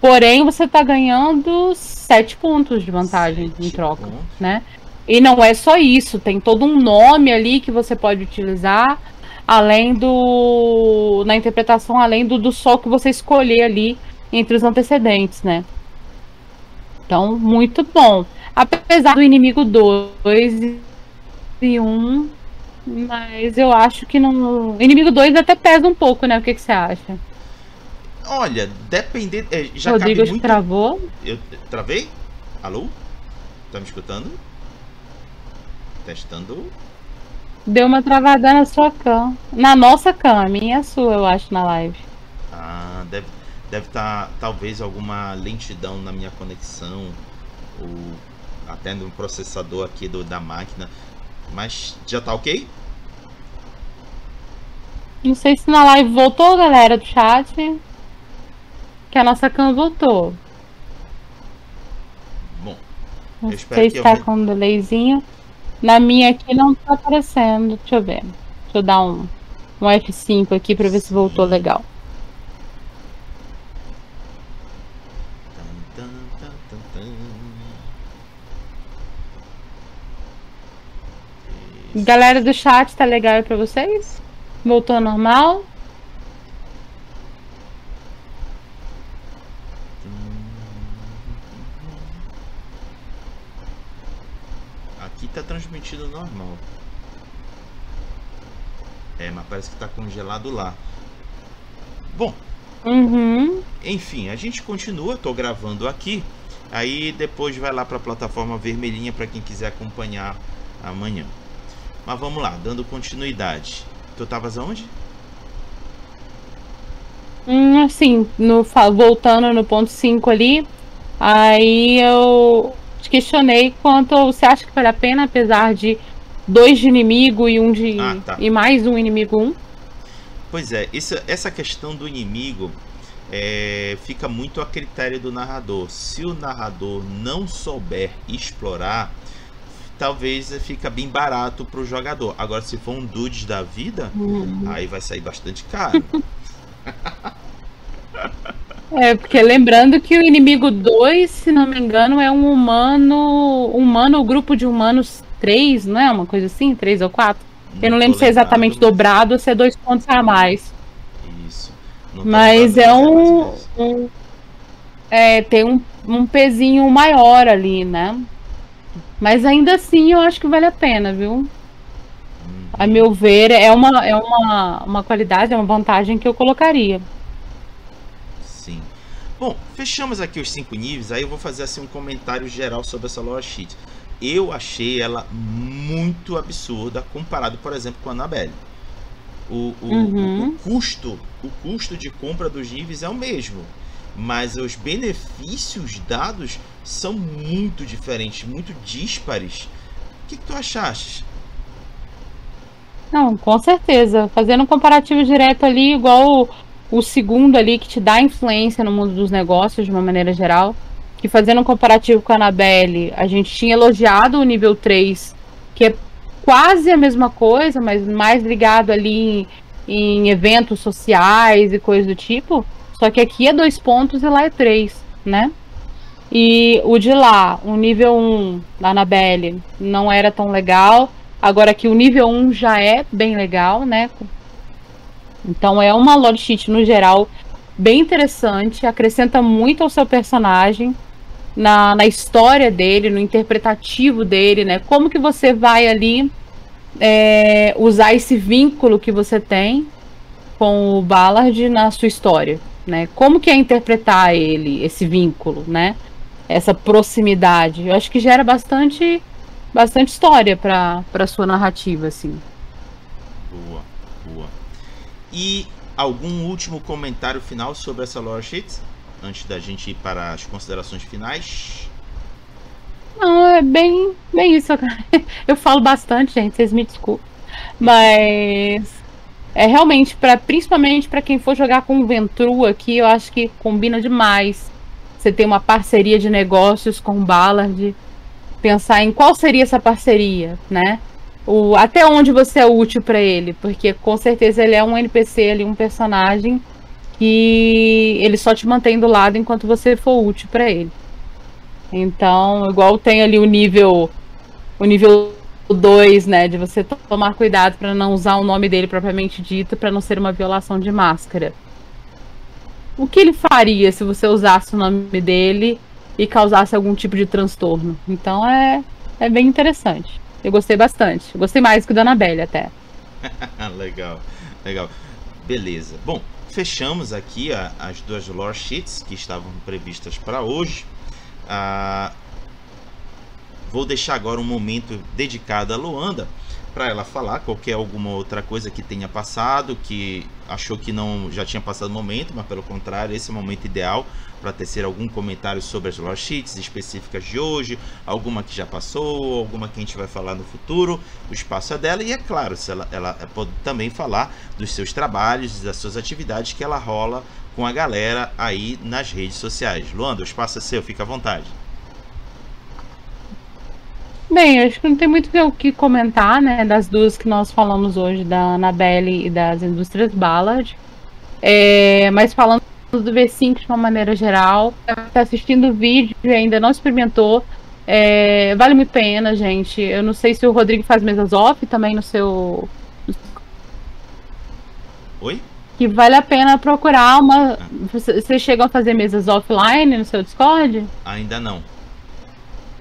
Porém, 0.00 0.44
você 0.44 0.64
está 0.64 0.82
ganhando 0.82 1.74
7 1.74 2.36
pontos 2.36 2.84
de 2.84 2.90
vantagem 2.90 3.52
em 3.58 3.70
troca, 3.70 4.02
pontos. 4.02 4.18
né? 4.38 4.62
E 5.08 5.20
não 5.20 5.42
é 5.42 5.54
só 5.54 5.76
isso, 5.76 6.18
tem 6.18 6.40
todo 6.40 6.64
um 6.64 6.80
nome 6.80 7.32
ali 7.32 7.60
que 7.60 7.70
você 7.70 7.94
pode 7.94 8.22
utilizar, 8.22 8.98
além 9.46 9.94
do. 9.94 11.22
na 11.26 11.36
interpretação, 11.36 11.98
além 11.98 12.26
do, 12.26 12.38
do 12.38 12.50
sol 12.52 12.78
que 12.78 12.88
você 12.88 13.10
escolher 13.10 13.62
ali 13.62 13.98
entre 14.32 14.56
os 14.56 14.62
antecedentes, 14.62 15.42
né? 15.42 15.64
Então, 17.04 17.38
muito 17.38 17.82
bom. 17.84 18.24
Apesar 18.54 19.14
do 19.14 19.22
inimigo 19.22 19.64
2 19.64 20.76
e 21.62 21.80
1, 21.80 21.82
um, 21.82 22.28
mas 22.86 23.58
eu 23.58 23.72
acho 23.72 24.06
que 24.06 24.18
não. 24.18 24.80
Inimigo 24.80 25.10
2 25.10 25.34
até 25.36 25.54
pesa 25.54 25.86
um 25.86 25.94
pouco, 25.94 26.26
né? 26.26 26.38
O 26.38 26.42
que, 26.42 26.54
que 26.54 26.60
você 26.60 26.72
acha? 26.72 27.18
Olha, 28.26 28.68
depender. 28.88 29.46
É, 29.50 29.68
já 29.74 29.92
Rodrigo 29.92 30.20
cabe 30.20 30.30
muito... 30.30 30.42
travou? 30.42 31.00
Eu 31.24 31.38
travei? 31.70 32.08
Alô? 32.62 32.88
Tá 33.70 33.78
me 33.78 33.86
escutando? 33.86 34.32
Testando. 36.04 36.66
Deu 37.66 37.86
uma 37.86 38.02
travada 38.02 38.52
na 38.52 38.64
sua 38.64 38.90
cam. 38.90 39.36
Na 39.52 39.76
nossa 39.76 40.12
cam, 40.12 40.40
a 40.40 40.48
minha 40.48 40.78
a 40.78 40.82
sua, 40.82 41.14
eu 41.14 41.26
acho, 41.26 41.52
na 41.52 41.64
live. 41.64 41.98
Ah, 42.52 43.04
deve 43.10 43.26
deve 43.76 43.88
estar 43.88 44.26
tá, 44.26 44.32
talvez 44.40 44.80
alguma 44.80 45.34
lentidão 45.34 45.98
na 45.98 46.10
minha 46.10 46.30
conexão 46.30 47.10
ou 47.78 47.88
até 48.66 48.94
no 48.94 49.10
processador 49.10 49.84
aqui 49.84 50.08
do, 50.08 50.24
da 50.24 50.40
máquina. 50.40 50.88
Mas 51.52 51.94
já 52.06 52.20
tá 52.20 52.32
ok? 52.32 52.66
Não 55.22 55.34
sei 55.34 55.56
se 55.56 55.70
na 55.70 55.84
live 55.84 56.10
voltou, 56.10 56.56
galera 56.56 56.96
do 56.96 57.04
chat. 57.04 57.54
Que 59.10 59.18
a 59.18 59.24
nossa 59.24 59.50
cam 59.50 59.74
voltou. 59.74 60.32
Bom, 62.62 62.76
não 63.42 63.50
sei 63.50 63.90
se 63.90 64.02
tá 64.02 64.14
eu... 64.14 64.24
com 64.24 64.34
um 64.34 64.46
delayzinho. 64.46 65.22
Na 65.82 66.00
minha 66.00 66.30
aqui 66.30 66.54
não 66.54 66.74
tá 66.74 66.94
aparecendo. 66.94 67.76
Deixa 67.76 67.96
eu 67.96 68.02
ver. 68.02 68.22
Deixa 68.22 68.78
eu 68.78 68.82
dar 68.82 69.02
um, 69.02 69.28
um 69.80 69.86
F5 69.86 70.56
aqui 70.56 70.74
pra 70.74 70.88
ver 70.88 71.00
se 71.00 71.12
voltou 71.12 71.44
legal. 71.44 71.84
Galera 82.04 82.42
do 82.42 82.52
chat, 82.52 82.94
tá 82.94 83.06
legal 83.06 83.36
aí 83.36 83.42
pra 83.42 83.56
vocês? 83.56 84.20
Voltou 84.62 84.96
ao 84.96 85.00
normal? 85.00 85.64
Aqui 95.00 95.26
tá 95.28 95.42
transmitido 95.42 96.06
normal. 96.08 96.58
É, 99.18 99.30
mas 99.30 99.46
parece 99.48 99.70
que 99.70 99.76
tá 99.76 99.88
congelado 99.88 100.50
lá. 100.50 100.74
Bom. 102.14 102.34
Uhum. 102.84 103.62
Enfim, 103.82 104.28
a 104.28 104.36
gente 104.36 104.62
continua. 104.62 105.16
Tô 105.16 105.32
gravando 105.32 105.88
aqui. 105.88 106.22
Aí 106.70 107.12
depois 107.12 107.56
vai 107.56 107.72
lá 107.72 107.86
para 107.86 107.96
a 107.96 108.00
plataforma 108.00 108.58
vermelhinha 108.58 109.14
para 109.14 109.26
quem 109.26 109.40
quiser 109.40 109.68
acompanhar 109.68 110.36
amanhã. 110.84 111.24
Mas 112.06 112.20
vamos 112.20 112.40
lá, 112.40 112.56
dando 112.62 112.84
continuidade. 112.84 113.84
Tu 114.16 114.22
estavas 114.22 114.56
aonde? 114.56 114.86
Hum, 117.48 117.84
assim, 117.84 118.26
no, 118.38 118.62
voltando 118.94 119.52
no 119.52 119.64
ponto 119.64 119.90
5 119.90 120.30
ali, 120.30 120.66
aí 121.18 122.00
eu 122.00 122.74
te 123.02 123.10
questionei 123.10 123.74
quanto 123.82 124.16
você 124.26 124.46
acha 124.46 124.64
que 124.64 124.72
vale 124.72 124.88
a 124.88 124.92
pena, 124.92 125.24
apesar 125.24 125.74
de 125.74 125.98
dois 126.46 126.78
de 126.78 126.88
inimigo 126.88 127.48
e 127.48 127.58
um 127.58 127.72
de. 127.72 127.98
Ah, 128.00 128.16
tá. 128.24 128.36
e 128.38 128.50
mais 128.50 128.86
um 128.86 128.96
inimigo 128.96 129.40
um. 129.40 129.54
Pois 130.50 130.72
é, 130.72 130.88
isso, 130.92 131.14
essa 131.26 131.50
questão 131.50 131.94
do 131.94 132.06
inimigo 132.06 132.70
é, 133.32 133.98
fica 134.04 134.28
muito 134.28 134.60
a 134.60 134.66
critério 134.66 135.18
do 135.18 135.32
narrador. 135.32 135.90
Se 135.90 136.24
o 136.24 136.34
narrador 136.34 137.02
não 137.04 137.46
souber 137.46 138.10
explorar, 138.28 139.12
talvez 139.98 140.52
fica 140.62 140.90
bem 140.90 141.08
barato 141.08 141.64
para 141.64 141.80
o 141.80 141.84
jogador. 141.84 142.34
Agora, 142.38 142.62
se 142.62 142.76
for 142.76 142.92
um 142.92 143.04
dudes 143.04 143.44
da 143.44 143.62
vida, 143.62 144.10
uhum. 144.14 144.64
aí 144.66 144.86
vai 144.86 145.00
sair 145.00 145.20
bastante 145.20 145.64
caro. 145.64 146.02
é, 148.92 149.14
porque 149.14 149.42
lembrando 149.42 150.00
que 150.00 150.16
o 150.16 150.22
inimigo 150.22 150.70
2, 150.70 151.30
se 151.30 151.52
não 151.52 151.66
me 151.66 151.78
engano, 151.78 152.20
é 152.20 152.30
um 152.30 152.50
humano. 152.50 153.70
Humano, 153.74 154.20
o 154.20 154.24
grupo 154.24 154.56
de 154.56 154.66
humanos 154.66 155.22
3, 155.40 155.86
não 155.86 156.00
é? 156.00 156.10
Uma 156.10 156.26
coisa 156.26 156.46
assim? 156.46 156.74
3 156.74 157.02
ou 157.02 157.10
4? 157.10 157.44
Eu 157.82 157.90
não 157.90 157.98
lembro 157.98 158.18
se 158.18 158.24
é 158.24 158.28
exatamente 158.28 158.72
mas... 158.72 158.80
dobrado 158.80 159.34
ou 159.34 159.38
se 159.38 159.50
é 159.50 159.54
dois 159.54 159.76
pontos 159.76 160.08
a 160.08 160.22
mais. 160.22 160.72
Isso. 161.46 161.70
Mas 162.24 162.78
é 162.78 162.92
um, 162.92 163.52
um. 163.78 164.08
é, 165.10 165.42
tem 165.42 165.62
um, 165.62 165.80
um 166.08 166.26
pezinho 166.26 166.88
maior 166.88 167.48
ali, 167.48 167.84
né? 167.84 168.18
Mas 169.20 169.44
ainda 169.44 169.74
assim 169.74 170.12
eu 170.12 170.20
acho 170.20 170.40
que 170.40 170.46
vale 170.46 170.66
a 170.66 170.72
pena, 170.72 171.12
viu? 171.12 171.48
A 172.72 172.86
meu 172.86 173.12
ver, 173.12 173.50
é 173.50 173.72
uma, 173.72 174.04
é 174.04 174.14
uma, 174.14 174.82
uma 174.84 175.02
qualidade, 175.02 175.52
é 175.54 175.56
uma 175.56 175.64
vantagem 175.64 176.18
que 176.18 176.28
eu 176.28 176.34
colocaria. 176.34 177.00
Sim. 178.44 178.82
Bom, 179.40 179.56
fechamos 179.74 180.20
aqui 180.20 180.40
os 180.40 180.50
cinco 180.50 180.74
níveis. 180.74 181.10
Aí 181.10 181.22
eu 181.22 181.28
vou 181.28 181.38
fazer 181.38 181.62
assim 181.62 181.80
um 181.80 181.86
comentário 181.86 182.46
geral 182.48 182.84
sobre 182.84 183.06
essa 183.06 183.20
loja 183.22 183.48
sheet. 183.48 183.74
Eu 184.20 184.52
achei 184.52 185.00
ela 185.00 185.26
muito 185.30 186.36
absurda 186.36 187.02
comparado, 187.12 187.56
por 187.58 187.72
exemplo, 187.72 187.98
com 188.02 188.10
a 188.10 188.12
Annabelle. 188.12 188.52
O, 189.48 189.74
o, 189.80 189.86
uhum. 189.86 190.40
o, 190.40 190.48
o, 190.48 190.52
custo, 190.58 191.18
o 191.42 191.48
custo 191.62 191.96
de 191.96 192.10
compra 192.10 192.48
dos 192.50 192.70
níveis 192.70 193.02
é 193.02 193.08
o 193.08 193.14
mesmo, 193.14 193.62
mas 194.16 194.56
os 194.56 194.74
benefícios 194.74 196.00
dados 196.08 196.58
são 196.82 197.12
muito 197.12 197.84
diferentes, 197.84 198.48
muito 198.48 198.74
díspares. 198.84 199.68
O 200.24 200.28
que, 200.28 200.36
que 200.36 200.44
tu 200.44 200.54
achaste? 200.54 201.24
Não, 203.12 203.36
com 203.36 203.58
certeza. 203.58 204.28
Fazendo 204.34 204.62
um 204.62 204.66
comparativo 204.66 205.22
direto 205.24 205.64
ali, 205.64 205.94
igual 205.94 206.48
o 206.90 207.02
segundo 207.02 207.56
ali 207.56 207.78
que 207.78 207.88
te 207.88 208.00
dá 208.00 208.20
influência 208.20 208.82
no 208.84 208.92
mundo 208.92 209.14
dos 209.14 209.30
negócios 209.30 209.86
de 209.86 209.92
uma 209.92 210.02
maneira 210.02 210.32
geral. 210.32 210.74
Que 211.18 211.28
fazendo 211.28 211.60
um 211.60 211.64
comparativo 211.64 212.20
com 212.20 212.32
a 212.32 212.36
Annabelle, 212.36 213.12
a 213.16 213.26
gente 213.26 213.50
tinha 213.50 213.74
elogiado 213.74 214.38
o 214.38 214.44
nível 214.44 214.74
3, 214.74 215.34
que 215.74 215.86
é 215.86 215.94
quase 216.44 216.90
a 216.90 216.96
mesma 216.96 217.30
coisa, 217.30 217.80
mas 217.80 218.06
mais 218.06 218.42
ligado 218.42 218.90
ali 218.90 219.46
em, 219.88 220.26
em 220.26 220.30
eventos 220.30 220.80
sociais 220.80 221.72
e 221.72 221.78
coisas 221.78 222.06
do 222.06 222.14
tipo. 222.14 222.64
Só 222.98 223.10
que 223.10 223.20
aqui 223.20 223.48
é 223.48 223.52
dois 223.52 223.78
pontos 223.78 224.22
e 224.22 224.28
lá 224.28 224.44
é 224.44 224.50
três, 224.50 225.02
né? 225.24 225.50
E 226.30 226.80
o 226.84 226.98
de 226.98 227.12
lá, 227.12 227.60
o 227.64 227.76
nível 227.76 228.16
1 228.16 228.60
da 228.80 228.90
Annabelle, 228.90 229.62
não 229.78 230.10
era 230.10 230.30
tão 230.30 230.50
legal. 230.50 231.10
Agora 231.40 231.70
aqui 231.70 231.86
o 231.86 231.94
nível 231.94 232.26
1 232.28 232.52
já 232.52 232.80
é 232.80 233.04
bem 233.12 233.36
legal, 233.36 233.84
né? 233.84 234.10
Então 235.48 235.80
é 235.80 235.94
uma 235.94 236.16
lore 236.16 236.38
sheet 236.38 236.70
no 236.70 236.84
geral 236.84 237.28
bem 237.78 238.00
interessante, 238.00 238.86
acrescenta 238.86 239.40
muito 239.42 239.82
ao 239.82 239.90
seu 239.90 240.06
personagem, 240.06 240.96
na, 241.54 241.94
na 241.94 242.06
história 242.06 242.70
dele, 242.70 243.10
no 243.10 243.18
interpretativo 243.18 244.24
dele, 244.24 244.64
né? 244.64 244.80
Como 244.86 245.10
que 245.10 245.18
você 245.18 245.52
vai 245.52 245.86
ali 245.86 246.30
é, 246.98 247.74
usar 247.78 248.14
esse 248.14 248.36
vínculo 248.36 248.98
que 248.98 249.12
você 249.12 249.38
tem 249.38 249.86
com 250.58 250.98
o 250.98 251.02
Ballard 251.02 251.68
na 251.68 251.90
sua 251.90 252.08
história, 252.08 252.58
né? 252.86 253.08
Como 253.14 253.40
que 253.40 253.50
é 253.50 253.54
interpretar 253.54 254.34
ele, 254.34 254.84
esse 254.84 255.06
vínculo, 255.06 255.64
né? 255.66 255.96
Essa 256.48 256.72
proximidade. 256.72 257.88
Eu 257.88 257.94
acho 257.94 258.10
que 258.10 258.20
gera 258.20 258.44
bastante 258.44 259.22
bastante 259.74 260.08
história 260.08 260.56
para 260.56 261.02
para 261.12 261.26
sua 261.26 261.46
narrativa, 261.46 262.06
assim. 262.06 262.40
Boa, 263.50 263.82
boa. 264.24 264.46
E 265.32 265.66
algum 265.96 266.44
último 266.44 266.80
comentário 266.80 267.40
final 267.40 267.74
sobre 267.74 268.04
essa 268.04 268.20
lore 268.20 268.42
sheet 268.42 268.78
antes 269.22 269.44
da 269.44 269.58
gente 269.58 269.90
ir 269.90 269.94
para 269.94 270.32
as 270.32 270.44
considerações 270.44 271.02
finais? 271.02 271.88
Não, 273.18 273.46
é 273.46 273.62
bem, 273.62 274.12
bem 274.32 274.56
isso. 274.56 274.72
Eu 275.48 275.56
falo 275.56 275.80
bastante, 275.80 276.34
gente, 276.34 276.54
vocês 276.54 276.72
me 276.72 276.84
desculpem. 276.84 277.26
Mas 277.80 278.84
é 279.56 279.66
realmente 279.66 280.14
para 280.14 280.36
principalmente 280.36 281.08
para 281.08 281.22
quem 281.22 281.38
for 281.38 281.56
jogar 281.56 281.80
com 281.82 281.98
o 281.98 282.06
Ventru 282.06 282.66
aqui, 282.66 282.98
eu 282.98 283.06
acho 283.06 283.32
que 283.32 283.50
combina 283.58 284.02
demais. 284.02 284.70
Você 285.18 285.32
ter 285.32 285.46
uma 285.46 285.58
parceria 285.58 286.18
de 286.18 286.28
negócios 286.28 287.00
com 287.00 287.12
o 287.12 287.24
Ballard, 287.24 287.96
pensar 288.60 289.02
em 289.02 289.10
qual 289.10 289.34
seria 289.34 289.62
essa 289.62 289.80
parceria, 289.80 290.58
né? 290.68 291.00
O, 291.46 291.74
até 291.74 292.06
onde 292.06 292.32
você 292.32 292.58
é 292.60 292.66
útil 292.66 293.00
para 293.00 293.18
ele, 293.18 293.54
porque 293.54 293.94
com 293.94 294.18
certeza 294.18 294.62
ele 294.62 294.74
é 294.74 294.84
um 294.84 294.96
NPC 294.96 295.50
ali, 295.50 295.64
um 295.64 295.74
personagem 295.74 296.60
que 297.18 298.18
ele 298.20 298.36
só 298.36 298.54
te 298.54 298.66
mantém 298.66 299.00
do 299.00 299.06
lado 299.06 299.38
enquanto 299.38 299.66
você 299.66 299.96
for 299.96 300.22
útil 300.22 300.48
para 300.52 300.70
ele. 300.70 300.90
Então, 301.90 302.68
igual 302.68 302.98
tem 302.98 303.22
ali 303.22 303.38
o 303.38 303.46
nível 303.46 304.10
o 304.78 304.84
nível 304.84 305.32
2, 305.74 306.26
né, 306.26 306.48
de 306.48 306.56
você 306.56 306.84
tomar 306.84 307.34
cuidado 307.34 307.76
para 307.78 307.94
não 307.94 308.12
usar 308.12 308.36
o 308.36 308.44
nome 308.44 308.68
dele 308.68 308.86
propriamente 308.86 309.42
dito, 309.42 309.76
para 309.76 309.90
não 309.90 310.00
ser 310.00 310.18
uma 310.18 310.32
violação 310.32 310.78
de 310.78 310.90
máscara. 310.92 311.52
O 312.96 313.06
que 313.06 313.20
ele 313.20 313.32
faria 313.32 313.92
se 313.92 314.04
você 314.04 314.26
usasse 314.26 314.74
o 314.74 314.78
nome 314.78 315.20
dele 315.20 315.78
e 316.16 316.26
causasse 316.26 316.74
algum 316.74 316.94
tipo 316.94 317.16
de 317.16 317.26
transtorno? 317.26 317.96
Então 318.08 318.48
é 318.48 318.82
é 319.18 319.28
bem 319.28 319.46
interessante. 319.46 320.20
Eu 320.44 320.52
gostei 320.52 320.76
bastante. 320.76 321.34
Eu 321.34 321.40
gostei 321.40 321.60
mais 321.60 321.86
que 321.86 321.92
o 321.92 321.94
da 321.94 322.02
Anabelle 322.02 322.42
até. 322.42 322.70
legal, 323.76 324.20
legal. 324.64 324.90
Beleza. 325.46 325.96
Bom, 326.04 326.20
fechamos 326.50 327.12
aqui 327.12 327.52
a, 327.52 327.72
as 327.78 328.00
duas 328.02 328.28
lore 328.28 328.56
sheets 328.56 329.02
que 329.06 329.14
estavam 329.14 329.50
previstas 329.64 330.18
para 330.18 330.42
hoje. 330.42 330.84
Ah, 331.48 332.12
vou 333.72 333.84
deixar 333.84 334.14
agora 334.14 334.40
um 334.40 334.44
momento 334.44 335.00
dedicado 335.16 335.72
a 335.72 335.76
Luanda 335.76 336.28
para 336.76 336.90
ela 336.90 337.04
falar 337.04 337.40
qualquer 337.40 337.72
alguma 337.72 338.10
outra 338.10 338.42
coisa 338.42 338.70
que 338.70 338.82
tenha 338.82 339.08
passado, 339.08 339.74
que 339.82 340.26
achou 340.46 340.76
que 340.76 340.92
não 340.92 341.32
já 341.32 341.42
tinha 341.42 341.58
passado 341.58 341.88
o 341.88 341.94
momento, 341.94 342.34
mas 342.34 342.44
pelo 342.44 342.62
contrário, 342.62 343.16
esse 343.16 343.30
é 343.30 343.32
o 343.32 343.34
momento 343.34 343.64
ideal 343.64 344.04
para 344.42 344.52
tecer 344.52 344.84
algum 344.84 345.08
comentário 345.08 345.62
sobre 345.62 345.88
as 345.88 345.96
lore 345.96 346.18
sheets 346.18 346.54
específicas 346.56 347.24
de 347.24 347.38
hoje, 347.38 347.78
alguma 348.04 348.42
que 348.42 348.54
já 348.54 348.66
passou, 348.66 349.38
alguma 349.38 349.68
que 349.68 349.78
a 349.78 349.80
gente 349.80 349.96
vai 349.96 350.06
falar 350.06 350.34
no 350.34 350.44
futuro. 350.44 351.00
O 351.30 351.32
espaço 351.32 351.72
é 351.72 351.78
dela 351.78 352.02
e 352.02 352.12
é 352.12 352.18
claro, 352.18 352.54
se 352.54 352.70
ela, 352.70 352.86
ela 352.92 353.14
pode 353.34 353.50
também 353.64 353.88
falar 353.88 354.30
dos 354.58 354.70
seus 354.70 354.92
trabalhos, 354.92 355.62
das 355.62 355.78
suas 355.78 355.96
atividades 355.96 356.52
que 356.52 356.62
ela 356.62 356.76
rola 356.76 357.24
com 357.54 357.66
a 357.66 357.72
galera 357.72 358.30
aí 358.36 358.78
nas 358.82 359.10
redes 359.10 359.36
sociais. 359.36 359.86
Luanda, 359.94 360.20
o 360.20 360.24
espaço 360.24 360.58
é 360.58 360.60
seu, 360.60 360.82
fica 360.82 361.04
à 361.04 361.06
vontade. 361.06 361.46
Bem, 364.36 364.60
acho 364.60 364.78
que 364.78 364.86
não 364.86 364.96
tem 364.96 365.08
muito 365.08 365.30
o 365.34 365.50
que 365.50 365.72
comentar, 365.72 366.42
né, 366.42 366.62
das 366.62 366.86
duas 366.86 367.16
que 367.16 367.26
nós 367.26 367.50
falamos 367.50 367.96
hoje, 367.96 368.22
da 368.22 368.56
Anabelle 368.56 369.28
e 369.28 369.30
das 369.30 369.62
indústrias 369.62 370.12
Ballard. 370.12 370.76
É, 371.40 372.10
mas 372.10 372.34
falando 372.34 372.60
do 372.92 373.10
V5 373.10 373.60
de 373.60 373.66
uma 373.66 373.78
maneira 373.78 374.14
geral, 374.14 374.74
está 374.86 375.22
assistindo 375.22 375.68
o 375.68 375.72
vídeo 375.72 376.14
e 376.22 376.28
ainda 376.28 376.60
não 376.60 376.70
experimentou, 376.70 377.46
é, 377.86 378.54
vale 378.56 378.74
muito 378.74 378.90
a 378.90 378.92
pena, 378.92 379.34
gente. 379.34 379.80
Eu 379.80 380.02
não 380.02 380.12
sei 380.12 380.34
se 380.34 380.46
o 380.46 380.52
Rodrigo 380.52 380.82
faz 380.82 381.02
mesas 381.02 381.32
off 381.32 381.64
também 381.64 381.94
no 381.94 382.02
seu. 382.02 382.68
Oi? 385.18 385.40
que 385.78 385.88
vale 385.88 386.14
a 386.14 386.20
pena 386.20 386.58
procurar 386.58 387.20
uma. 387.20 387.58
Vocês 387.90 388.42
chegam 388.42 388.66
a 388.66 388.68
fazer 388.68 388.92
mesas 388.92 389.28
offline 389.28 389.96
no 389.96 390.04
seu 390.04 390.22
Discord? 390.22 390.84
Ainda 391.06 391.40
não. 391.40 391.62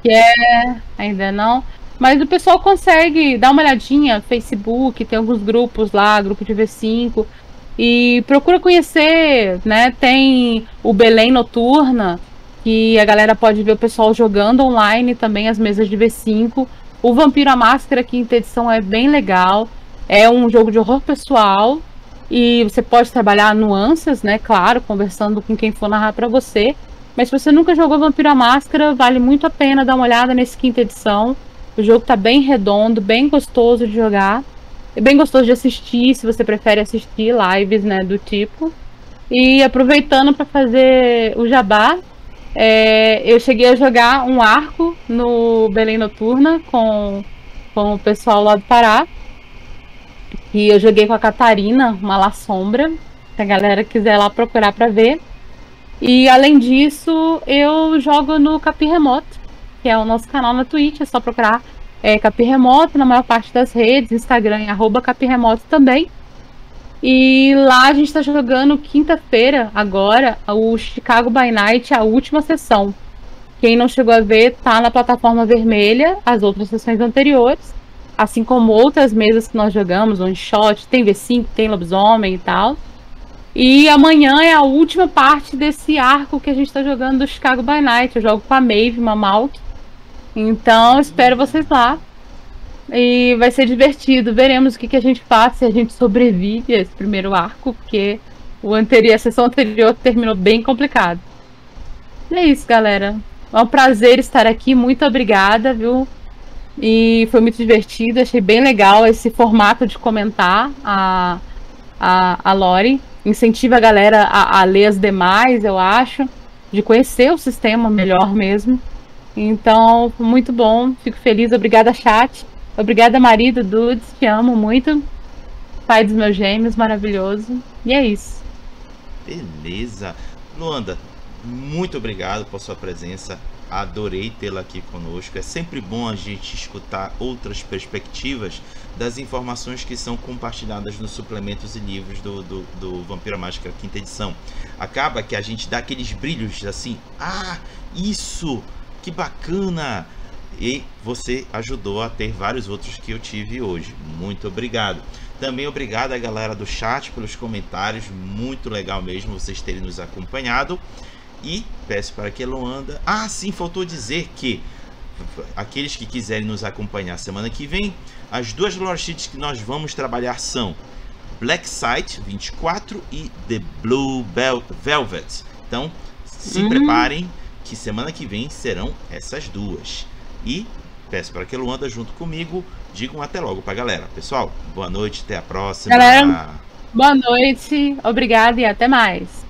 Que 0.05 0.11
é. 0.11 0.75
Ainda 0.99 1.31
não. 1.31 1.63
Mas 1.97 2.21
o 2.21 2.27
pessoal 2.27 2.59
consegue 2.59 3.39
dar 3.39 3.49
uma 3.49 3.63
olhadinha, 3.63 4.21
Facebook, 4.21 5.03
tem 5.03 5.17
alguns 5.17 5.41
grupos 5.41 5.91
lá, 5.91 6.21
grupo 6.21 6.45
de 6.45 6.53
V5. 6.53 7.25
E 7.79 8.23
procura 8.27 8.59
conhecer, 8.59 9.59
né? 9.65 9.91
Tem 9.99 10.67
o 10.83 10.93
Belém 10.93 11.31
Noturna, 11.31 12.19
que 12.63 12.99
a 12.99 13.05
galera 13.05 13.33
pode 13.33 13.63
ver 13.63 13.71
o 13.71 13.77
pessoal 13.77 14.13
jogando 14.13 14.63
online 14.63 15.15
também 15.15 15.49
as 15.49 15.57
mesas 15.57 15.89
de 15.89 15.97
V5. 15.97 16.67
O 17.01 17.13
Vampiro 17.15 17.49
a 17.49 17.55
Máscara, 17.55 18.03
quinta 18.03 18.35
edição, 18.35 18.71
é 18.71 18.79
bem 18.79 19.09
legal. 19.09 19.67
É 20.07 20.29
um 20.29 20.47
jogo 20.47 20.71
de 20.71 20.77
horror 20.77 21.01
pessoal, 21.01 21.81
e 22.29 22.63
você 22.63 22.83
pode 22.83 23.11
trabalhar 23.11 23.55
nuances, 23.55 24.21
né? 24.21 24.37
Claro, 24.37 24.81
conversando 24.81 25.41
com 25.41 25.57
quem 25.57 25.71
for 25.71 25.89
narrar 25.89 26.13
para 26.13 26.27
você. 26.27 26.75
Mas 27.15 27.29
se 27.29 27.37
você 27.37 27.51
nunca 27.51 27.75
jogou 27.75 27.97
Vampiro 27.97 28.29
à 28.29 28.35
Máscara, 28.35 28.93
vale 28.93 29.19
muito 29.19 29.47
a 29.47 29.49
pena 29.49 29.85
dar 29.85 29.95
uma 29.95 30.03
olhada 30.03 30.33
nesse 30.33 30.57
quinta 30.57 30.81
edição. 30.81 31.35
O 31.77 31.83
jogo 31.83 32.05
tá 32.05 32.15
bem 32.15 32.41
redondo, 32.41 32.99
bem 32.99 33.29
gostoso 33.29 33.87
de 33.87 33.93
jogar. 33.93 34.43
É 34.95 35.01
bem 35.01 35.17
gostoso 35.17 35.45
de 35.45 35.51
assistir, 35.51 36.15
se 36.15 36.25
você 36.25 36.43
prefere 36.43 36.81
assistir 36.81 37.33
lives, 37.33 37.83
né, 37.83 37.99
do 38.03 38.17
tipo. 38.17 38.71
E 39.29 39.63
aproveitando 39.63 40.33
para 40.33 40.45
fazer 40.45 41.37
o 41.37 41.47
jabá, 41.47 41.97
é, 42.53 43.21
eu 43.25 43.39
cheguei 43.39 43.67
a 43.67 43.75
jogar 43.75 44.25
um 44.25 44.41
arco 44.41 44.95
no 45.09 45.69
Belém 45.69 45.97
Noturna 45.97 46.61
com, 46.71 47.23
com 47.73 47.95
o 47.95 47.99
pessoal 47.99 48.43
lá 48.43 48.55
do 48.55 48.61
Pará. 48.61 49.05
E 50.53 50.69
eu 50.69 50.79
joguei 50.79 51.05
com 51.07 51.13
a 51.13 51.19
Catarina, 51.19 51.97
uma 52.01 52.17
La 52.17 52.31
Sombra. 52.31 52.89
Se 53.35 53.41
a 53.41 53.45
galera 53.45 53.83
quiser 53.83 54.17
lá 54.17 54.29
procurar 54.29 54.71
para 54.71 54.87
ver. 54.87 55.19
E 56.01 56.27
além 56.27 56.59
disso, 56.59 57.41
eu 57.47 57.99
jogo 57.99 58.37
no 58.37 58.59
Capi 58.59 58.85
Remoto, 58.85 59.39
que 59.81 59.89
é 59.89 59.97
o 59.97 60.05
nosso 60.05 60.27
canal 60.27 60.53
na 60.53 60.65
Twitch. 60.65 61.01
É 61.01 61.05
só 61.05 61.19
procurar 61.19 61.63
é, 62.03 62.19
Capi 62.19 62.43
Remoto 62.43 62.97
na 62.97 63.05
maior 63.05 63.23
parte 63.23 63.53
das 63.53 63.71
redes, 63.71 64.11
Instagram 64.11 64.61
e 64.61 64.69
arroba 64.69 65.01
Capi 65.01 65.25
Remoto 65.25 65.63
também. 65.69 66.09
E 67.01 67.53
lá 67.55 67.87
a 67.89 67.93
gente 67.93 68.07
está 68.07 68.21
jogando 68.21 68.77
quinta-feira, 68.77 69.69
agora, 69.75 70.37
o 70.47 70.77
Chicago 70.77 71.29
by 71.29 71.51
Night, 71.51 71.93
a 71.93 72.03
última 72.03 72.41
sessão. 72.41 72.93
Quem 73.61 73.75
não 73.75 73.87
chegou 73.87 74.13
a 74.13 74.21
ver, 74.21 74.55
tá 74.63 74.81
na 74.81 74.91
plataforma 74.91 75.45
vermelha, 75.45 76.17
as 76.25 76.41
outras 76.43 76.69
sessões 76.69 76.99
anteriores 76.99 77.75
assim 78.17 78.43
como 78.43 78.71
outras 78.71 79.13
mesas 79.13 79.47
que 79.47 79.57
nós 79.57 79.73
jogamos, 79.73 80.19
One 80.19 80.35
Shot, 80.35 80.87
tem 80.87 81.03
V5, 81.03 81.45
tem 81.55 81.67
Lobisomem 81.67 82.35
e 82.35 82.37
tal. 82.37 82.77
E 83.55 83.87
amanhã 83.87 84.43
é 84.43 84.53
a 84.53 84.63
última 84.63 85.07
parte 85.07 85.55
desse 85.55 85.97
arco 85.97 86.41
que 86.41 86.49
a 86.49 86.53
gente 86.53 86.67
está 86.67 86.83
jogando 86.83 87.19
do 87.19 87.27
Chicago 87.27 87.63
by 87.63 87.79
Night. 87.79 88.13
Eu 88.13 88.21
jogo 88.21 88.43
com 88.45 88.53
a 88.53 88.59
Maeve, 88.59 88.99
uma 88.99 89.15
Malk. 89.15 89.57
Então, 90.35 90.99
espero 90.99 91.37
vocês 91.37 91.65
lá. 91.69 91.97
E 92.91 93.33
vai 93.39 93.49
ser 93.51 93.65
divertido. 93.65 94.33
Veremos 94.33 94.75
o 94.75 94.79
que, 94.79 94.89
que 94.89 94.97
a 94.97 95.01
gente 95.01 95.21
faz, 95.21 95.55
se 95.55 95.63
a 95.63 95.71
gente 95.71 95.93
sobrevive 95.93 96.75
a 96.75 96.79
esse 96.79 96.91
primeiro 96.91 97.33
arco, 97.33 97.73
porque 97.73 98.19
o 98.61 98.73
anterior, 98.73 99.15
a 99.15 99.19
sessão 99.19 99.45
anterior 99.45 99.93
terminou 99.93 100.35
bem 100.35 100.61
complicado. 100.61 101.21
E 102.29 102.35
é 102.35 102.45
isso, 102.45 102.67
galera. 102.67 103.15
É 103.53 103.61
um 103.61 103.67
prazer 103.67 104.19
estar 104.19 104.45
aqui. 104.45 104.75
Muito 104.75 105.05
obrigada, 105.05 105.73
viu? 105.73 106.05
E 106.77 107.25
foi 107.31 107.39
muito 107.39 107.55
divertido, 107.55 108.19
achei 108.19 108.41
bem 108.41 108.59
legal 108.61 109.07
esse 109.07 109.29
formato 109.29 109.87
de 109.87 109.97
comentar 109.97 110.69
a, 110.83 111.39
a, 111.97 112.37
a 112.43 112.51
Lore. 112.51 112.99
Incentiva 113.25 113.77
a 113.77 113.79
galera 113.79 114.23
a, 114.23 114.61
a 114.61 114.63
ler 114.63 114.85
as 114.85 114.99
demais, 114.99 115.63
eu 115.63 115.77
acho, 115.77 116.27
de 116.71 116.81
conhecer 116.81 117.31
o 117.31 117.37
sistema 117.37 117.89
melhor 117.89 118.33
mesmo. 118.33 118.79
Então, 119.35 120.13
muito 120.19 120.53
bom, 120.53 120.93
fico 121.03 121.17
feliz. 121.17 121.51
Obrigada, 121.51 121.93
chat. 121.93 122.45
Obrigada, 122.77 123.19
marido, 123.19 123.63
Dudes, 123.63 124.03
te 124.19 124.25
amo 124.25 124.55
muito. 124.55 125.03
Pai 125.87 126.03
dos 126.03 126.13
meus 126.13 126.35
gêmeos, 126.35 126.75
maravilhoso. 126.75 127.61
E 127.85 127.93
é 127.93 128.05
isso. 128.05 128.43
Beleza. 129.25 130.15
Luanda, 130.57 130.97
muito 131.43 131.97
obrigado 131.97 132.45
por 132.45 132.59
sua 132.59 132.75
presença. 132.75 133.39
Adorei 133.69 134.29
tê-la 134.29 134.61
aqui 134.61 134.81
conosco. 134.91 135.37
É 135.37 135.41
sempre 135.41 135.81
bom 135.81 136.07
a 136.07 136.15
gente 136.15 136.53
escutar 136.53 137.13
outras 137.19 137.61
perspectivas 137.63 138.61
das 138.97 139.17
informações 139.17 139.83
que 139.83 139.97
são 139.97 140.15
compartilhadas 140.15 140.97
nos 140.99 141.11
suplementos 141.11 141.75
e 141.75 141.79
livros 141.79 142.19
do, 142.21 142.41
do, 142.43 142.61
do 142.79 143.03
Vampira 143.03 143.37
Mágica 143.37 143.71
quinta 143.81 143.97
edição. 143.97 144.35
Acaba 144.79 145.21
que 145.21 145.35
a 145.35 145.41
gente 145.41 145.67
dá 145.67 145.79
aqueles 145.79 146.11
brilhos 146.13 146.63
assim, 146.65 146.97
ah, 147.19 147.59
isso, 147.95 148.63
que 149.01 149.11
bacana! 149.11 150.07
E 150.59 150.83
você 151.03 151.45
ajudou 151.51 152.01
a 152.01 152.09
ter 152.09 152.31
vários 152.31 152.69
outros 152.69 152.97
que 152.97 153.11
eu 153.11 153.19
tive 153.19 153.61
hoje. 153.61 153.93
Muito 154.17 154.47
obrigado. 154.47 155.01
Também 155.39 155.67
obrigado 155.67 156.13
a 156.13 156.17
galera 156.17 156.55
do 156.55 156.65
chat 156.65 157.11
pelos 157.11 157.35
comentários, 157.35 158.05
muito 158.09 158.69
legal 158.69 159.01
mesmo 159.01 159.37
vocês 159.37 159.61
terem 159.61 159.81
nos 159.81 159.99
acompanhado. 159.99 160.79
E 161.43 161.65
peço 161.87 162.13
para 162.13 162.31
que 162.31 162.45
Luanda. 162.45 163.01
Ah, 163.05 163.27
sim, 163.27 163.51
faltou 163.51 163.83
dizer 163.83 164.29
que 164.35 164.61
aqueles 165.55 165.95
que 165.95 166.05
quiserem 166.05 166.47
nos 166.47 166.63
acompanhar 166.63 167.17
semana 167.17 167.49
que 167.49 167.67
vem, 167.67 167.93
as 168.35 168.51
duas 168.51 168.75
lore 168.75 168.97
sheets 168.97 169.27
que 169.27 169.37
nós 169.37 169.61
vamos 169.61 169.93
trabalhar 169.93 170.41
são 170.41 170.75
Black 171.39 171.69
Sight 171.69 172.19
24 172.27 173.01
e 173.09 173.31
The 173.47 173.61
Blue 173.81 174.25
Velvet. 174.83 175.45
Então, 175.65 175.89
se 176.25 176.59
uhum. 176.59 176.67
preparem 176.67 177.29
que 177.63 177.77
semana 177.77 178.11
que 178.11 178.25
vem 178.25 178.49
serão 178.49 178.93
essas 179.09 179.47
duas. 179.47 180.05
E 180.45 180.67
peço 181.09 181.31
para 181.31 181.45
que 181.45 181.55
Luanda 181.55 181.87
junto 181.87 182.11
comigo 182.13 182.61
digam 182.93 183.21
até 183.21 183.39
logo 183.39 183.61
para 183.61 183.71
a 183.71 183.75
galera. 183.75 184.09
Pessoal, 184.13 184.51
boa 184.73 184.89
noite, 184.89 185.23
até 185.23 185.37
a 185.37 185.41
próxima. 185.41 185.95
Galera, 185.95 186.49
boa 186.93 187.15
noite, 187.15 187.97
obrigado 188.03 188.59
e 188.59 188.65
até 188.65 188.85
mais. 188.85 189.44